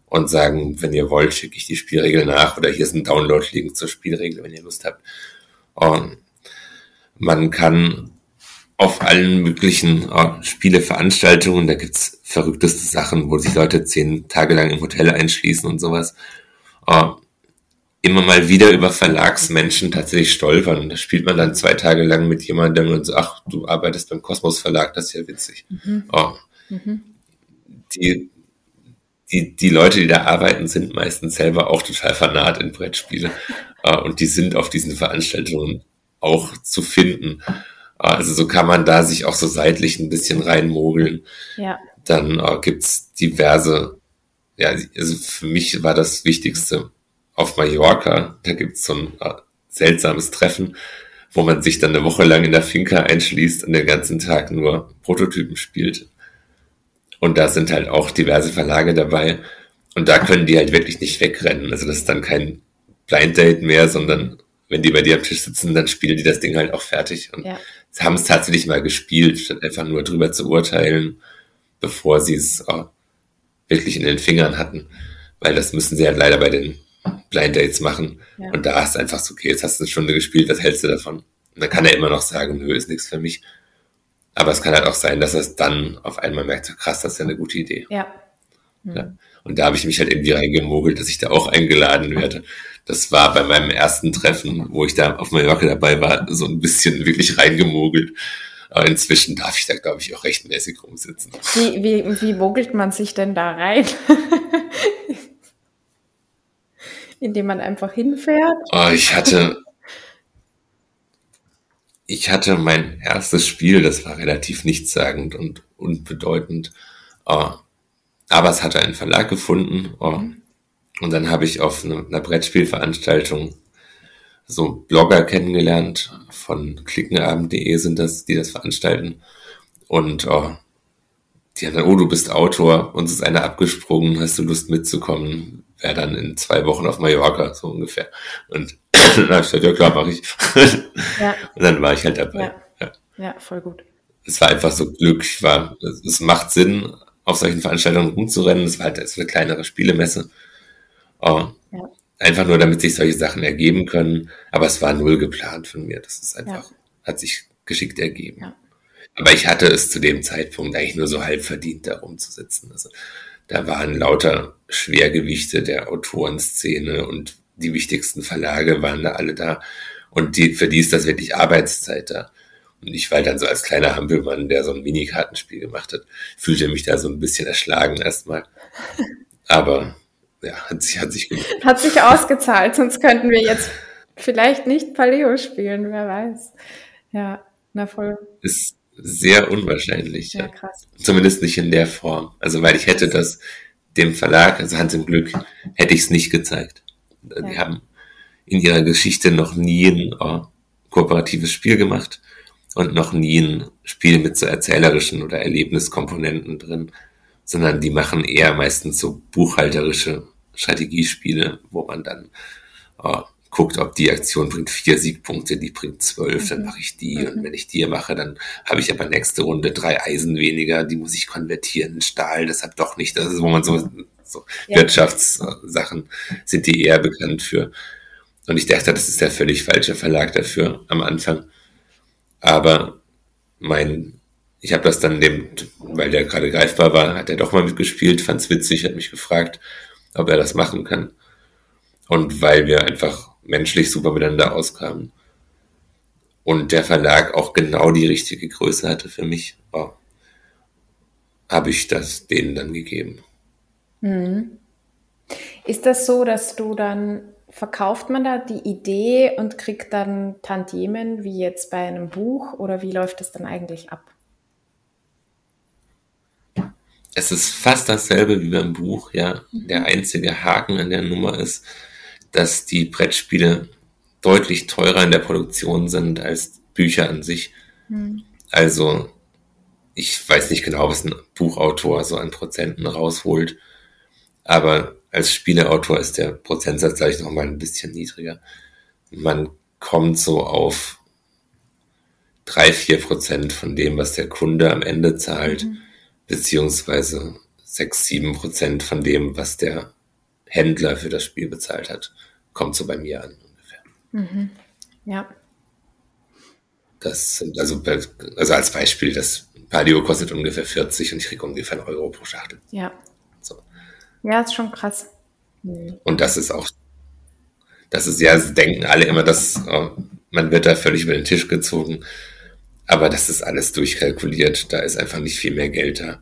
und 0.05 0.29
sagen, 0.29 0.79
wenn 0.81 0.93
ihr 0.93 1.09
wollt, 1.09 1.33
schicke 1.33 1.57
ich 1.57 1.65
die 1.65 1.75
Spielregel 1.75 2.25
nach 2.25 2.57
oder 2.57 2.69
hier 2.69 2.85
ist 2.85 2.93
ein 2.93 3.03
Download-Link 3.03 3.75
zur 3.75 3.87
Spielregel, 3.87 4.43
wenn 4.43 4.53
ihr 4.53 4.63
Lust 4.63 4.85
habt. 4.85 5.01
Und 5.73 6.17
man 7.17 7.49
kann 7.49 8.11
auf 8.77 9.01
allen 9.01 9.41
möglichen 9.41 10.09
äh, 10.09 10.43
Spieleveranstaltungen, 10.43 11.67
da 11.67 11.73
gibt's 11.73 12.19
verrückteste 12.23 12.87
Sachen, 12.87 13.29
wo 13.29 13.37
sich 13.39 13.53
Leute 13.55 13.83
zehn 13.83 14.27
Tage 14.27 14.53
lang 14.53 14.69
im 14.69 14.81
Hotel 14.81 15.09
einschließen 15.09 15.69
und 15.69 15.79
sowas, 15.79 16.15
äh, 16.87 17.05
immer 18.01 18.21
mal 18.21 18.47
wieder 18.47 18.71
über 18.71 18.91
Verlagsmenschen 18.91 19.91
tatsächlich 19.91 20.33
stolpern. 20.33 20.79
Und 20.79 20.89
da 20.89 20.97
spielt 20.97 21.25
man 21.25 21.37
dann 21.37 21.55
zwei 21.55 21.73
Tage 21.73 22.03
lang 22.03 22.27
mit 22.27 22.43
jemandem 22.43 22.91
und 22.91 23.05
so, 23.05 23.15
ach, 23.15 23.41
du 23.47 23.67
arbeitest 23.67 24.09
beim 24.09 24.21
Kosmos 24.21 24.59
Verlag, 24.59 24.93
das 24.93 25.05
ist 25.07 25.13
ja 25.13 25.27
witzig. 25.27 25.65
Mhm. 25.69 26.03
Oh. 26.11 26.33
Mhm. 26.69 27.01
Die, 27.95 28.29
die, 29.31 29.55
die 29.55 29.69
Leute, 29.69 29.99
die 29.99 30.07
da 30.07 30.23
arbeiten, 30.23 30.67
sind 30.67 30.93
meistens 30.93 31.35
selber 31.35 31.69
auch 31.69 31.81
total 31.81 32.13
fanat 32.13 32.61
in 32.61 32.71
Brettspiele. 32.71 33.31
uh, 33.85 33.97
und 34.03 34.19
die 34.19 34.27
sind 34.27 34.55
auf 34.55 34.69
diesen 34.69 34.95
Veranstaltungen 34.95 35.83
auch 36.19 36.57
zu 36.57 36.81
finden. 36.81 37.41
Uh, 38.01 38.07
also 38.07 38.33
so 38.33 38.47
kann 38.47 38.65
man 38.65 38.85
da 38.85 39.03
sich 39.03 39.25
auch 39.25 39.35
so 39.35 39.47
seitlich 39.47 39.99
ein 39.99 40.09
bisschen 40.09 40.41
reinmogeln. 40.41 41.25
Ja. 41.57 41.77
Dann 42.05 42.39
uh, 42.39 42.61
gibt's 42.61 43.13
diverse, 43.13 43.99
ja, 44.55 44.69
also 44.69 45.15
für 45.17 45.47
mich 45.47 45.83
war 45.83 45.93
das 45.93 46.23
Wichtigste 46.23 46.91
auf 47.39 47.55
Mallorca, 47.55 48.37
da 48.43 48.53
gibt's 48.53 48.83
so 48.83 48.93
ein 48.93 49.13
seltsames 49.69 50.29
Treffen, 50.29 50.75
wo 51.31 51.43
man 51.43 51.61
sich 51.61 51.79
dann 51.79 51.95
eine 51.95 52.03
Woche 52.03 52.25
lang 52.25 52.43
in 52.43 52.51
der 52.51 52.61
Finca 52.61 52.97
einschließt 53.03 53.63
und 53.63 53.73
den 53.73 53.85
ganzen 53.87 54.19
Tag 54.19 54.51
nur 54.51 54.93
Prototypen 55.03 55.55
spielt. 55.55 56.07
Und 57.19 57.37
da 57.37 57.47
sind 57.47 57.71
halt 57.71 57.87
auch 57.87 58.11
diverse 58.11 58.51
Verlage 58.51 58.93
dabei. 58.93 59.39
Und 59.95 60.09
da 60.09 60.19
können 60.19 60.47
die 60.47 60.57
halt 60.57 60.73
wirklich 60.73 60.99
nicht 60.99 61.21
wegrennen. 61.21 61.71
Also 61.71 61.87
das 61.87 61.97
ist 61.97 62.09
dann 62.09 62.21
kein 62.21 62.61
Blind 63.07 63.37
Date 63.37 63.61
mehr, 63.61 63.87
sondern 63.87 64.41
wenn 64.67 64.81
die 64.81 64.91
bei 64.91 65.01
dir 65.01 65.15
am 65.15 65.23
Tisch 65.23 65.41
sitzen, 65.41 65.73
dann 65.73 65.87
spielen 65.87 66.17
die 66.17 66.23
das 66.23 66.41
Ding 66.41 66.57
halt 66.57 66.73
auch 66.73 66.81
fertig. 66.81 67.31
Und 67.33 67.45
ja. 67.45 67.57
sie 67.89 68.03
haben 68.03 68.15
es 68.15 68.25
tatsächlich 68.25 68.67
mal 68.67 68.81
gespielt, 68.81 69.39
statt 69.39 69.63
einfach 69.63 69.87
nur 69.87 70.03
drüber 70.03 70.33
zu 70.33 70.49
urteilen, 70.49 71.21
bevor 71.79 72.19
sie 72.19 72.35
es 72.35 72.65
oh, 72.67 72.85
wirklich 73.69 73.95
in 73.95 74.03
den 74.03 74.19
Fingern 74.19 74.57
hatten. 74.57 74.87
Weil 75.39 75.55
das 75.55 75.71
müssen 75.71 75.95
sie 75.95 76.05
halt 76.05 76.17
leider 76.17 76.37
bei 76.37 76.49
den 76.49 76.77
Blind 77.29 77.55
Dates 77.55 77.79
machen. 77.79 78.21
Ja. 78.37 78.51
Und 78.51 78.65
da 78.65 78.83
ist 78.83 78.97
einfach 78.97 79.19
so, 79.19 79.33
okay, 79.33 79.49
jetzt 79.49 79.63
hast 79.63 79.79
du 79.79 79.83
eine 79.83 79.89
Stunde 79.91 80.13
gespielt, 80.13 80.49
was 80.49 80.61
hältst 80.61 80.83
du 80.83 80.87
davon? 80.87 81.17
Und 81.17 81.63
dann 81.63 81.69
kann 81.69 81.85
er 81.85 81.95
immer 81.95 82.09
noch 82.09 82.21
sagen, 82.21 82.57
nö, 82.57 82.75
ist 82.75 82.89
nichts 82.89 83.07
für 83.07 83.19
mich. 83.19 83.41
Aber 84.35 84.51
es 84.51 84.61
kann 84.61 84.73
halt 84.73 84.85
auch 84.85 84.93
sein, 84.93 85.19
dass 85.19 85.33
er 85.33 85.41
es 85.41 85.55
dann 85.55 85.97
auf 86.03 86.19
einmal 86.19 86.45
merkt, 86.45 86.65
so 86.65 86.73
krass, 86.73 87.01
das 87.01 87.13
ist 87.13 87.19
ja 87.19 87.25
eine 87.25 87.35
gute 87.35 87.57
Idee. 87.57 87.85
Ja. 87.89 88.07
Mhm. 88.83 88.95
ja. 88.95 89.13
Und 89.43 89.57
da 89.57 89.65
habe 89.65 89.75
ich 89.75 89.85
mich 89.85 89.99
halt 89.99 90.11
irgendwie 90.11 90.31
reingemogelt, 90.31 90.99
dass 90.99 91.09
ich 91.09 91.17
da 91.17 91.29
auch 91.29 91.47
eingeladen 91.47 92.15
werde. 92.15 92.43
Das 92.85 93.11
war 93.11 93.33
bei 93.33 93.43
meinem 93.43 93.69
ersten 93.69 94.11
Treffen, 94.11 94.67
wo 94.69 94.85
ich 94.85 94.95
da 94.95 95.15
auf 95.15 95.31
Mallorca 95.31 95.65
dabei 95.65 96.01
war, 96.01 96.25
so 96.29 96.45
ein 96.45 96.59
bisschen 96.59 97.05
wirklich 97.05 97.37
reingemogelt. 97.37 98.11
Aber 98.69 98.87
inzwischen 98.87 99.35
darf 99.35 99.57
ich 99.57 99.65
da, 99.65 99.75
glaube 99.75 100.01
ich, 100.01 100.15
auch 100.15 100.23
rechtmäßig 100.23 100.83
rumsitzen. 100.83 101.31
Wie, 101.55 101.83
wie, 101.83 102.21
wie 102.21 102.33
mogelt 102.33 102.73
man 102.73 102.91
sich 102.91 103.13
denn 103.13 103.33
da 103.33 103.51
rein? 103.51 103.85
Indem 107.19 107.47
man 107.47 107.59
einfach 107.59 107.93
hinfährt? 107.93 108.57
Oh, 108.71 108.89
ich 108.93 109.13
hatte, 109.13 109.61
ich 112.05 112.29
hatte 112.29 112.57
mein 112.57 112.99
erstes 113.01 113.47
Spiel, 113.47 113.81
das 113.81 114.05
war 114.05 114.17
relativ 114.17 114.63
nichtssagend 114.63 115.35
und 115.35 115.63
unbedeutend. 115.77 116.71
Uh, 117.27 117.51
aber 118.29 118.49
es 118.49 118.63
hatte 118.63 118.79
einen 118.79 118.95
Verlag 118.95 119.29
gefunden. 119.29 119.93
Uh, 119.99 120.31
und 121.01 121.11
dann 121.11 121.29
habe 121.29 121.45
ich 121.45 121.61
auf 121.61 121.85
eine, 121.85 122.05
einer 122.05 122.19
Brettspielveranstaltung 122.19 123.55
so 124.45 124.71
Blogger 124.87 125.23
kennengelernt. 125.23 126.11
Von 126.31 126.83
klickenabend.de 126.83 127.77
sind 127.77 127.99
das, 127.99 128.25
die 128.25 128.35
das 128.35 128.51
veranstalten. 128.51 129.21
Und 129.87 130.25
uh, 130.25 130.55
die 131.57 131.67
haben 131.67 131.75
dann, 131.75 131.85
oh, 131.85 131.95
du 131.95 132.07
bist 132.07 132.31
Autor, 132.31 132.95
uns 132.95 133.11
ist 133.11 133.23
einer 133.23 133.43
abgesprungen, 133.43 134.19
hast 134.19 134.39
du 134.39 134.43
Lust 134.43 134.69
mitzukommen? 134.69 135.63
Wäre 135.81 135.93
dann 135.93 136.15
in 136.15 136.35
zwei 136.37 136.65
Wochen 136.65 136.87
auf 136.87 136.99
Mallorca, 136.99 137.53
so 137.53 137.69
ungefähr. 137.69 138.09
Und 138.49 138.77
dann 138.91 139.29
habe 139.29 139.45
ich 139.45 139.51
gesagt, 139.51 139.63
ja 139.63 139.73
klar, 139.73 139.93
mache 139.95 140.11
ich. 140.11 140.21
Ja. 141.19 141.35
Und 141.55 141.63
dann 141.63 141.81
war 141.81 141.93
ich 141.93 142.03
halt 142.03 142.17
dabei. 142.17 142.39
Ja. 142.39 142.61
ja. 142.79 142.91
ja, 143.17 143.35
voll 143.39 143.61
gut. 143.61 143.83
Es 144.25 144.39
war 144.41 144.49
einfach 144.49 144.71
so 144.71 144.91
Glück. 144.91 145.23
Ich 145.23 145.41
war, 145.41 145.77
es 146.05 146.19
macht 146.19 146.51
Sinn, 146.51 146.93
auf 147.23 147.37
solchen 147.37 147.61
Veranstaltungen 147.61 148.13
rumzurennen. 148.13 148.65
Es 148.65 148.79
war 148.79 148.85
halt 148.87 148.99
eine 148.99 149.25
kleinere 149.25 149.63
Spielemesse. 149.63 150.29
Oh, 151.19 151.49
ja. 151.71 151.91
Einfach 152.19 152.45
nur, 152.45 152.57
damit 152.57 152.81
sich 152.81 152.95
solche 152.95 153.17
Sachen 153.17 153.43
ergeben 153.43 153.85
können. 153.85 154.29
Aber 154.51 154.65
es 154.65 154.81
war 154.81 154.93
null 154.93 155.17
geplant 155.17 155.67
von 155.67 155.85
mir. 155.85 156.01
Das 156.01 156.19
ist 156.19 156.35
einfach, 156.35 156.71
hat 157.03 157.19
sich 157.19 157.45
geschickt 157.65 157.99
ergeben. 157.99 158.53
Aber 159.15 159.33
ich 159.33 159.47
hatte 159.47 159.67
es 159.67 159.89
zu 159.89 159.99
dem 159.99 160.23
Zeitpunkt 160.23 160.75
eigentlich 160.75 160.95
nur 160.95 161.07
so 161.07 161.23
halb 161.23 161.43
verdient, 161.43 161.87
da 161.87 161.97
rumzusitzen. 161.97 162.71
Also, 162.71 162.89
da 163.49 163.67
waren 163.67 163.97
lauter 163.97 164.55
Schwergewichte 164.69 165.63
der 165.63 165.91
Autorenszene 165.91 167.05
und 167.05 167.37
die 167.55 167.73
wichtigsten 167.73 168.21
Verlage 168.21 168.81
waren 168.81 169.03
da 169.03 169.13
alle 169.13 169.33
da. 169.33 169.61
Und 170.11 170.37
die, 170.37 170.53
für 170.53 170.69
die 170.69 170.79
ist 170.79 170.93
das 170.93 171.05
wirklich 171.05 171.35
Arbeitszeit 171.35 172.11
da. 172.11 172.31
Und 172.81 172.93
ich 172.93 173.11
war 173.11 173.21
dann 173.21 173.39
so 173.39 173.47
als 173.47 173.63
kleiner 173.63 173.95
Hampelmann, 173.95 174.47
der 174.47 174.63
so 174.63 174.73
ein 174.73 174.83
Minikartenspiel 174.83 175.59
gemacht 175.59 175.91
hat, 175.91 176.01
fühlte 176.37 176.69
mich 176.69 176.83
da 176.83 176.97
so 176.97 177.09
ein 177.09 177.19
bisschen 177.19 177.47
erschlagen 177.47 177.97
erstmal. 177.97 178.43
Aber 179.47 179.95
ja, 180.41 180.53
hat 180.69 180.81
sich, 180.81 180.99
hat 180.99 181.11
sich 181.11 181.29
Hat 181.63 181.79
sich 181.79 182.01
ausgezahlt, 182.01 182.75
sonst 182.75 183.01
könnten 183.01 183.29
wir 183.29 183.41
jetzt 183.41 183.69
vielleicht 184.15 184.67
nicht 184.67 184.93
Paleo 184.93 185.35
spielen, 185.37 185.91
wer 185.91 186.07
weiß. 186.07 186.53
Ja, 187.11 187.43
na 187.73 187.87
voll. 187.87 188.17
Ist 188.41 188.75
sehr 189.01 189.51
unwahrscheinlich. 189.51 190.33
Ja, 190.33 190.47
krass. 190.47 190.87
Zumindest 190.97 191.41
nicht 191.41 191.57
in 191.57 191.71
der 191.71 191.87
Form. 191.87 192.31
Also, 192.39 192.61
weil 192.61 192.75
ich 192.75 192.87
hätte 192.87 193.09
das 193.09 193.39
dem 193.97 194.13
Verlag, 194.13 194.59
also 194.59 194.77
Hans 194.77 194.93
im 194.93 195.05
Glück, 195.05 195.31
hätte 195.73 195.93
ich 195.93 196.01
es 196.01 196.09
nicht 196.09 196.29
gezeigt. 196.29 196.83
Ja. 197.23 197.41
Die 197.41 197.57
haben 197.57 197.81
in 198.45 198.61
ihrer 198.61 198.81
Geschichte 198.81 199.31
noch 199.31 199.55
nie 199.55 199.87
ein 199.87 200.15
oh, 200.19 200.45
kooperatives 200.89 201.51
Spiel 201.51 201.77
gemacht 201.77 202.21
und 202.75 202.93
noch 202.93 203.13
nie 203.13 203.39
ein 203.39 203.65
Spiel 203.83 204.19
mit 204.19 204.37
so 204.37 204.45
erzählerischen 204.45 205.21
oder 205.21 205.39
Erlebniskomponenten 205.39 206.59
drin, 206.59 206.91
sondern 207.43 207.81
die 207.81 207.89
machen 207.89 208.23
eher 208.23 208.53
meistens 208.53 208.99
so 208.99 209.21
buchhalterische 209.31 210.27
Strategiespiele, 210.53 211.59
wo 211.71 211.85
man 211.85 212.03
dann 212.03 212.29
oh, 213.03 213.23
guckt, 213.49 213.77
ob 213.79 213.95
die 213.95 214.11
Aktion 214.11 214.49
bringt 214.49 214.69
vier 214.69 214.97
Siegpunkte, 214.97 215.57
die 215.57 215.71
bringt 215.71 216.03
zwölf, 216.03 216.43
mhm. 216.43 216.49
dann 216.49 216.65
mache 216.65 216.79
ich 216.79 216.97
die. 216.97 217.17
Mhm. 217.17 217.27
Und 217.27 217.43
wenn 217.43 217.53
ich 217.53 217.67
die 217.67 217.85
mache, 217.85 218.15
dann 218.15 218.37
habe 218.65 218.79
ich 218.79 218.91
aber 218.91 219.09
nächste 219.09 219.41
Runde 219.41 219.71
drei 219.71 220.01
Eisen 220.03 220.35
weniger, 220.35 220.83
die 220.83 220.97
muss 220.97 221.15
ich 221.15 221.27
konvertieren 221.27 221.95
in 221.95 222.01
Stahl, 222.01 222.45
deshalb 222.45 222.75
doch 222.75 222.97
nicht. 222.97 223.17
Das 223.17 223.33
ist, 223.33 223.41
wo 223.41 223.49
man 223.49 223.63
so 223.63 223.89
so 224.29 224.45
ja. 224.67 224.77
Wirtschaftssachen 224.77 226.09
sind 226.45 226.67
die 226.67 226.83
eher 226.83 226.99
bekannt 226.99 227.41
für. 227.41 227.71
Und 228.47 228.57
ich 228.57 228.65
dachte, 228.65 228.93
das 228.93 229.09
ist 229.09 229.21
der 229.21 229.31
völlig 229.31 229.63
falsche 229.63 229.95
Verlag 229.95 230.33
dafür 230.33 230.85
am 230.87 231.01
Anfang. 231.01 231.45
Aber 232.39 233.01
mein, 233.59 234.19
ich 234.61 234.73
habe 234.73 234.83
das 234.83 234.99
dann 234.99 235.21
dem, 235.21 235.49
weil 235.79 236.09
der 236.09 236.25
gerade 236.25 236.51
greifbar 236.51 236.93
war, 236.93 237.15
hat 237.15 237.29
er 237.29 237.37
doch 237.37 237.51
mal 237.51 237.63
mitgespielt, 237.63 238.21
fand's 238.21 238.49
witzig, 238.49 238.85
hat 238.85 238.95
mich 238.95 239.11
gefragt, 239.11 239.59
ob 240.13 240.29
er 240.29 240.37
das 240.37 240.53
machen 240.53 240.83
kann. 240.83 241.11
Und 242.07 242.41
weil 242.41 242.65
wir 242.65 242.81
einfach 242.83 243.28
menschlich 243.49 243.91
super 243.91 244.11
miteinander 244.11 244.55
auskamen. 244.55 245.11
Und 246.43 246.71
der 246.71 246.83
Verlag 246.83 247.33
auch 247.33 247.53
genau 247.53 247.91
die 247.91 248.07
richtige 248.07 248.47
Größe 248.47 248.87
hatte 248.87 249.09
für 249.09 249.23
mich, 249.23 249.57
oh, 249.71 249.91
habe 251.49 251.69
ich 251.69 251.87
das 251.87 252.27
denen 252.27 252.55
dann 252.55 252.73
gegeben. 252.73 253.23
Mhm. 254.01 254.57
Ist 255.65 255.85
das 255.85 256.05
so, 256.05 256.23
dass 256.23 256.55
du 256.55 256.73
dann 256.73 257.21
verkauft 257.49 258.09
man 258.09 258.23
da 258.23 258.37
die 258.37 258.69
Idee 258.69 259.31
und 259.37 259.57
kriegt 259.57 259.91
dann 259.93 260.35
Tantiemen 260.41 261.23
wie 261.23 261.39
jetzt 261.39 261.71
bei 261.71 261.87
einem 261.87 262.09
Buch 262.09 262.53
oder 262.53 262.81
wie 262.81 262.91
läuft 262.91 263.19
das 263.19 263.31
dann 263.31 263.45
eigentlich 263.45 263.91
ab? 263.91 264.03
Es 267.15 267.31
ist 267.31 267.49
fast 267.49 267.89
dasselbe 267.89 268.39
wie 268.41 268.49
beim 268.49 268.73
Buch, 268.73 269.13
ja. 269.13 269.41
Der 269.51 269.85
einzige 269.85 270.43
Haken 270.43 270.79
an 270.79 270.91
der 270.91 271.01
Nummer 271.01 271.39
ist, 271.39 271.65
dass 272.31 272.65
die 272.65 272.85
Brettspiele 272.85 273.69
deutlich 274.21 274.67
teurer 274.67 275.03
in 275.03 275.11
der 275.11 275.19
Produktion 275.19 275.89
sind 275.89 276.19
als 276.19 276.59
Bücher 276.73 277.09
an 277.09 277.23
sich. 277.23 277.53
Mhm. 277.87 278.23
Also, 278.51 279.09
ich 279.93 280.27
weiß 280.27 280.49
nicht 280.49 280.63
genau, 280.63 280.89
was 280.89 281.05
ein 281.05 281.15
Buchautor 281.35 282.03
so 282.03 282.17
an 282.17 282.31
Prozenten 282.31 282.85
rausholt. 282.85 283.57
Aber 284.43 284.95
als 285.11 285.33
Spieleautor 285.33 285.99
ist 285.99 286.17
der 286.17 286.31
Prozentsatz 286.31 286.97
gleich 286.97 287.19
noch 287.19 287.31
mal 287.31 287.47
ein 287.47 287.57
bisschen 287.57 287.91
niedriger. 287.91 288.41
Man 289.11 289.49
kommt 289.79 290.19
so 290.19 290.43
auf 290.43 290.99
drei, 292.45 292.73
vier 292.73 292.99
Prozent 292.99 293.53
von 293.53 293.75
dem, 293.75 293.97
was 293.97 294.13
der 294.13 294.27
Kunde 294.27 294.71
am 294.71 294.81
Ende 294.81 295.17
zahlt, 295.17 295.65
mhm. 295.65 295.77
beziehungsweise 296.27 297.35
sechs, 297.63 298.05
sieben 298.05 298.33
Prozent 298.33 298.83
von 298.83 299.03
dem, 299.03 299.37
was 299.37 299.57
der 299.57 299.93
Händler 300.49 300.97
für 300.97 301.09
das 301.09 301.23
Spiel 301.23 301.47
bezahlt 301.47 301.89
hat, 301.89 302.13
kommt 302.53 302.75
so 302.75 302.85
bei 302.85 302.97
mir 302.97 303.23
an 303.23 303.31
ungefähr. 303.31 303.79
Mhm. 304.11 304.49
Ja. 305.05 305.29
Das 306.99 307.37
sind 307.37 307.57
also, 307.57 307.81
also 308.35 308.53
als 308.53 308.71
Beispiel, 308.71 309.13
das 309.13 309.47
Palio 309.69 310.03
kostet 310.03 310.31
ungefähr 310.31 310.65
40 310.65 311.13
und 311.13 311.19
ich 311.19 311.27
kriege 311.27 311.45
ungefähr 311.45 311.77
einen 311.77 311.87
Euro 311.87 312.09
pro 312.09 312.25
Schachtel. 312.25 312.59
Ja. 312.71 312.91
So. 313.41 313.61
Ja, 314.23 314.41
ist 314.41 314.53
schon 314.53 314.71
krass. 314.71 315.07
Und 316.03 316.21
das 316.21 316.37
ist 316.37 316.51
auch, 316.51 316.67
das 317.89 318.07
ist 318.07 318.19
ja, 318.19 318.37
denken 318.37 318.85
alle 318.85 319.05
immer, 319.05 319.23
dass 319.23 319.61
oh, 319.67 319.91
man 320.31 320.51
wird 320.51 320.65
da 320.65 320.75
völlig 320.75 321.03
über 321.03 321.13
den 321.13 321.25
Tisch 321.25 321.47
gezogen. 321.47 322.03
Aber 322.87 323.09
das 323.09 323.29
ist 323.29 323.43
alles 323.43 323.71
durchkalkuliert. 323.71 324.73
Da 324.73 324.79
ist 324.79 324.97
einfach 324.97 325.19
nicht 325.19 325.39
viel 325.39 325.53
mehr 325.53 325.69
Geld 325.69 325.99
da. 325.99 326.21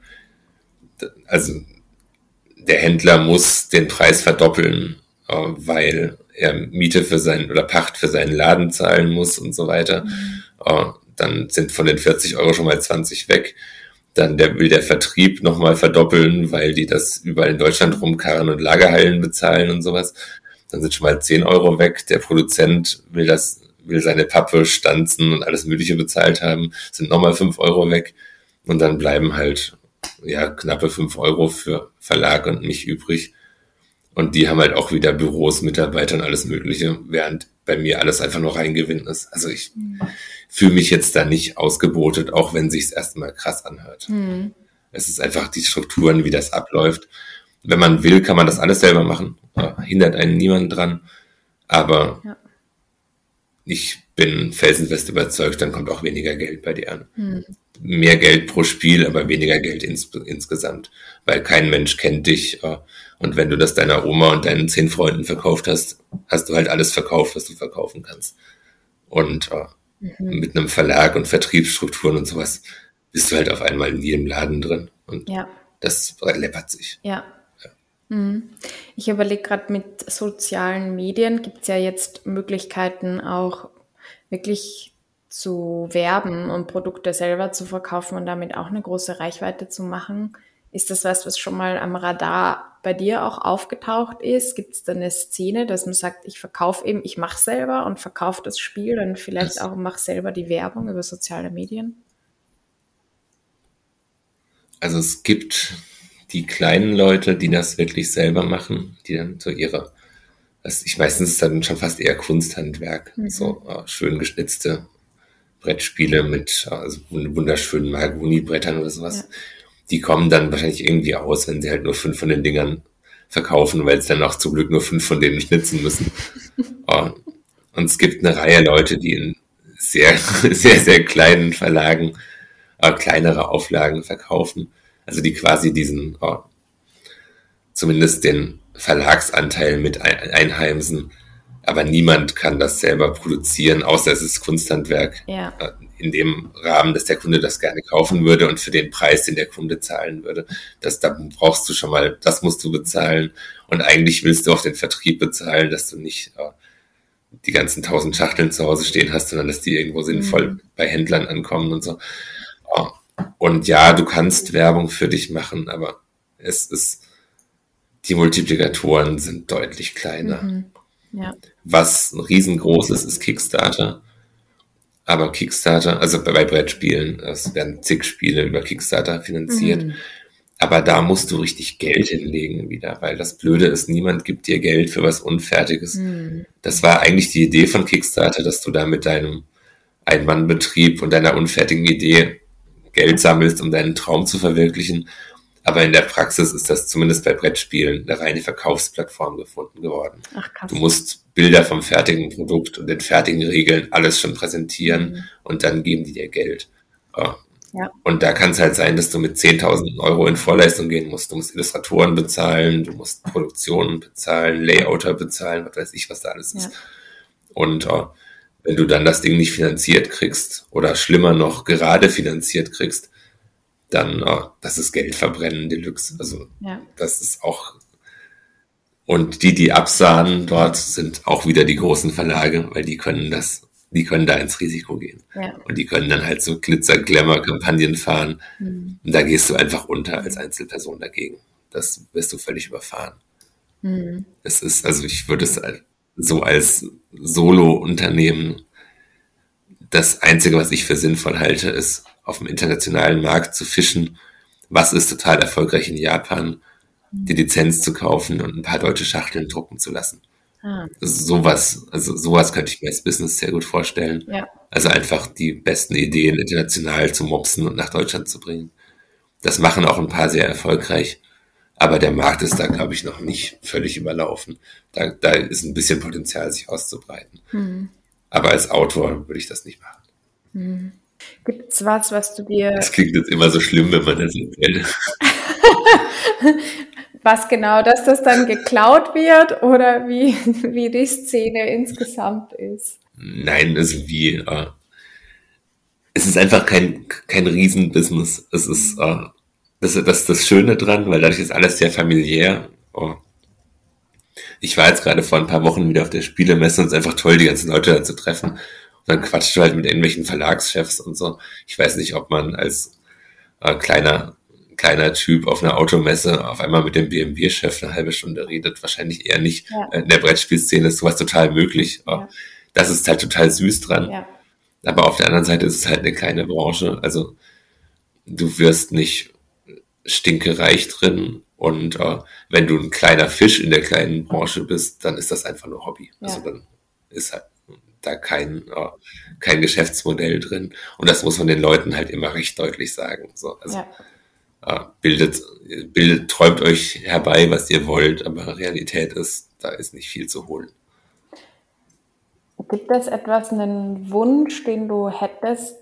Also 1.26 1.62
der 2.68 2.80
Händler 2.80 3.20
muss 3.20 3.70
den 3.70 3.88
Preis 3.88 4.22
verdoppeln, 4.22 4.98
äh, 5.28 5.36
weil 5.36 6.18
er 6.34 6.54
Miete 6.54 7.04
für 7.04 7.20
seinen 7.20 7.50
oder 7.50 7.64
Pacht 7.64 7.98
für 7.98 8.08
seinen 8.08 8.34
Laden 8.34 8.72
zahlen 8.72 9.12
muss 9.12 9.40
und 9.40 9.54
so 9.54 9.68
weiter. 9.68 10.06
Mhm. 10.06 10.44
Äh, 10.66 10.86
dann 11.16 11.50
sind 11.50 11.72
von 11.72 11.88
den 11.88 11.98
40 11.98 12.38
Euro 12.38 12.54
schon 12.54 12.66
mal 12.66 12.80
20 12.80 13.28
weg. 13.28 13.56
Dann 14.14 14.38
der, 14.38 14.58
will 14.58 14.70
der 14.70 14.84
Vertrieb 14.84 15.44
nochmal 15.44 15.76
verdoppeln, 15.76 16.52
weil 16.52 16.74
die 16.74 16.86
das 16.86 17.18
überall 17.18 17.50
in 17.50 17.58
Deutschland 17.58 18.02
rumkarren 18.02 18.50
und 18.50 18.62
Lagerhallen 18.62 19.22
bezahlen 19.22 19.70
und 19.72 19.82
sowas. 19.82 20.14
Dann 20.72 20.82
sind 20.82 20.94
schon 20.94 21.06
mal 21.06 21.22
10 21.22 21.44
Euro 21.44 21.80
weg. 21.80 22.06
Der 22.08 22.20
Produzent 22.20 23.02
will 23.12 23.26
das, 23.26 23.62
will 23.84 24.02
seine 24.02 24.26
Pappe, 24.26 24.66
Stanzen 24.66 25.34
und 25.34 25.44
alles 25.44 25.66
Mögliche 25.66 25.96
bezahlt 25.96 26.42
haben, 26.42 26.72
sind 26.92 27.10
nochmal 27.10 27.34
5 27.34 27.58
Euro 27.60 27.90
weg. 27.90 28.14
Und 28.66 28.80
dann 28.80 28.98
bleiben 28.98 29.36
halt, 29.36 29.77
ja, 30.24 30.50
knappe 30.50 30.90
5 30.90 31.18
Euro 31.18 31.48
für 31.50 31.92
Verlag 32.00 32.46
und 32.48 32.62
mich 32.62 32.88
übrig. 32.88 33.34
Und 34.14 34.34
die 34.34 34.50
haben 34.50 34.60
halt 34.60 34.74
auch 34.74 34.92
wieder 34.92 35.14
Büros, 35.14 35.62
Mitarbeiter 35.62 36.16
und 36.16 36.22
alles 36.22 36.46
Mögliche, 36.46 36.98
während 37.08 37.48
bei 37.66 37.78
mir 37.78 38.02
alles 38.02 38.22
einfach 38.22 38.40
nur 38.40 38.56
reingewinn 38.56 39.06
ist. 39.06 39.28
Also 39.32 39.50
ich 39.50 39.74
mhm. 39.76 40.02
fühle 40.50 40.74
mich 40.74 40.90
jetzt 40.90 41.16
da 41.16 41.26
nicht 41.26 41.58
ausgebotet, 41.58 42.34
auch 42.34 42.54
wenn 42.54 42.72
sich's 42.72 42.92
erstmal 42.92 43.34
krass 43.34 43.66
anhört. 43.66 44.10
Mhm. 44.10 44.56
Es 44.92 45.08
ist 45.08 45.22
einfach 45.22 45.50
die 45.50 45.62
Strukturen, 45.62 46.24
wie 46.24 46.32
das 46.32 46.54
abläuft. 46.54 47.08
Wenn 47.64 47.80
man 47.80 48.02
will, 48.04 48.22
kann 48.22 48.38
man 48.38 48.48
das 48.48 48.60
alles 48.60 48.80
selber 48.80 49.04
machen. 49.04 49.38
hindert 49.86 50.16
einen 50.16 50.38
niemand 50.38 50.76
dran. 50.76 51.02
Aber 51.68 52.22
ja. 52.24 52.38
Ich 53.68 54.00
bin 54.16 54.54
felsenfest 54.54 55.10
überzeugt, 55.10 55.62
dann 55.62 55.72
kommt 55.72 55.90
auch 55.90 56.04
weniger 56.04 56.36
Geld 56.36 56.64
bei 56.64 56.74
dir 56.74 56.92
an. 56.92 57.08
Mhm 57.16 57.46
mehr 57.82 58.18
Geld 58.18 58.48
pro 58.48 58.64
Spiel, 58.64 59.06
aber 59.06 59.28
weniger 59.28 59.60
Geld 59.60 59.84
ins, 59.84 60.06
insgesamt, 60.26 60.92
weil 61.26 61.44
kein 61.44 61.70
Mensch 61.70 61.98
kennt 61.98 62.28
dich. 62.28 62.62
Und 63.20 63.36
wenn 63.36 63.50
du 63.50 63.58
das 63.58 63.74
deiner 63.74 64.06
Oma 64.06 64.34
und 64.34 64.46
deinen 64.46 64.70
zehn 64.70 64.90
Freunden 64.90 65.24
verkauft 65.24 65.68
hast, 65.68 66.00
hast 66.28 66.50
du 66.50 66.56
halt 66.56 66.68
alles 66.68 66.94
verkauft, 66.94 67.36
was 67.36 67.46
du 67.46 67.54
verkaufen 67.54 68.04
kannst. 68.04 68.36
Und 69.10 69.52
äh, 69.52 69.66
mhm. 70.00 70.40
mit 70.40 70.56
einem 70.56 70.70
Verlag 70.70 71.16
und 71.16 71.28
Vertriebsstrukturen 71.28 72.18
und 72.18 72.26
sowas 72.26 72.64
bist 73.12 73.32
du 73.32 73.36
halt 73.36 73.50
auf 73.50 73.62
einmal 73.62 73.90
in 73.90 74.02
jedem 74.02 74.28
Laden 74.28 74.62
drin. 74.62 74.90
Und 75.06 75.30
ja. 75.30 75.48
das 75.80 76.16
läppert 76.22 76.70
sich. 76.70 77.00
Ja. 77.04 77.24
Mhm. 78.10 78.50
Ich 78.96 79.10
überlege 79.10 79.42
gerade 79.42 79.72
mit 79.72 80.10
sozialen 80.10 80.96
Medien 80.96 81.42
gibt 81.42 81.62
es 81.62 81.68
ja 81.68 81.76
jetzt 81.76 82.26
Möglichkeiten 82.26 83.20
auch 83.20 83.70
wirklich 84.30 84.94
zu 85.30 85.88
werben 85.92 86.50
und 86.50 86.68
Produkte 86.68 87.14
selber 87.14 87.52
zu 87.52 87.66
verkaufen 87.66 88.18
und 88.18 88.26
damit 88.26 88.56
auch 88.56 88.68
eine 88.68 88.82
große 88.82 89.20
Reichweite 89.20 89.68
zu 89.68 89.84
machen. 89.84 90.36
Ist 90.72 90.90
das 90.90 91.04
was, 91.04 91.26
was 91.26 91.38
schon 91.38 91.56
mal 91.56 91.78
am 91.78 91.96
Radar 91.96 92.80
bei 92.84 92.94
dir 92.94 93.26
auch 93.26 93.40
aufgetaucht 93.40 94.22
ist? 94.22 94.56
Gibt 94.56 94.74
es 94.74 94.84
da 94.84 94.94
eine 94.94 95.12
Szene, 95.12 95.66
dass 95.66 95.86
man 95.86 95.94
sagt, 95.94 96.26
ich 96.26 96.40
verkaufe 96.40 96.86
eben, 96.86 97.02
ich 97.04 97.18
mache 97.18 97.38
selber 97.38 97.86
und 97.86 98.00
verkaufe 98.00 98.42
das 98.44 98.60
Spiel 98.60 99.00
und 99.00 99.20
vielleicht 99.20 99.62
auch 99.62 99.76
mache 99.76 100.00
selber 100.00 100.32
die 100.32 100.50
Werbung 100.50 100.88
über 100.90 101.04
soziale 101.04 101.50
Medien? 101.50 102.02
Also 104.80 105.00
es 105.00 105.24
gibt 105.24 105.74
die 106.32 106.46
kleinen 106.46 106.96
Leute, 106.96 107.36
die 107.36 107.50
das 107.50 107.78
wirklich 107.78 108.12
selber 108.12 108.44
machen, 108.44 108.98
die 109.08 109.16
dann 109.16 109.40
so 109.40 109.50
ihre, 109.50 109.92
was 110.64 110.86
ich 110.86 110.98
meistens 110.98 111.38
dann 111.38 111.64
schon 111.64 111.78
fast 111.78 112.00
eher 112.00 112.16
Kunsthandwerk, 112.16 113.18
mhm. 113.18 113.30
so 113.30 113.64
uh, 113.66 113.86
schön 113.86 114.20
geschnitzte 114.20 114.88
Brettspiele 115.62 116.24
mit 116.24 116.68
also 116.70 117.00
wunderschönen 117.10 117.92
Mahagoni-Brettern 117.92 118.78
oder 118.80 118.90
sowas. 118.90 119.18
Ja. 119.18 119.24
Die 119.90 120.02
kommen 120.02 120.30
dann 120.30 120.52
wahrscheinlich 120.52 120.86
irgendwie 120.86 121.16
aus, 121.16 121.48
wenn 121.48 121.62
sie 121.62 121.70
halt 121.70 121.84
nur 121.84 121.94
fünf 121.94 122.20
von 122.20 122.30
den 122.30 122.44
Dingern 122.44 122.82
verkaufen, 123.30 123.86
weil 123.86 124.02
sie 124.02 124.10
dann 124.10 124.24
auch 124.24 124.36
zum 124.36 124.54
Glück 124.54 124.70
nur 124.70 124.82
fünf 124.82 125.06
von 125.06 125.20
denen 125.20 125.42
schnitzen 125.42 125.82
müssen. 125.82 126.12
Und 127.74 127.86
es 127.86 127.98
gibt 127.98 128.26
eine 128.26 128.36
Reihe 128.36 128.64
Leute, 128.64 128.98
die 128.98 129.14
in 129.14 129.36
sehr, 129.78 130.18
sehr, 130.52 130.80
sehr 130.80 131.06
kleinen 131.06 131.54
Verlagen 131.54 132.14
äh, 132.80 132.92
kleinere 132.94 133.50
Auflagen 133.50 134.04
verkaufen. 134.04 134.72
Also 135.08 135.22
die 135.22 135.34
quasi 135.34 135.74
diesen, 135.74 136.16
oh, 136.22 136.44
zumindest 137.74 138.24
den 138.24 138.60
Verlagsanteil 138.76 139.78
mit 139.78 140.00
einheimsen 140.02 141.12
aber 141.68 141.84
niemand 141.84 142.34
kann 142.34 142.60
das 142.60 142.80
selber 142.80 143.14
produzieren, 143.14 143.84
außer 143.84 144.14
es 144.14 144.22
ist 144.22 144.40
Kunsthandwerk. 144.40 145.22
Ja. 145.28 145.54
Äh, 145.60 145.72
in 146.00 146.12
dem 146.14 146.52
Rahmen, 146.64 146.94
dass 146.94 147.06
der 147.06 147.18
Kunde 147.18 147.40
das 147.40 147.60
gerne 147.60 147.82
kaufen 147.82 148.24
würde 148.24 148.48
und 148.48 148.60
für 148.60 148.72
den 148.72 148.90
Preis, 148.90 149.24
den 149.24 149.36
der 149.36 149.48
Kunde 149.48 149.80
zahlen 149.82 150.24
würde. 150.24 150.46
Das, 150.80 151.00
da 151.02 151.18
brauchst 151.38 151.68
du 151.68 151.74
schon 151.74 151.90
mal, 151.90 152.18
das 152.22 152.42
musst 152.42 152.64
du 152.64 152.72
bezahlen. 152.72 153.32
Und 153.68 153.82
eigentlich 153.82 154.24
willst 154.24 154.48
du 154.48 154.54
auch 154.54 154.62
den 154.62 154.76
Vertrieb 154.76 155.20
bezahlen, 155.20 155.70
dass 155.70 155.90
du 155.90 155.98
nicht 155.98 156.32
äh, 156.38 156.52
die 157.46 157.52
ganzen 157.52 157.84
tausend 157.84 158.16
Schachteln 158.16 158.52
zu 158.52 158.64
Hause 158.64 158.86
stehen 158.86 159.12
hast, 159.12 159.30
sondern 159.30 159.48
dass 159.48 159.60
die 159.60 159.76
irgendwo 159.76 160.04
sinnvoll 160.04 160.52
mhm. 160.52 160.62
bei 160.78 160.88
Händlern 160.88 161.28
ankommen 161.28 161.74
und 161.74 161.84
so. 161.84 161.98
Äh, 162.76 162.84
und 163.38 163.68
ja, 163.68 163.94
du 163.94 164.06
kannst 164.06 164.54
Werbung 164.54 164.90
für 164.90 165.08
dich 165.08 165.30
machen, 165.30 165.70
aber 165.70 166.02
es 166.38 166.66
ist, 166.66 167.04
die 168.06 168.16
Multiplikatoren 168.16 169.20
sind 169.20 169.52
deutlich 169.52 169.96
kleiner. 169.96 170.42
Mhm. 170.44 170.66
Ja. 171.12 171.36
Was 171.64 172.14
riesengroß 172.14 172.92
ist, 172.92 173.06
ist 173.06 173.20
Kickstarter. 173.20 174.02
Aber 175.06 175.32
Kickstarter, 175.32 176.02
also 176.02 176.24
bei 176.24 176.44
Brettspielen, 176.44 177.20
es 177.22 177.56
werden 177.56 177.82
zig 177.82 178.04
Spiele 178.04 178.44
über 178.44 178.62
Kickstarter 178.62 179.22
finanziert. 179.22 179.86
Mhm. 179.86 179.94
Aber 180.60 180.82
da 180.82 181.02
musst 181.02 181.32
du 181.32 181.38
richtig 181.38 181.78
Geld 181.78 182.08
hinlegen 182.08 182.70
wieder, 182.70 182.98
weil 183.02 183.16
das 183.16 183.38
Blöde 183.38 183.68
ist, 183.68 183.90
niemand 183.90 184.26
gibt 184.26 184.48
dir 184.48 184.60
Geld 184.60 184.90
für 184.90 185.04
was 185.04 185.22
Unfertiges. 185.22 185.96
Mhm. 185.96 186.46
Das 186.62 186.84
war 186.84 187.02
eigentlich 187.02 187.32
die 187.32 187.44
Idee 187.44 187.68
von 187.68 187.86
Kickstarter, 187.86 188.44
dass 188.44 188.62
du 188.62 188.72
da 188.72 188.86
mit 188.86 189.06
deinem 189.06 189.44
Ein-Mann-Betrieb 190.06 191.02
und 191.02 191.12
deiner 191.14 191.38
unfertigen 191.38 191.86
Idee 191.86 192.42
Geld 192.98 193.20
sammelst, 193.20 193.62
um 193.62 193.72
deinen 193.72 193.94
Traum 193.94 194.26
zu 194.26 194.40
verwirklichen. 194.40 195.08
Aber 195.64 195.84
in 195.84 195.94
der 195.94 196.02
Praxis 196.02 196.52
ist 196.54 196.70
das 196.70 196.88
zumindest 196.88 197.26
bei 197.26 197.34
Brettspielen 197.34 198.10
eine 198.10 198.20
reine 198.20 198.42
Verkaufsplattform 198.42 199.38
gefunden 199.38 199.82
geworden. 199.82 200.22
Ach, 200.34 200.52
krass. 200.54 200.70
Du 200.72 200.78
musst 200.78 201.34
Bilder 201.34 201.64
vom 201.64 201.84
fertigen 201.84 202.30
Produkt 202.30 202.78
und 202.78 202.88
den 202.88 203.02
fertigen 203.02 203.44
Regeln 203.46 203.88
alles 203.92 204.20
schon 204.20 204.34
präsentieren 204.34 205.12
mhm. 205.12 205.24
und 205.44 205.64
dann 205.64 205.84
geben 205.84 206.04
die 206.04 206.14
dir 206.14 206.30
Geld. 206.30 206.70
Ja. 207.74 207.92
Und 208.04 208.24
da 208.24 208.32
kann 208.32 208.52
es 208.52 208.60
halt 208.60 208.76
sein, 208.76 208.96
dass 208.96 209.12
du 209.12 209.20
mit 209.20 209.36
10.000 209.36 210.00
Euro 210.00 210.26
in 210.28 210.38
Vorleistung 210.38 210.90
gehen 210.90 211.10
musst. 211.10 211.32
Du 211.32 211.36
musst 211.36 211.54
Illustratoren 211.54 212.16
bezahlen, 212.16 212.84
du 212.84 212.94
musst 212.94 213.24
Produktionen 213.24 214.00
bezahlen, 214.00 214.64
Layouter 214.64 215.14
bezahlen, 215.14 215.66
was 215.66 215.76
weiß 215.76 215.94
ich, 215.94 216.10
was 216.10 216.22
da 216.22 216.30
alles 216.30 216.54
ist. 216.54 216.72
Und 217.54 217.86
uh, 217.88 218.08
wenn 218.64 218.76
du 218.76 218.86
dann 218.86 219.06
das 219.06 219.22
Ding 219.22 219.38
nicht 219.38 219.54
finanziert 219.54 220.10
kriegst 220.10 220.66
oder 220.72 220.96
schlimmer 220.96 221.34
noch 221.34 221.64
gerade 221.64 222.10
finanziert 222.10 222.72
kriegst, 222.72 223.10
dann, 223.90 224.24
oh, 224.24 224.50
das 224.62 224.78
ist 224.78 224.92
Geld 224.92 225.16
verbrennen 225.16 225.70
Deluxe. 225.70 226.16
Also 226.20 226.48
ja. 226.60 226.82
das 226.98 227.22
ist 227.22 227.44
auch. 227.44 227.76
Und 229.06 229.42
die, 229.44 229.56
die 229.56 229.72
absahen 229.72 230.48
dort, 230.48 230.76
sind 230.76 231.26
auch 231.26 231.46
wieder 231.46 231.64
die 231.64 231.78
großen 231.78 232.12
Verlage, 232.12 232.70
weil 232.74 232.84
die 232.84 232.98
können 232.98 233.32
das, 233.32 233.62
die 233.92 234.04
können 234.04 234.26
da 234.26 234.34
ins 234.36 234.60
Risiko 234.60 234.98
gehen. 234.98 235.24
Ja. 235.34 235.56
Und 235.64 235.78
die 235.78 235.86
können 235.86 236.10
dann 236.10 236.26
halt 236.26 236.42
so 236.42 236.60
Glitzer-Glamour-Kampagnen 236.60 237.96
fahren. 237.96 238.42
Mhm. 238.60 239.00
Und 239.02 239.16
da 239.16 239.22
gehst 239.22 239.50
du 239.50 239.56
einfach 239.56 239.86
unter 239.86 240.22
als 240.22 240.36
Einzelperson 240.36 241.00
dagegen. 241.00 241.38
Das 241.72 242.04
wirst 242.12 242.34
du 242.34 242.38
völlig 242.38 242.68
überfahren. 242.68 243.14
Mhm. 243.82 244.26
Es 244.44 244.62
ist, 244.62 244.86
also 244.86 245.06
ich 245.06 245.30
würde 245.30 245.46
es 245.46 245.58
so 246.18 246.42
als 246.42 246.86
Solo-Unternehmen, 247.14 248.64
das 249.90 250.22
Einzige, 250.22 250.58
was 250.58 250.72
ich 250.72 250.84
für 250.84 250.96
sinnvoll 250.96 251.40
halte, 251.40 251.70
ist, 251.70 252.04
auf 252.24 252.40
dem 252.40 252.48
internationalen 252.48 253.22
Markt 253.22 253.56
zu 253.56 253.64
fischen. 253.64 254.18
Was 254.70 254.92
ist 254.92 255.10
total 255.10 255.40
erfolgreich 255.40 255.88
in 255.88 255.96
Japan? 255.96 256.62
Die 257.12 257.34
Lizenz 257.34 257.82
zu 257.82 257.94
kaufen 257.94 258.42
und 258.42 258.58
ein 258.58 258.64
paar 258.64 258.80
deutsche 258.80 259.06
Schachteln 259.06 259.48
drucken 259.48 259.80
zu 259.80 259.92
lassen. 259.92 260.22
Ah. 260.62 260.88
Sowas, 261.00 261.88
also 261.92 262.18
sowas 262.18 262.52
könnte 262.52 262.74
ich 262.74 262.82
mir 262.82 262.90
als 262.90 263.02
Business 263.02 263.38
sehr 263.38 263.52
gut 263.52 263.64
vorstellen. 263.64 264.26
Ja. 264.28 264.48
Also 264.70 264.90
einfach 264.90 265.28
die 265.28 265.54
besten 265.54 265.96
Ideen 265.96 266.38
international 266.38 267.14
zu 267.14 267.24
mopsen 267.24 267.66
und 267.66 267.78
nach 267.78 267.90
Deutschland 267.90 268.28
zu 268.28 268.42
bringen. 268.42 268.72
Das 269.42 269.60
machen 269.60 269.86
auch 269.86 270.00
ein 270.00 270.10
paar 270.10 270.30
sehr 270.30 270.48
erfolgreich. 270.48 271.22
Aber 271.80 272.00
der 272.00 272.12
Markt 272.12 272.42
ist 272.42 272.60
da, 272.60 272.68
glaube 272.68 272.94
ich, 272.94 273.04
noch 273.04 273.20
nicht 273.20 273.60
völlig 273.62 273.98
überlaufen. 273.98 274.58
Da, 274.94 275.10
da 275.12 275.32
ist 275.32 275.64
ein 275.64 275.76
bisschen 275.76 276.00
Potenzial, 276.00 276.52
sich 276.52 276.68
auszubreiten. 276.70 277.40
Mhm. 277.52 277.90
Aber 278.30 278.52
als 278.52 278.70
Autor 278.72 279.28
würde 279.28 279.40
ich 279.40 279.48
das 279.48 279.64
nicht 279.64 279.82
machen. 279.82 280.04
Hm. 280.54 280.92
Gibt 281.46 281.72
es 281.72 281.86
was, 281.86 282.12
was 282.12 282.36
du 282.36 282.44
dir. 282.44 282.72
Das 282.72 282.92
klingt 282.92 283.16
jetzt 283.16 283.30
immer 283.30 283.50
so 283.50 283.60
schlimm, 283.60 283.92
wenn 283.92 284.04
man 284.04 284.20
das 284.20 284.36
erzählt. 284.36 284.96
was 287.24 287.48
genau, 287.48 287.82
dass 287.84 288.06
das 288.06 288.24
dann 288.24 288.46
geklaut 288.46 289.16
wird 289.16 289.64
oder 289.64 290.08
wie, 290.08 290.36
wie 290.74 290.90
die 290.90 291.06
Szene 291.06 291.74
insgesamt 291.74 292.54
ist? 292.54 293.00
Nein, 293.16 293.78
also 293.78 294.08
wie. 294.08 294.36
Äh, 294.36 294.68
es 296.14 296.26
ist 296.26 296.38
einfach 296.38 296.66
kein, 296.66 297.08
kein 297.28 297.48
Riesenbusiness. 297.48 298.48
Es 298.52 298.68
ist. 298.68 299.00
Äh, 299.00 299.26
das, 299.80 299.94
das 299.94 300.20
ist 300.20 300.30
das 300.30 300.48
Schöne 300.48 300.76
dran, 300.76 301.10
weil 301.10 301.22
dadurch 301.22 301.40
ist 301.40 301.52
alles 301.52 301.78
sehr 301.78 301.92
familiär. 301.92 302.70
Oh. 302.94 303.16
Ich 304.60 304.78
war 304.78 304.90
jetzt 304.90 305.04
gerade 305.04 305.24
vor 305.24 305.38
ein 305.38 305.48
paar 305.48 305.64
Wochen 305.64 305.88
wieder 305.88 306.02
auf 306.02 306.10
der 306.10 306.22
Spielemesse 306.22 306.82
und 306.82 306.88
es 306.88 306.94
ist 306.94 306.98
einfach 306.98 307.16
toll, 307.16 307.38
die 307.38 307.46
ganzen 307.46 307.70
Leute 307.70 307.94
da 307.94 308.04
zu 308.04 308.16
treffen. 308.16 308.52
Und 308.52 308.60
dann 309.06 309.22
quatscht 309.22 309.56
du 309.56 309.62
halt 309.62 309.76
mit 309.76 309.86
irgendwelchen 309.86 310.26
Verlagschefs 310.26 311.00
und 311.00 311.16
so. 311.16 311.40
Ich 311.68 311.78
weiß 311.78 311.98
nicht, 311.98 312.16
ob 312.16 312.30
man 312.32 312.56
als 312.56 312.98
äh, 313.62 313.76
kleiner, 313.76 314.36
kleiner 314.78 315.14
Typ 315.14 315.48
auf 315.48 315.64
einer 315.64 315.78
Automesse 315.78 316.48
auf 316.48 316.60
einmal 316.60 316.84
mit 316.84 316.96
dem 316.96 317.10
BMW-Chef 317.10 317.84
eine 317.84 317.94
halbe 317.94 318.12
Stunde 318.12 318.48
redet. 318.48 318.82
Wahrscheinlich 318.82 319.28
eher 319.28 319.40
nicht. 319.40 319.70
Ja. 319.70 319.90
Äh, 319.92 320.02
in 320.02 320.10
der 320.10 320.18
Brettspielszene 320.18 320.88
ist 320.88 320.98
sowas 320.98 321.18
total 321.18 321.52
möglich. 321.52 322.02
Oh. 322.08 322.12
Ja. 322.12 322.30
Das 322.74 322.90
ist 322.90 323.08
halt 323.08 323.22
total 323.22 323.52
süß 323.52 323.82
dran. 323.82 324.10
Ja. 324.10 324.28
Aber 324.84 325.08
auf 325.08 325.18
der 325.18 325.28
anderen 325.28 325.46
Seite 325.46 325.66
ist 325.66 325.76
es 325.76 325.88
halt 325.88 326.00
eine 326.00 326.14
kleine 326.14 326.46
Branche. 326.46 327.00
Also 327.02 327.36
du 328.26 328.58
wirst 328.58 328.92
nicht 328.92 329.32
stinkereich 330.08 330.88
drin. 330.88 331.44
Und 331.58 332.00
äh, 332.00 332.20
wenn 332.50 332.68
du 332.68 332.80
ein 332.80 332.90
kleiner 332.90 333.30
Fisch 333.30 333.60
in 333.60 333.70
der 333.70 333.82
kleinen 333.82 334.26
Branche 334.26 334.64
bist, 334.64 335.06
dann 335.06 335.18
ist 335.18 335.32
das 335.32 335.46
einfach 335.46 335.68
nur 335.68 335.86
Hobby. 335.86 336.12
Ja. 336.20 336.28
Also 336.28 336.42
dann 336.42 336.64
ist 337.10 337.34
halt 337.34 337.44
da 338.02 338.16
kein, 338.16 338.68
äh, 338.68 338.90
kein 339.40 339.62
Geschäftsmodell 339.62 340.40
drin. 340.40 340.74
Und 340.98 341.10
das 341.10 341.24
muss 341.24 341.38
man 341.38 341.48
den 341.48 341.62
Leuten 341.62 341.96
halt 341.96 342.10
immer 342.10 342.34
recht 342.34 342.58
deutlich 342.58 342.94
sagen. 342.94 343.30
So, 343.34 343.60
also, 343.60 343.78
ja. 343.78 343.88
äh, 344.66 344.86
bildet, 345.02 345.42
bildet, 345.94 346.30
träumt 346.30 346.62
euch 346.62 347.02
herbei, 347.04 347.50
was 347.50 347.70
ihr 347.70 347.86
wollt, 347.88 348.26
aber 348.26 348.58
Realität 348.58 349.14
ist, 349.14 349.50
da 349.60 349.70
ist 349.70 349.94
nicht 349.94 350.10
viel 350.10 350.28
zu 350.28 350.48
holen. 350.48 350.70
Gibt 352.70 352.92
es 352.92 353.08
etwas, 353.08 353.52
einen 353.52 354.12
Wunsch, 354.12 354.64
den 354.64 354.88
du 354.88 355.10
hättest 355.10 355.76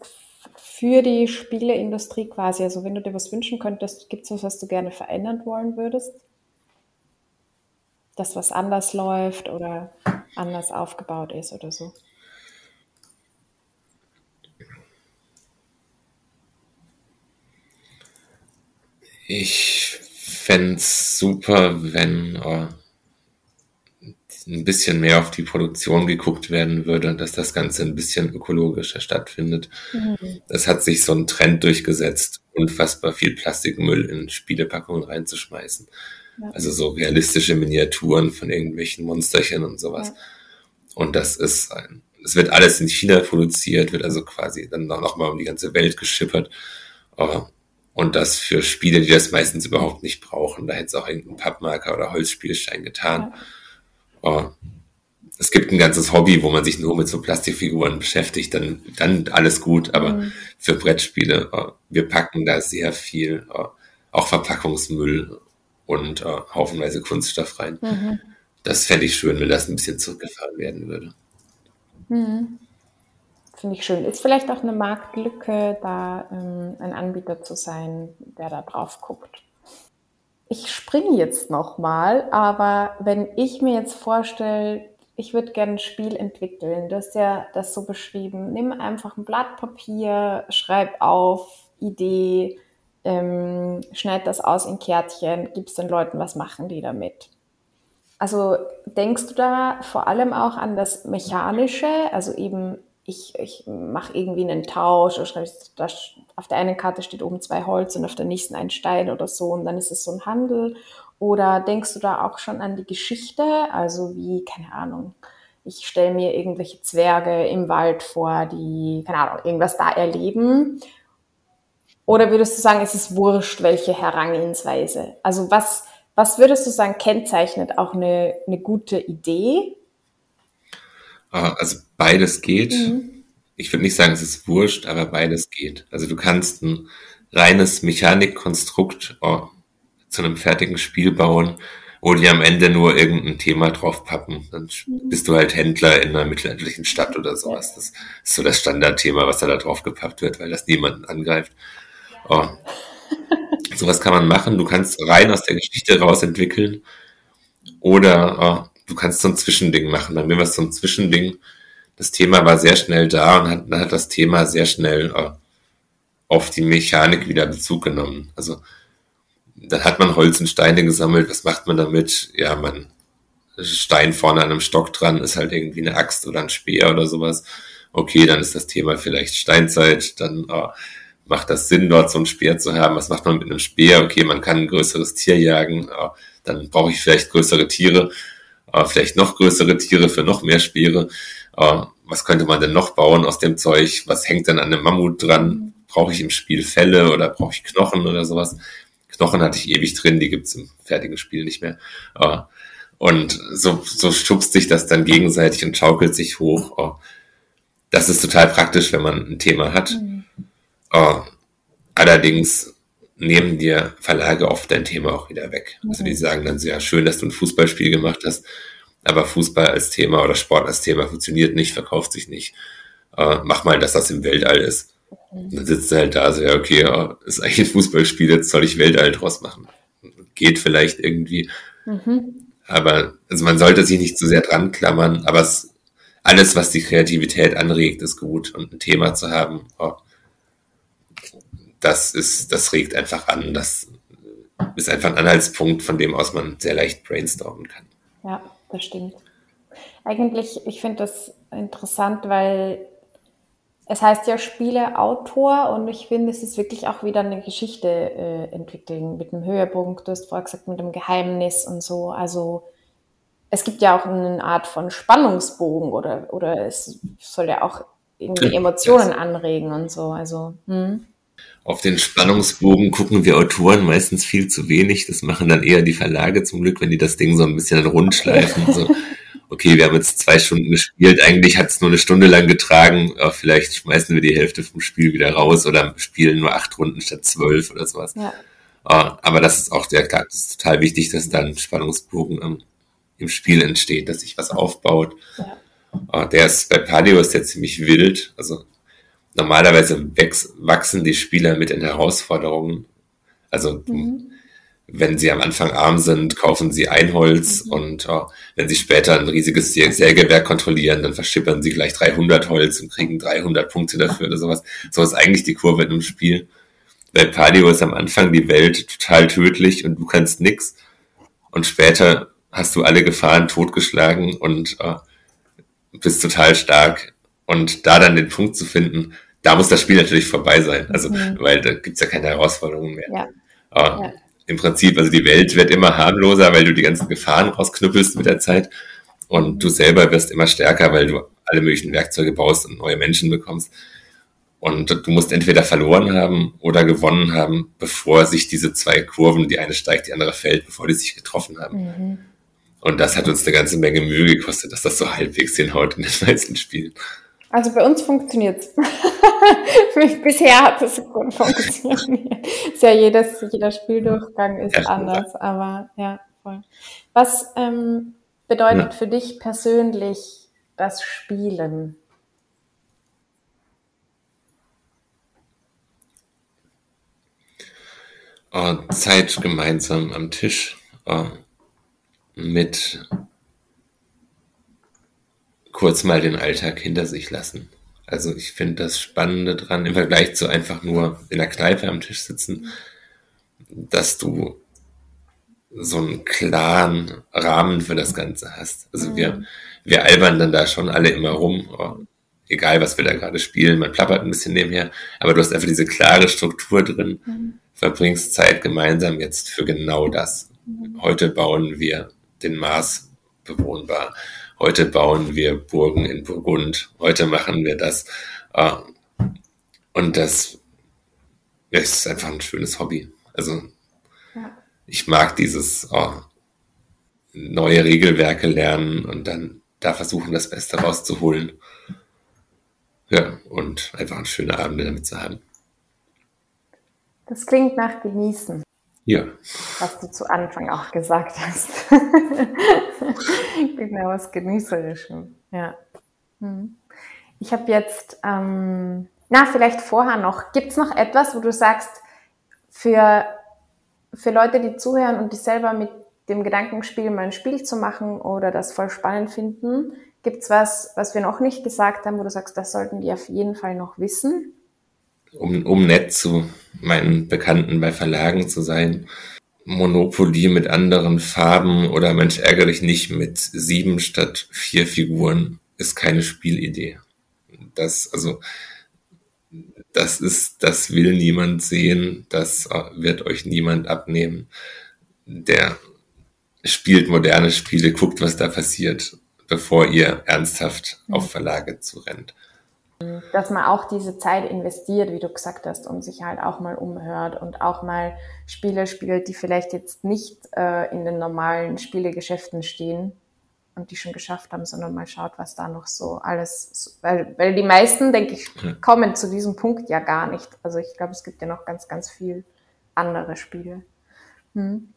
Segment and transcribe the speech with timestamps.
[0.78, 2.64] für die Spieleindustrie quasi?
[2.64, 5.78] Also wenn du dir was wünschen könntest, gibt es was, was du gerne verändern wollen
[5.78, 6.14] würdest?
[8.16, 9.94] Dass was anders läuft oder
[10.36, 11.94] anders aufgebaut ist oder so?
[19.28, 22.68] Ich fände es super, wenn oh,
[24.48, 29.00] ein bisschen mehr auf die Produktion geguckt werden würde, dass das Ganze ein bisschen ökologischer
[29.00, 29.70] stattfindet.
[29.92, 30.18] Mhm.
[30.48, 35.88] Es hat sich so ein Trend durchgesetzt, unfassbar viel Plastikmüll in Spielepackungen reinzuschmeißen.
[36.42, 36.52] Ja.
[36.52, 40.10] Also so realistische Miniaturen von irgendwelchen Monsterchen und sowas.
[40.10, 40.16] Ja.
[40.94, 45.18] Und das ist ein, es wird alles in China produziert, wird also quasi dann noch
[45.18, 46.52] mal um die ganze Welt geschippert.
[47.94, 50.68] Und das für Spiele, die das meistens überhaupt nicht brauchen.
[50.68, 53.32] Da hätte es auch irgendein Pappmarker oder Holzspielstein getan.
[53.34, 53.40] Ja
[54.26, 54.50] oh,
[55.38, 59.28] es gibt ein ganzes Hobby, wo man sich nur mit so Plastikfiguren beschäftigt, dann, dann
[59.30, 59.94] alles gut.
[59.94, 60.34] Aber mhm.
[60.58, 63.68] für Brettspiele, oh, wir packen da sehr viel, oh,
[64.12, 65.40] auch Verpackungsmüll
[65.86, 67.78] und oh, haufenweise Kunststoff rein.
[67.82, 68.20] Mhm.
[68.64, 71.14] Das fände ich schön, wenn das ein bisschen zurückgefahren werden würde.
[72.10, 72.60] Mhm.
[73.56, 74.04] Finde ich schön.
[74.06, 79.45] Ist vielleicht auch eine Marktlücke, da ähm, ein Anbieter zu sein, der da drauf guckt
[80.48, 84.86] ich springe jetzt nochmal, aber wenn ich mir jetzt vorstelle,
[85.16, 89.26] ich würde gerne ein Spiel entwickeln, du hast ja das so beschrieben, nimm einfach ein
[89.26, 92.60] Blatt Papier, schreib auf, Idee,
[93.04, 97.30] ähm, schneid das aus in Kärtchen, gibst den Leuten, was machen die damit?
[98.18, 104.18] Also denkst du da vor allem auch an das Mechanische, also eben ich, ich mache
[104.18, 108.04] irgendwie einen Tausch, oder schreibe das, auf der einen Karte steht oben zwei Holz und
[108.04, 110.76] auf der nächsten ein Stein oder so und dann ist es so ein Handel.
[111.20, 113.44] Oder denkst du da auch schon an die Geschichte?
[113.72, 115.14] Also wie, keine Ahnung,
[115.64, 120.82] ich stelle mir irgendwelche Zwerge im Wald vor, die, keine Ahnung, irgendwas da erleben.
[122.06, 125.16] Oder würdest du sagen, es ist wurscht, welche Herangehensweise?
[125.24, 125.86] Also was,
[126.16, 129.76] was würdest du sagen, kennzeichnet auch eine, eine gute Idee?
[131.42, 132.72] Also beides geht.
[132.72, 133.24] Mhm.
[133.56, 135.86] Ich würde nicht sagen, es ist wurscht, aber beides geht.
[135.92, 136.90] Also du kannst ein
[137.32, 139.50] reines Mechanikkonstrukt oh,
[140.10, 141.58] zu einem fertigen Spiel bauen,
[142.02, 144.48] wo die am Ende nur irgendein Thema draufpappen.
[144.52, 145.10] Dann mhm.
[145.10, 147.76] bist du halt Händler in einer mittelalterlichen Stadt oder sowas.
[147.76, 147.92] Das
[148.24, 151.52] ist so das Standardthema, was da, da drauf gepappt wird, weil das niemanden angreift.
[152.30, 152.48] Oh.
[153.76, 154.58] Sowas kann man machen.
[154.58, 156.82] Du kannst rein aus der Geschichte raus entwickeln.
[157.82, 160.16] Oder oh, du kannst so ein Zwischending machen.
[160.16, 161.38] Dann wäre es so ein Zwischending,
[161.96, 165.32] das Thema war sehr schnell da und hat, dann hat das Thema sehr schnell äh,
[166.28, 168.32] auf die Mechanik wieder Bezug genommen.
[168.36, 168.62] Also
[169.56, 171.30] dann hat man Holz und Steine gesammelt.
[171.30, 172.30] Was macht man damit?
[172.36, 172.88] Ja, man
[173.58, 177.08] Stein vorne an einem Stock dran ist halt irgendwie eine Axt oder ein Speer oder
[177.08, 177.44] sowas.
[177.94, 180.20] Okay, dann ist das Thema vielleicht Steinzeit.
[180.20, 180.68] Dann äh,
[181.26, 182.96] macht das Sinn, dort so ein Speer zu haben.
[182.96, 184.04] Was macht man mit einem Speer?
[184.04, 185.88] Okay, man kann ein größeres Tier jagen.
[185.88, 186.10] Äh,
[186.44, 188.12] dann brauche ich vielleicht größere Tiere.
[188.76, 191.08] Äh, vielleicht noch größere Tiere für noch mehr Speere.
[191.56, 194.04] Äh, was könnte man denn noch bauen aus dem Zeug?
[194.06, 195.74] Was hängt denn an einem Mammut dran?
[195.88, 198.58] Brauche ich im Spiel Felle oder brauche ich Knochen oder sowas?
[199.08, 201.80] Knochen hatte ich ewig drin, die gibt's im fertigen Spiel nicht mehr.
[202.20, 202.40] Äh,
[202.98, 206.78] und so, so schubst sich das dann gegenseitig und schaukelt sich hoch.
[206.78, 207.06] Äh,
[207.92, 209.92] das ist total praktisch, wenn man ein Thema hat.
[209.92, 210.26] Mhm.
[210.92, 211.16] Äh,
[211.96, 212.75] allerdings
[213.18, 215.80] nehmen dir Verlage oft dein Thema auch wieder weg.
[215.88, 216.18] Also die mhm.
[216.18, 218.46] sagen dann so, ja, schön, dass du ein Fußballspiel gemacht hast,
[219.04, 222.54] aber Fußball als Thema oder Sport als Thema funktioniert nicht, verkauft sich nicht.
[223.18, 224.94] äh, mach mal, dass das im Weltall ist.
[225.32, 228.50] Und dann sitzt du halt da, so, ja, okay, ja, ist eigentlich ein Fußballspiel, jetzt
[228.50, 229.68] soll ich Weltall draus machen.
[230.34, 231.50] Geht vielleicht irgendwie.
[231.86, 232.48] Mhm.
[232.68, 235.70] Aber, also man sollte sich nicht zu sehr dran klammern, aber es,
[236.24, 238.54] alles, was die Kreativität anregt, ist gut.
[238.56, 239.94] Und ein Thema zu haben, oh,
[241.86, 243.54] das ist, das regt einfach an.
[243.54, 243.88] Das
[244.76, 247.86] ist einfach ein Anhaltspunkt, von dem aus man sehr leicht brainstormen kann.
[248.24, 249.14] Ja, das stimmt.
[250.04, 252.88] Eigentlich, ich finde das interessant, weil
[253.86, 258.46] es heißt ja Spieleautor und ich finde, es ist wirklich auch wieder eine Geschichte äh,
[258.52, 260.08] entwickeln mit einem Höhepunkt.
[260.08, 262.10] Du hast vorher gesagt, mit einem Geheimnis und so.
[262.10, 262.64] Also
[263.52, 267.86] es gibt ja auch eine Art von Spannungsbogen oder, oder es soll ja auch
[268.18, 270.14] irgendwie Emotionen anregen und so.
[270.14, 271.06] Also, hm.
[271.66, 275.08] Auf den Spannungsbogen gucken wir Autoren meistens viel zu wenig.
[275.08, 277.84] Das machen dann eher die Verlage zum Glück, wenn die das Ding so ein bisschen
[277.88, 278.72] rund schleifen.
[278.72, 278.96] So,
[279.50, 283.16] okay, wir haben jetzt zwei Stunden gespielt, eigentlich hat es nur eine Stunde lang getragen,
[283.18, 287.02] aber vielleicht schmeißen wir die Hälfte vom Spiel wieder raus oder spielen nur acht Runden
[287.02, 288.14] statt zwölf oder sowas.
[288.16, 288.32] Ja.
[288.84, 292.62] Aber das ist auch sehr klar, das ist total wichtig, dass dann ein Spannungsbogen im,
[293.18, 295.16] im Spiel entsteht, dass sich was aufbaut.
[295.40, 296.26] Ja.
[296.28, 298.36] Der ist bei Palio ist ja ziemlich wild.
[298.38, 298.66] Also
[299.36, 300.10] normalerweise
[300.60, 302.86] wachsen die Spieler mit den Herausforderungen.
[303.52, 304.32] Also mhm.
[304.88, 307.72] wenn sie am Anfang arm sind, kaufen sie Einholz mhm.
[307.72, 312.80] und oh, wenn sie später ein riesiges Sägewerk kontrollieren, dann verschippern sie gleich 300 Holz
[312.80, 314.64] und kriegen 300 Punkte dafür oder sowas.
[314.92, 316.48] So ist eigentlich die Kurve in einem Spiel.
[317.14, 320.76] Bei Palio ist am Anfang die Welt total tödlich und du kannst nix.
[321.52, 324.96] Und später hast du alle Gefahren totgeschlagen und oh,
[326.02, 327.14] bist total stark.
[327.46, 329.14] Und da dann den Punkt zu finden,
[329.46, 330.88] da muss das Spiel natürlich vorbei sein.
[330.90, 331.38] Also, mhm.
[331.40, 333.08] weil da gibt's ja keine Herausforderungen mehr.
[333.14, 333.30] Ja.
[333.70, 334.14] Aber ja.
[334.48, 338.26] im Prinzip, also die Welt wird immer harmloser, weil du die ganzen Gefahren rausknüppelst mit
[338.26, 338.72] der Zeit.
[339.28, 343.30] Und du selber wirst immer stärker, weil du alle möglichen Werkzeuge baust und neue Menschen
[343.30, 343.72] bekommst.
[344.60, 349.60] Und du musst entweder verloren haben oder gewonnen haben, bevor sich diese zwei Kurven, die
[349.60, 351.84] eine steigt, die andere fällt, bevor die sich getroffen haben.
[351.84, 352.18] Mhm.
[352.82, 356.04] Und das hat uns eine ganze Menge Mühe gekostet, dass das so halbwegs hinhaut in
[356.04, 356.94] den meisten Spielen.
[357.52, 358.70] Also bei uns funktioniert es.
[360.24, 362.48] Bisher hat es gut funktioniert.
[362.74, 365.40] Ist ja jedes, jeder Spieldurchgang ist ja, anders, ja.
[365.42, 366.62] aber ja, voll.
[367.14, 368.16] Was ähm,
[368.48, 371.96] bedeutet für dich persönlich das Spielen?
[378.52, 381.26] Oh, Zeit gemeinsam am Tisch oh,
[382.36, 383.06] mit
[385.74, 387.70] kurz mal den Alltag hinter sich lassen.
[388.08, 392.02] Also ich finde das Spannende dran, im Vergleich zu einfach nur in der Kneipe am
[392.02, 392.68] Tisch sitzen,
[393.70, 394.62] dass du
[395.72, 398.88] so einen klaren Rahmen für das Ganze hast.
[398.94, 399.44] Also wir,
[399.84, 401.98] wir albern dann da schon alle immer rum, oh,
[402.48, 405.68] egal was wir da gerade spielen, man plappert ein bisschen nebenher, aber du hast einfach
[405.68, 407.60] diese klare Struktur drin, mhm.
[407.74, 410.50] verbringst Zeit gemeinsam jetzt für genau das.
[410.66, 411.02] Mhm.
[411.02, 413.10] Heute bauen wir den Mars
[413.44, 414.14] bewohnbar
[414.60, 418.06] heute bauen wir Burgen in Burgund, heute machen wir das.
[418.54, 418.84] Ah,
[419.94, 420.60] und das
[421.72, 423.12] ist einfach ein schönes Hobby.
[423.34, 423.64] Also
[424.34, 424.58] ja.
[424.88, 426.22] ich mag dieses oh,
[427.34, 431.54] neue Regelwerke lernen und dann da versuchen, das Beste rauszuholen.
[433.10, 435.40] Ja, und einfach eine schöne Abende damit zu haben.
[437.28, 438.65] Das klingt nach Genießen.
[439.06, 439.26] Ja.
[439.80, 441.70] Was du zu Anfang auch gesagt hast.
[443.78, 445.36] genau, was Genießerischem.
[445.52, 445.76] Ja.
[446.42, 446.78] Hm.
[447.40, 452.02] Ich habe jetzt, ähm, na, vielleicht vorher noch, gibt es noch etwas, wo du sagst,
[452.70, 453.26] für,
[454.14, 455.90] für Leute, die zuhören und die selber mit
[456.28, 459.94] dem Gedanken spielen, mal ein Spiel zu machen oder das voll spannend finden,
[460.24, 463.14] gibt es was, was wir noch nicht gesagt haben, wo du sagst, das sollten die
[463.14, 464.55] auf jeden Fall noch wissen?
[465.38, 466.50] Um, um nett zu
[466.82, 469.08] meinen Bekannten bei Verlagen zu sein.
[469.66, 475.96] Monopoly mit anderen Farben oder Mensch ärgere dich nicht mit sieben statt vier Figuren ist
[475.96, 477.00] keine Spielidee.
[477.74, 478.42] Das, also,
[479.92, 484.48] das ist, das will niemand sehen, das äh, wird euch niemand abnehmen.
[485.26, 485.78] Der
[486.64, 489.18] spielt moderne Spiele, guckt, was da passiert,
[489.48, 492.36] bevor ihr ernsthaft auf Verlage zu rennt
[493.34, 496.76] dass man auch diese Zeit investiert, wie du gesagt hast, und sich halt auch mal
[496.76, 498.16] umhört und auch mal
[498.46, 503.12] Spiele spielt, die vielleicht jetzt nicht äh, in den normalen Spielegeschäften stehen
[503.76, 507.54] und die schon geschafft haben, sondern mal schaut, was da noch so alles, weil, weil
[507.54, 508.50] die meisten, denke ich,
[508.82, 510.48] kommen zu diesem Punkt ja gar nicht.
[510.64, 512.46] Also ich glaube, es gibt ja noch ganz, ganz viel
[512.96, 513.84] andere Spiele.
[514.54, 514.94] Hm.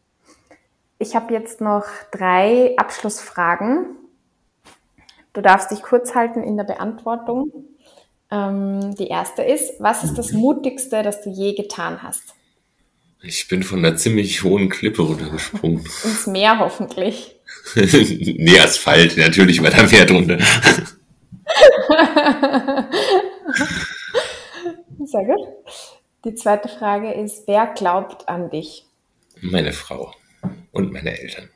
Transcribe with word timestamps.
Ich 0.99 1.17
habe 1.17 1.33
jetzt 1.33 1.61
noch 1.61 1.85
drei 2.13 2.75
Abschlussfragen. 2.77 3.97
Du 5.33 5.43
darfst 5.43 5.71
dich 5.71 5.83
kurz 5.83 6.15
halten 6.15 6.43
in 6.43 6.57
der 6.57 6.65
Beantwortung. 6.65 7.53
Ähm, 8.31 8.95
die 8.97 9.09
erste 9.09 9.43
ist, 9.43 9.75
was 9.79 10.05
ist 10.05 10.15
das 10.15 10.33
Mutigste, 10.33 11.03
das 11.03 11.23
du 11.23 11.31
je 11.31 11.55
getan 11.55 12.03
hast? 12.03 12.35
Ich 13.21 13.49
bin 13.49 13.63
von 13.63 13.79
einer 13.81 13.97
ziemlich 13.97 14.45
hohen 14.45 14.69
Klippe 14.69 15.03
runtergesprungen. 15.03 15.79
Ins 16.05 16.27
Meer 16.27 16.59
hoffentlich. 16.59 17.37
nee, 17.75 18.61
Asphalt, 18.61 19.17
natürlich 19.17 19.63
war 19.63 19.71
da 19.71 19.83
mehr 19.85 20.05
drunter. 20.05 20.39
Sehr 25.05 25.25
gut. 25.25 25.49
Die 26.25 26.35
zweite 26.35 26.69
Frage 26.69 27.13
ist, 27.13 27.45
wer 27.47 27.67
glaubt 27.67 28.29
an 28.29 28.51
dich? 28.51 28.85
Meine 29.41 29.73
Frau 29.73 30.13
und 30.73 30.93
meine 30.93 31.19
Eltern. 31.19 31.49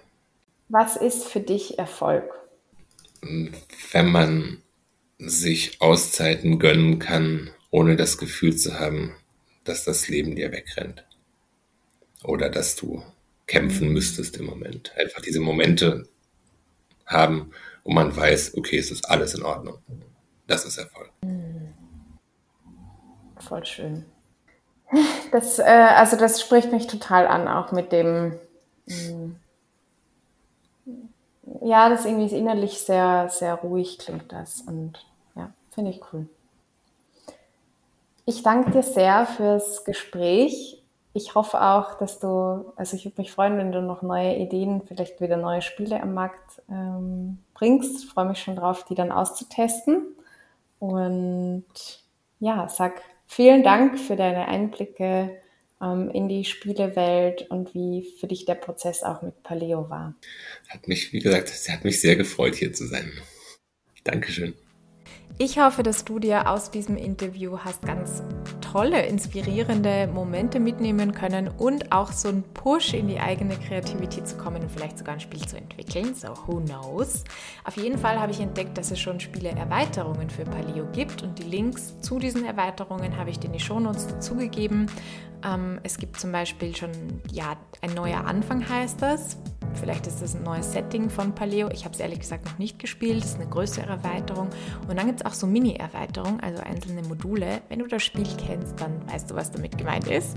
Was 0.69 0.97
ist 0.97 1.27
für 1.27 1.41
dich 1.41 1.79
Erfolg? 1.79 2.25
Wenn 3.21 4.11
man 4.11 4.63
sich 5.29 5.81
Auszeiten 5.81 6.59
gönnen 6.59 6.99
kann, 6.99 7.51
ohne 7.71 7.97
das 7.97 8.19
Gefühl 8.19 8.57
zu 8.57 8.79
haben, 8.79 9.15
dass 9.65 9.85
das 9.85 10.09
Leben 10.09 10.37
dir 10.37 10.53
wegrennt. 10.53 11.05
Oder 12.25 12.51
dass 12.51 12.77
du 12.77 13.03
kämpfen 13.47 13.93
müsstest 13.93 14.37
im 14.37 14.47
Moment. 14.47 14.93
Einfach 14.97 15.21
diese 15.23 15.41
Momente 15.41 16.09
haben, 17.07 17.51
wo 17.85 17.93
man 17.93 18.15
weiß, 18.15 18.57
okay, 18.57 18.79
es 18.79 18.91
ist 18.91 19.09
alles 19.09 19.35
in 19.35 19.43
Ordnung. 19.43 19.79
Das 20.47 20.65
ist 20.65 20.79
Erfolg. 20.79 21.11
Voll 23.39 23.67
schön. 23.67 24.05
Das, 25.33 25.59
äh, 25.59 25.63
also 25.63 26.17
das 26.17 26.41
spricht 26.41 26.71
mich 26.71 26.87
total 26.87 27.27
an, 27.27 27.49
auch 27.49 27.73
mit 27.73 27.93
dem, 27.93 28.39
mh, 28.87 29.13
mm, 29.13 29.37
ja, 31.63 31.89
das 31.89 32.05
irgendwie 32.05 32.37
innerlich 32.37 32.79
sehr, 32.79 33.29
sehr 33.31 33.55
ruhig 33.55 33.99
klingt 33.99 34.31
das 34.33 34.61
und 34.61 35.05
finde 35.75 35.91
ich 35.91 36.01
cool. 36.13 36.27
Ich 38.25 38.43
danke 38.43 38.71
dir 38.71 38.83
sehr 38.83 39.27
fürs 39.27 39.85
Gespräch 39.85 40.83
ich 41.15 41.35
hoffe 41.35 41.61
auch, 41.61 41.99
dass 41.99 42.21
du, 42.21 42.73
also 42.77 42.97
ich 42.97 43.05
würde 43.05 43.21
mich 43.21 43.33
freuen, 43.33 43.59
wenn 43.59 43.73
du 43.73 43.83
noch 43.83 44.03
neue 44.03 44.37
Ideen, 44.37 44.83
vielleicht 44.87 45.21
wieder 45.21 45.37
neue 45.37 45.61
Spiele 45.61 46.03
am 46.03 46.15
Markt 46.15 46.63
ähm, 46.71 47.39
bringst. 47.55 48.05
Ich 48.05 48.11
freue 48.11 48.25
mich 48.25 48.39
schon 48.39 48.57
drauf, 48.57 48.85
die 48.87 48.95
dann 48.95 49.13
auszutesten. 49.13 50.03
Und 50.79 51.65
ja, 52.41 52.67
sag 52.69 53.03
vielen 53.27 53.63
Dank 53.63 53.99
für 53.99 54.17
deine 54.17 54.49
Einblicke 54.49 55.37
ähm, 55.83 56.11
in 56.11 56.29
die 56.29 56.47
Spielewelt 56.47 57.51
und 57.51 57.75
wie 57.75 58.11
für 58.19 58.27
dich 58.27 58.47
der 58.47 58.55
Prozess 58.55 59.03
auch 59.03 59.21
mit 59.21 59.43
Paleo 59.43 59.91
war. 59.91 60.15
Hat 60.69 60.89
mich, 60.89 61.13
wie 61.13 61.21
gesagt, 61.21 61.51
es 61.51 61.69
hat 61.69 61.85
mich 61.85 62.01
sehr 62.01 62.17
gefreut, 62.17 62.55
hier 62.55 62.73
zu 62.73 62.87
sein. 62.87 63.13
Dankeschön. 64.05 64.55
Ich 65.39 65.59
hoffe, 65.59 65.83
dass 65.83 66.05
du 66.05 66.19
dir 66.19 66.49
aus 66.49 66.71
diesem 66.71 66.97
Interview 66.97 67.59
hast 67.59 67.83
ganz 67.83 68.23
tolle, 68.61 69.05
inspirierende 69.07 70.07
Momente 70.07 70.61
mitnehmen 70.61 71.13
können 71.13 71.49
und 71.49 71.91
auch 71.91 72.13
so 72.13 72.29
einen 72.29 72.43
Push 72.43 72.95
in 72.95 73.09
die 73.09 73.19
eigene 73.19 73.57
Kreativität 73.57 74.29
zu 74.29 74.37
kommen 74.37 74.63
und 74.63 74.71
vielleicht 74.71 74.99
sogar 74.99 75.15
ein 75.15 75.21
Spiel 75.21 75.41
zu 75.47 75.57
entwickeln. 75.57 76.15
So, 76.15 76.29
who 76.47 76.61
knows? 76.61 77.25
Auf 77.65 77.77
jeden 77.77 77.99
Fall 77.99 78.21
habe 78.21 78.33
ich 78.33 78.41
entdeckt, 78.41 78.79
dass 78.79 78.91
es 78.91 79.01
schon 79.01 79.21
Spiele-Erweiterungen 79.21 80.31
für 80.31 80.45
Paleo 80.45 80.87
gibt 80.93 81.23
und 81.23 81.39
die 81.39 81.45
Links 81.45 82.01
zu 82.01 82.19
diesen 82.19 82.45
Erweiterungen 82.45 83.17
habe 83.17 83.31
ich 83.31 83.39
dir 83.39 83.49
in 83.49 83.55
die 83.55 83.61
Shownotes 83.61 84.07
dazugegeben. 84.07 84.87
Ähm, 85.45 85.81
es 85.83 85.99
gibt 85.99 86.21
zum 86.21 86.33
Beispiel 86.33 86.75
schon, 86.77 86.91
ja, 87.31 87.57
ein 87.81 87.95
neuer 87.95 88.25
Anfang 88.25 88.69
heißt 88.69 89.03
das. 89.03 89.37
Vielleicht 89.75 90.07
ist 90.07 90.23
das 90.23 90.35
ein 90.35 90.43
neues 90.43 90.73
Setting 90.73 91.11
von 91.11 91.35
Paleo. 91.35 91.69
Ich 91.71 91.85
habe 91.85 91.95
es 91.95 92.01
ehrlich 92.01 92.21
gesagt 92.21 92.45
noch 92.47 92.59
nicht 92.59 92.79
gespielt. 92.79 93.23
Das 93.23 93.31
ist 93.33 93.41
eine 93.41 93.49
größere 93.49 93.87
Erweiterung. 93.87 94.49
Und 94.89 94.99
dann 94.99 95.07
gibt 95.07 95.21
es 95.21 95.27
auch 95.27 95.33
so 95.33 95.47
Mini-Erweiterungen, 95.47 96.41
also 96.41 96.63
einzelne 96.63 97.03
Module. 97.03 97.63
Wenn 97.69 97.81
du 97.81 97.87
das 97.87 98.03
Spiel 98.03 98.27
kennst, 98.37 98.81
dann 98.81 99.01
weißt 99.11 99.31
du, 99.31 99.35
was 99.35 99.51
damit 99.51 99.79
gemeint 99.79 100.07
ist. 100.07 100.37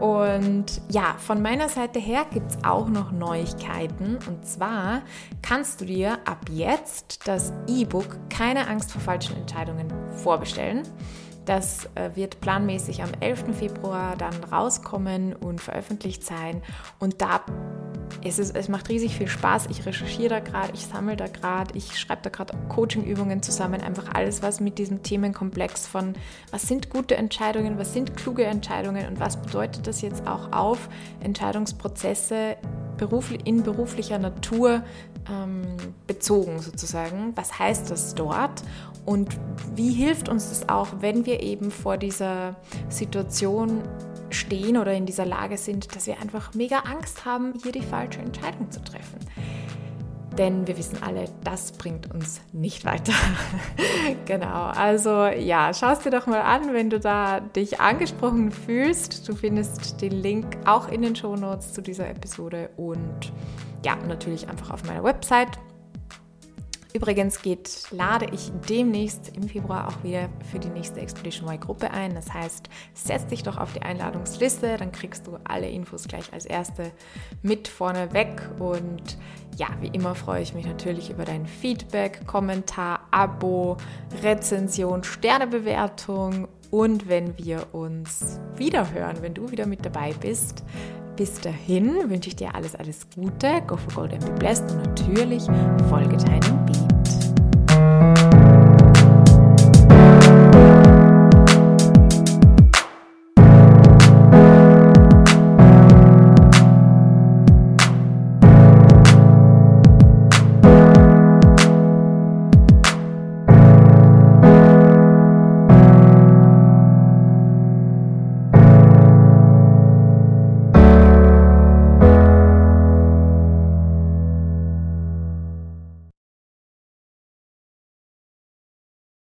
Und 0.00 0.80
ja, 0.90 1.16
von 1.18 1.42
meiner 1.42 1.68
Seite 1.68 1.98
her 1.98 2.26
gibt 2.32 2.50
es 2.50 2.64
auch 2.64 2.88
noch 2.88 3.12
Neuigkeiten. 3.12 4.18
Und 4.28 4.46
zwar 4.46 5.02
kannst 5.42 5.80
du 5.80 5.84
dir 5.84 6.18
ab 6.24 6.46
jetzt 6.50 7.26
das 7.26 7.52
E-Book 7.66 8.18
Keine 8.30 8.68
Angst 8.68 8.92
vor 8.92 9.00
falschen 9.00 9.36
Entscheidungen 9.36 9.92
vorbestellen. 10.16 10.82
Das 11.44 11.88
äh, 11.94 12.10
wird 12.14 12.40
planmäßig 12.40 13.02
am 13.02 13.10
11. 13.20 13.56
Februar 13.56 14.16
dann 14.16 14.44
rauskommen 14.44 15.34
und 15.34 15.60
veröffentlicht 15.60 16.24
sein. 16.24 16.62
Und 16.98 17.20
da 17.20 17.44
es, 18.24 18.38
ist, 18.38 18.56
es 18.56 18.68
macht 18.68 18.88
riesig 18.88 19.16
viel 19.16 19.28
Spaß. 19.28 19.66
Ich 19.70 19.84
recherchiere 19.86 20.30
da 20.30 20.40
gerade, 20.40 20.72
ich 20.72 20.86
sammle 20.86 21.16
da 21.16 21.26
gerade, 21.28 21.76
ich 21.76 21.98
schreibe 21.98 22.22
da 22.22 22.30
gerade 22.30 22.54
Coaching-Übungen 22.68 23.42
zusammen. 23.42 23.80
Einfach 23.80 24.14
alles, 24.14 24.42
was 24.42 24.60
mit 24.60 24.78
diesem 24.78 25.02
Themenkomplex 25.02 25.86
von, 25.86 26.14
was 26.50 26.62
sind 26.62 26.90
gute 26.90 27.16
Entscheidungen, 27.16 27.78
was 27.78 27.92
sind 27.92 28.16
kluge 28.16 28.44
Entscheidungen 28.44 29.06
und 29.06 29.20
was 29.20 29.36
bedeutet 29.36 29.86
das 29.86 30.00
jetzt 30.00 30.26
auch 30.26 30.52
auf 30.52 30.88
Entscheidungsprozesse 31.20 32.56
in 33.44 33.62
beruflicher 33.62 34.18
Natur 34.18 34.82
ähm, 35.30 35.62
bezogen 36.06 36.60
sozusagen. 36.60 37.32
Was 37.34 37.58
heißt 37.58 37.90
das 37.90 38.14
dort? 38.14 38.62
Und 39.04 39.36
wie 39.74 39.92
hilft 39.92 40.30
uns 40.30 40.48
das 40.48 40.68
auch, 40.68 40.88
wenn 41.00 41.26
wir 41.26 41.42
eben 41.42 41.70
vor 41.70 41.98
dieser 41.98 42.56
Situation 42.88 43.82
stehen 44.34 44.76
oder 44.76 44.92
in 44.92 45.06
dieser 45.06 45.24
Lage 45.24 45.56
sind, 45.56 45.94
dass 45.94 46.06
wir 46.06 46.20
einfach 46.20 46.54
mega 46.54 46.80
Angst 46.80 47.24
haben, 47.24 47.54
hier 47.62 47.72
die 47.72 47.82
falsche 47.82 48.20
Entscheidung 48.20 48.70
zu 48.70 48.82
treffen. 48.82 49.18
Denn 50.36 50.66
wir 50.66 50.76
wissen 50.76 50.98
alle, 51.00 51.26
das 51.44 51.70
bringt 51.72 52.12
uns 52.12 52.40
nicht 52.52 52.84
weiter. 52.84 53.12
genau, 54.24 54.64
also 54.64 55.26
ja, 55.26 55.72
schau 55.72 55.92
es 55.92 56.00
dir 56.00 56.10
doch 56.10 56.26
mal 56.26 56.40
an, 56.40 56.72
wenn 56.72 56.90
du 56.90 56.98
da 56.98 57.38
dich 57.38 57.80
angesprochen 57.80 58.50
fühlst. 58.50 59.28
Du 59.28 59.36
findest 59.36 60.00
den 60.00 60.10
Link 60.12 60.56
auch 60.64 60.88
in 60.88 61.02
den 61.02 61.14
Show 61.14 61.36
Notes 61.36 61.72
zu 61.72 61.82
dieser 61.82 62.08
Episode 62.10 62.70
und 62.76 63.32
ja, 63.84 63.96
natürlich 64.08 64.48
einfach 64.48 64.70
auf 64.70 64.84
meiner 64.84 65.04
Website 65.04 65.58
Übrigens 66.96 67.42
geht, 67.42 67.90
lade 67.90 68.26
ich 68.32 68.52
demnächst 68.68 69.36
im 69.36 69.48
Februar 69.48 69.88
auch 69.88 70.04
wieder 70.04 70.28
für 70.48 70.60
die 70.60 70.68
nächste 70.68 71.00
Expedition 71.00 71.48
Y 71.48 71.58
Gruppe 71.58 71.90
ein. 71.90 72.14
Das 72.14 72.32
heißt, 72.32 72.68
setz 72.94 73.26
dich 73.26 73.42
doch 73.42 73.58
auf 73.58 73.72
die 73.72 73.82
Einladungsliste, 73.82 74.76
dann 74.76 74.92
kriegst 74.92 75.26
du 75.26 75.36
alle 75.42 75.68
Infos 75.68 76.06
gleich 76.06 76.32
als 76.32 76.46
erste 76.46 76.92
mit 77.42 77.66
vorne 77.66 78.12
weg. 78.12 78.48
Und 78.60 79.18
ja, 79.56 79.66
wie 79.80 79.88
immer 79.88 80.14
freue 80.14 80.42
ich 80.42 80.54
mich 80.54 80.66
natürlich 80.66 81.10
über 81.10 81.24
dein 81.24 81.46
Feedback, 81.46 82.28
Kommentar, 82.28 83.00
Abo, 83.10 83.76
Rezension, 84.22 85.02
Sternebewertung 85.02 86.46
und 86.70 87.08
wenn 87.08 87.36
wir 87.38 87.74
uns 87.74 88.38
wieder 88.54 88.92
hören, 88.92 89.16
wenn 89.20 89.34
du 89.34 89.50
wieder 89.50 89.66
mit 89.66 89.84
dabei 89.84 90.12
bist. 90.12 90.62
Bis 91.16 91.40
dahin 91.40 92.10
wünsche 92.10 92.28
ich 92.28 92.36
dir 92.36 92.54
alles, 92.54 92.74
alles 92.74 93.06
Gute, 93.14 93.62
go 93.66 93.76
for 93.76 93.94
gold 93.94 94.12
and 94.12 94.24
be 94.24 94.32
blessed 94.32 94.64
und 94.72 94.82
natürlich 94.82 95.44
folge 95.88 96.16
deinem 96.16 96.66
Beat. 96.66 98.23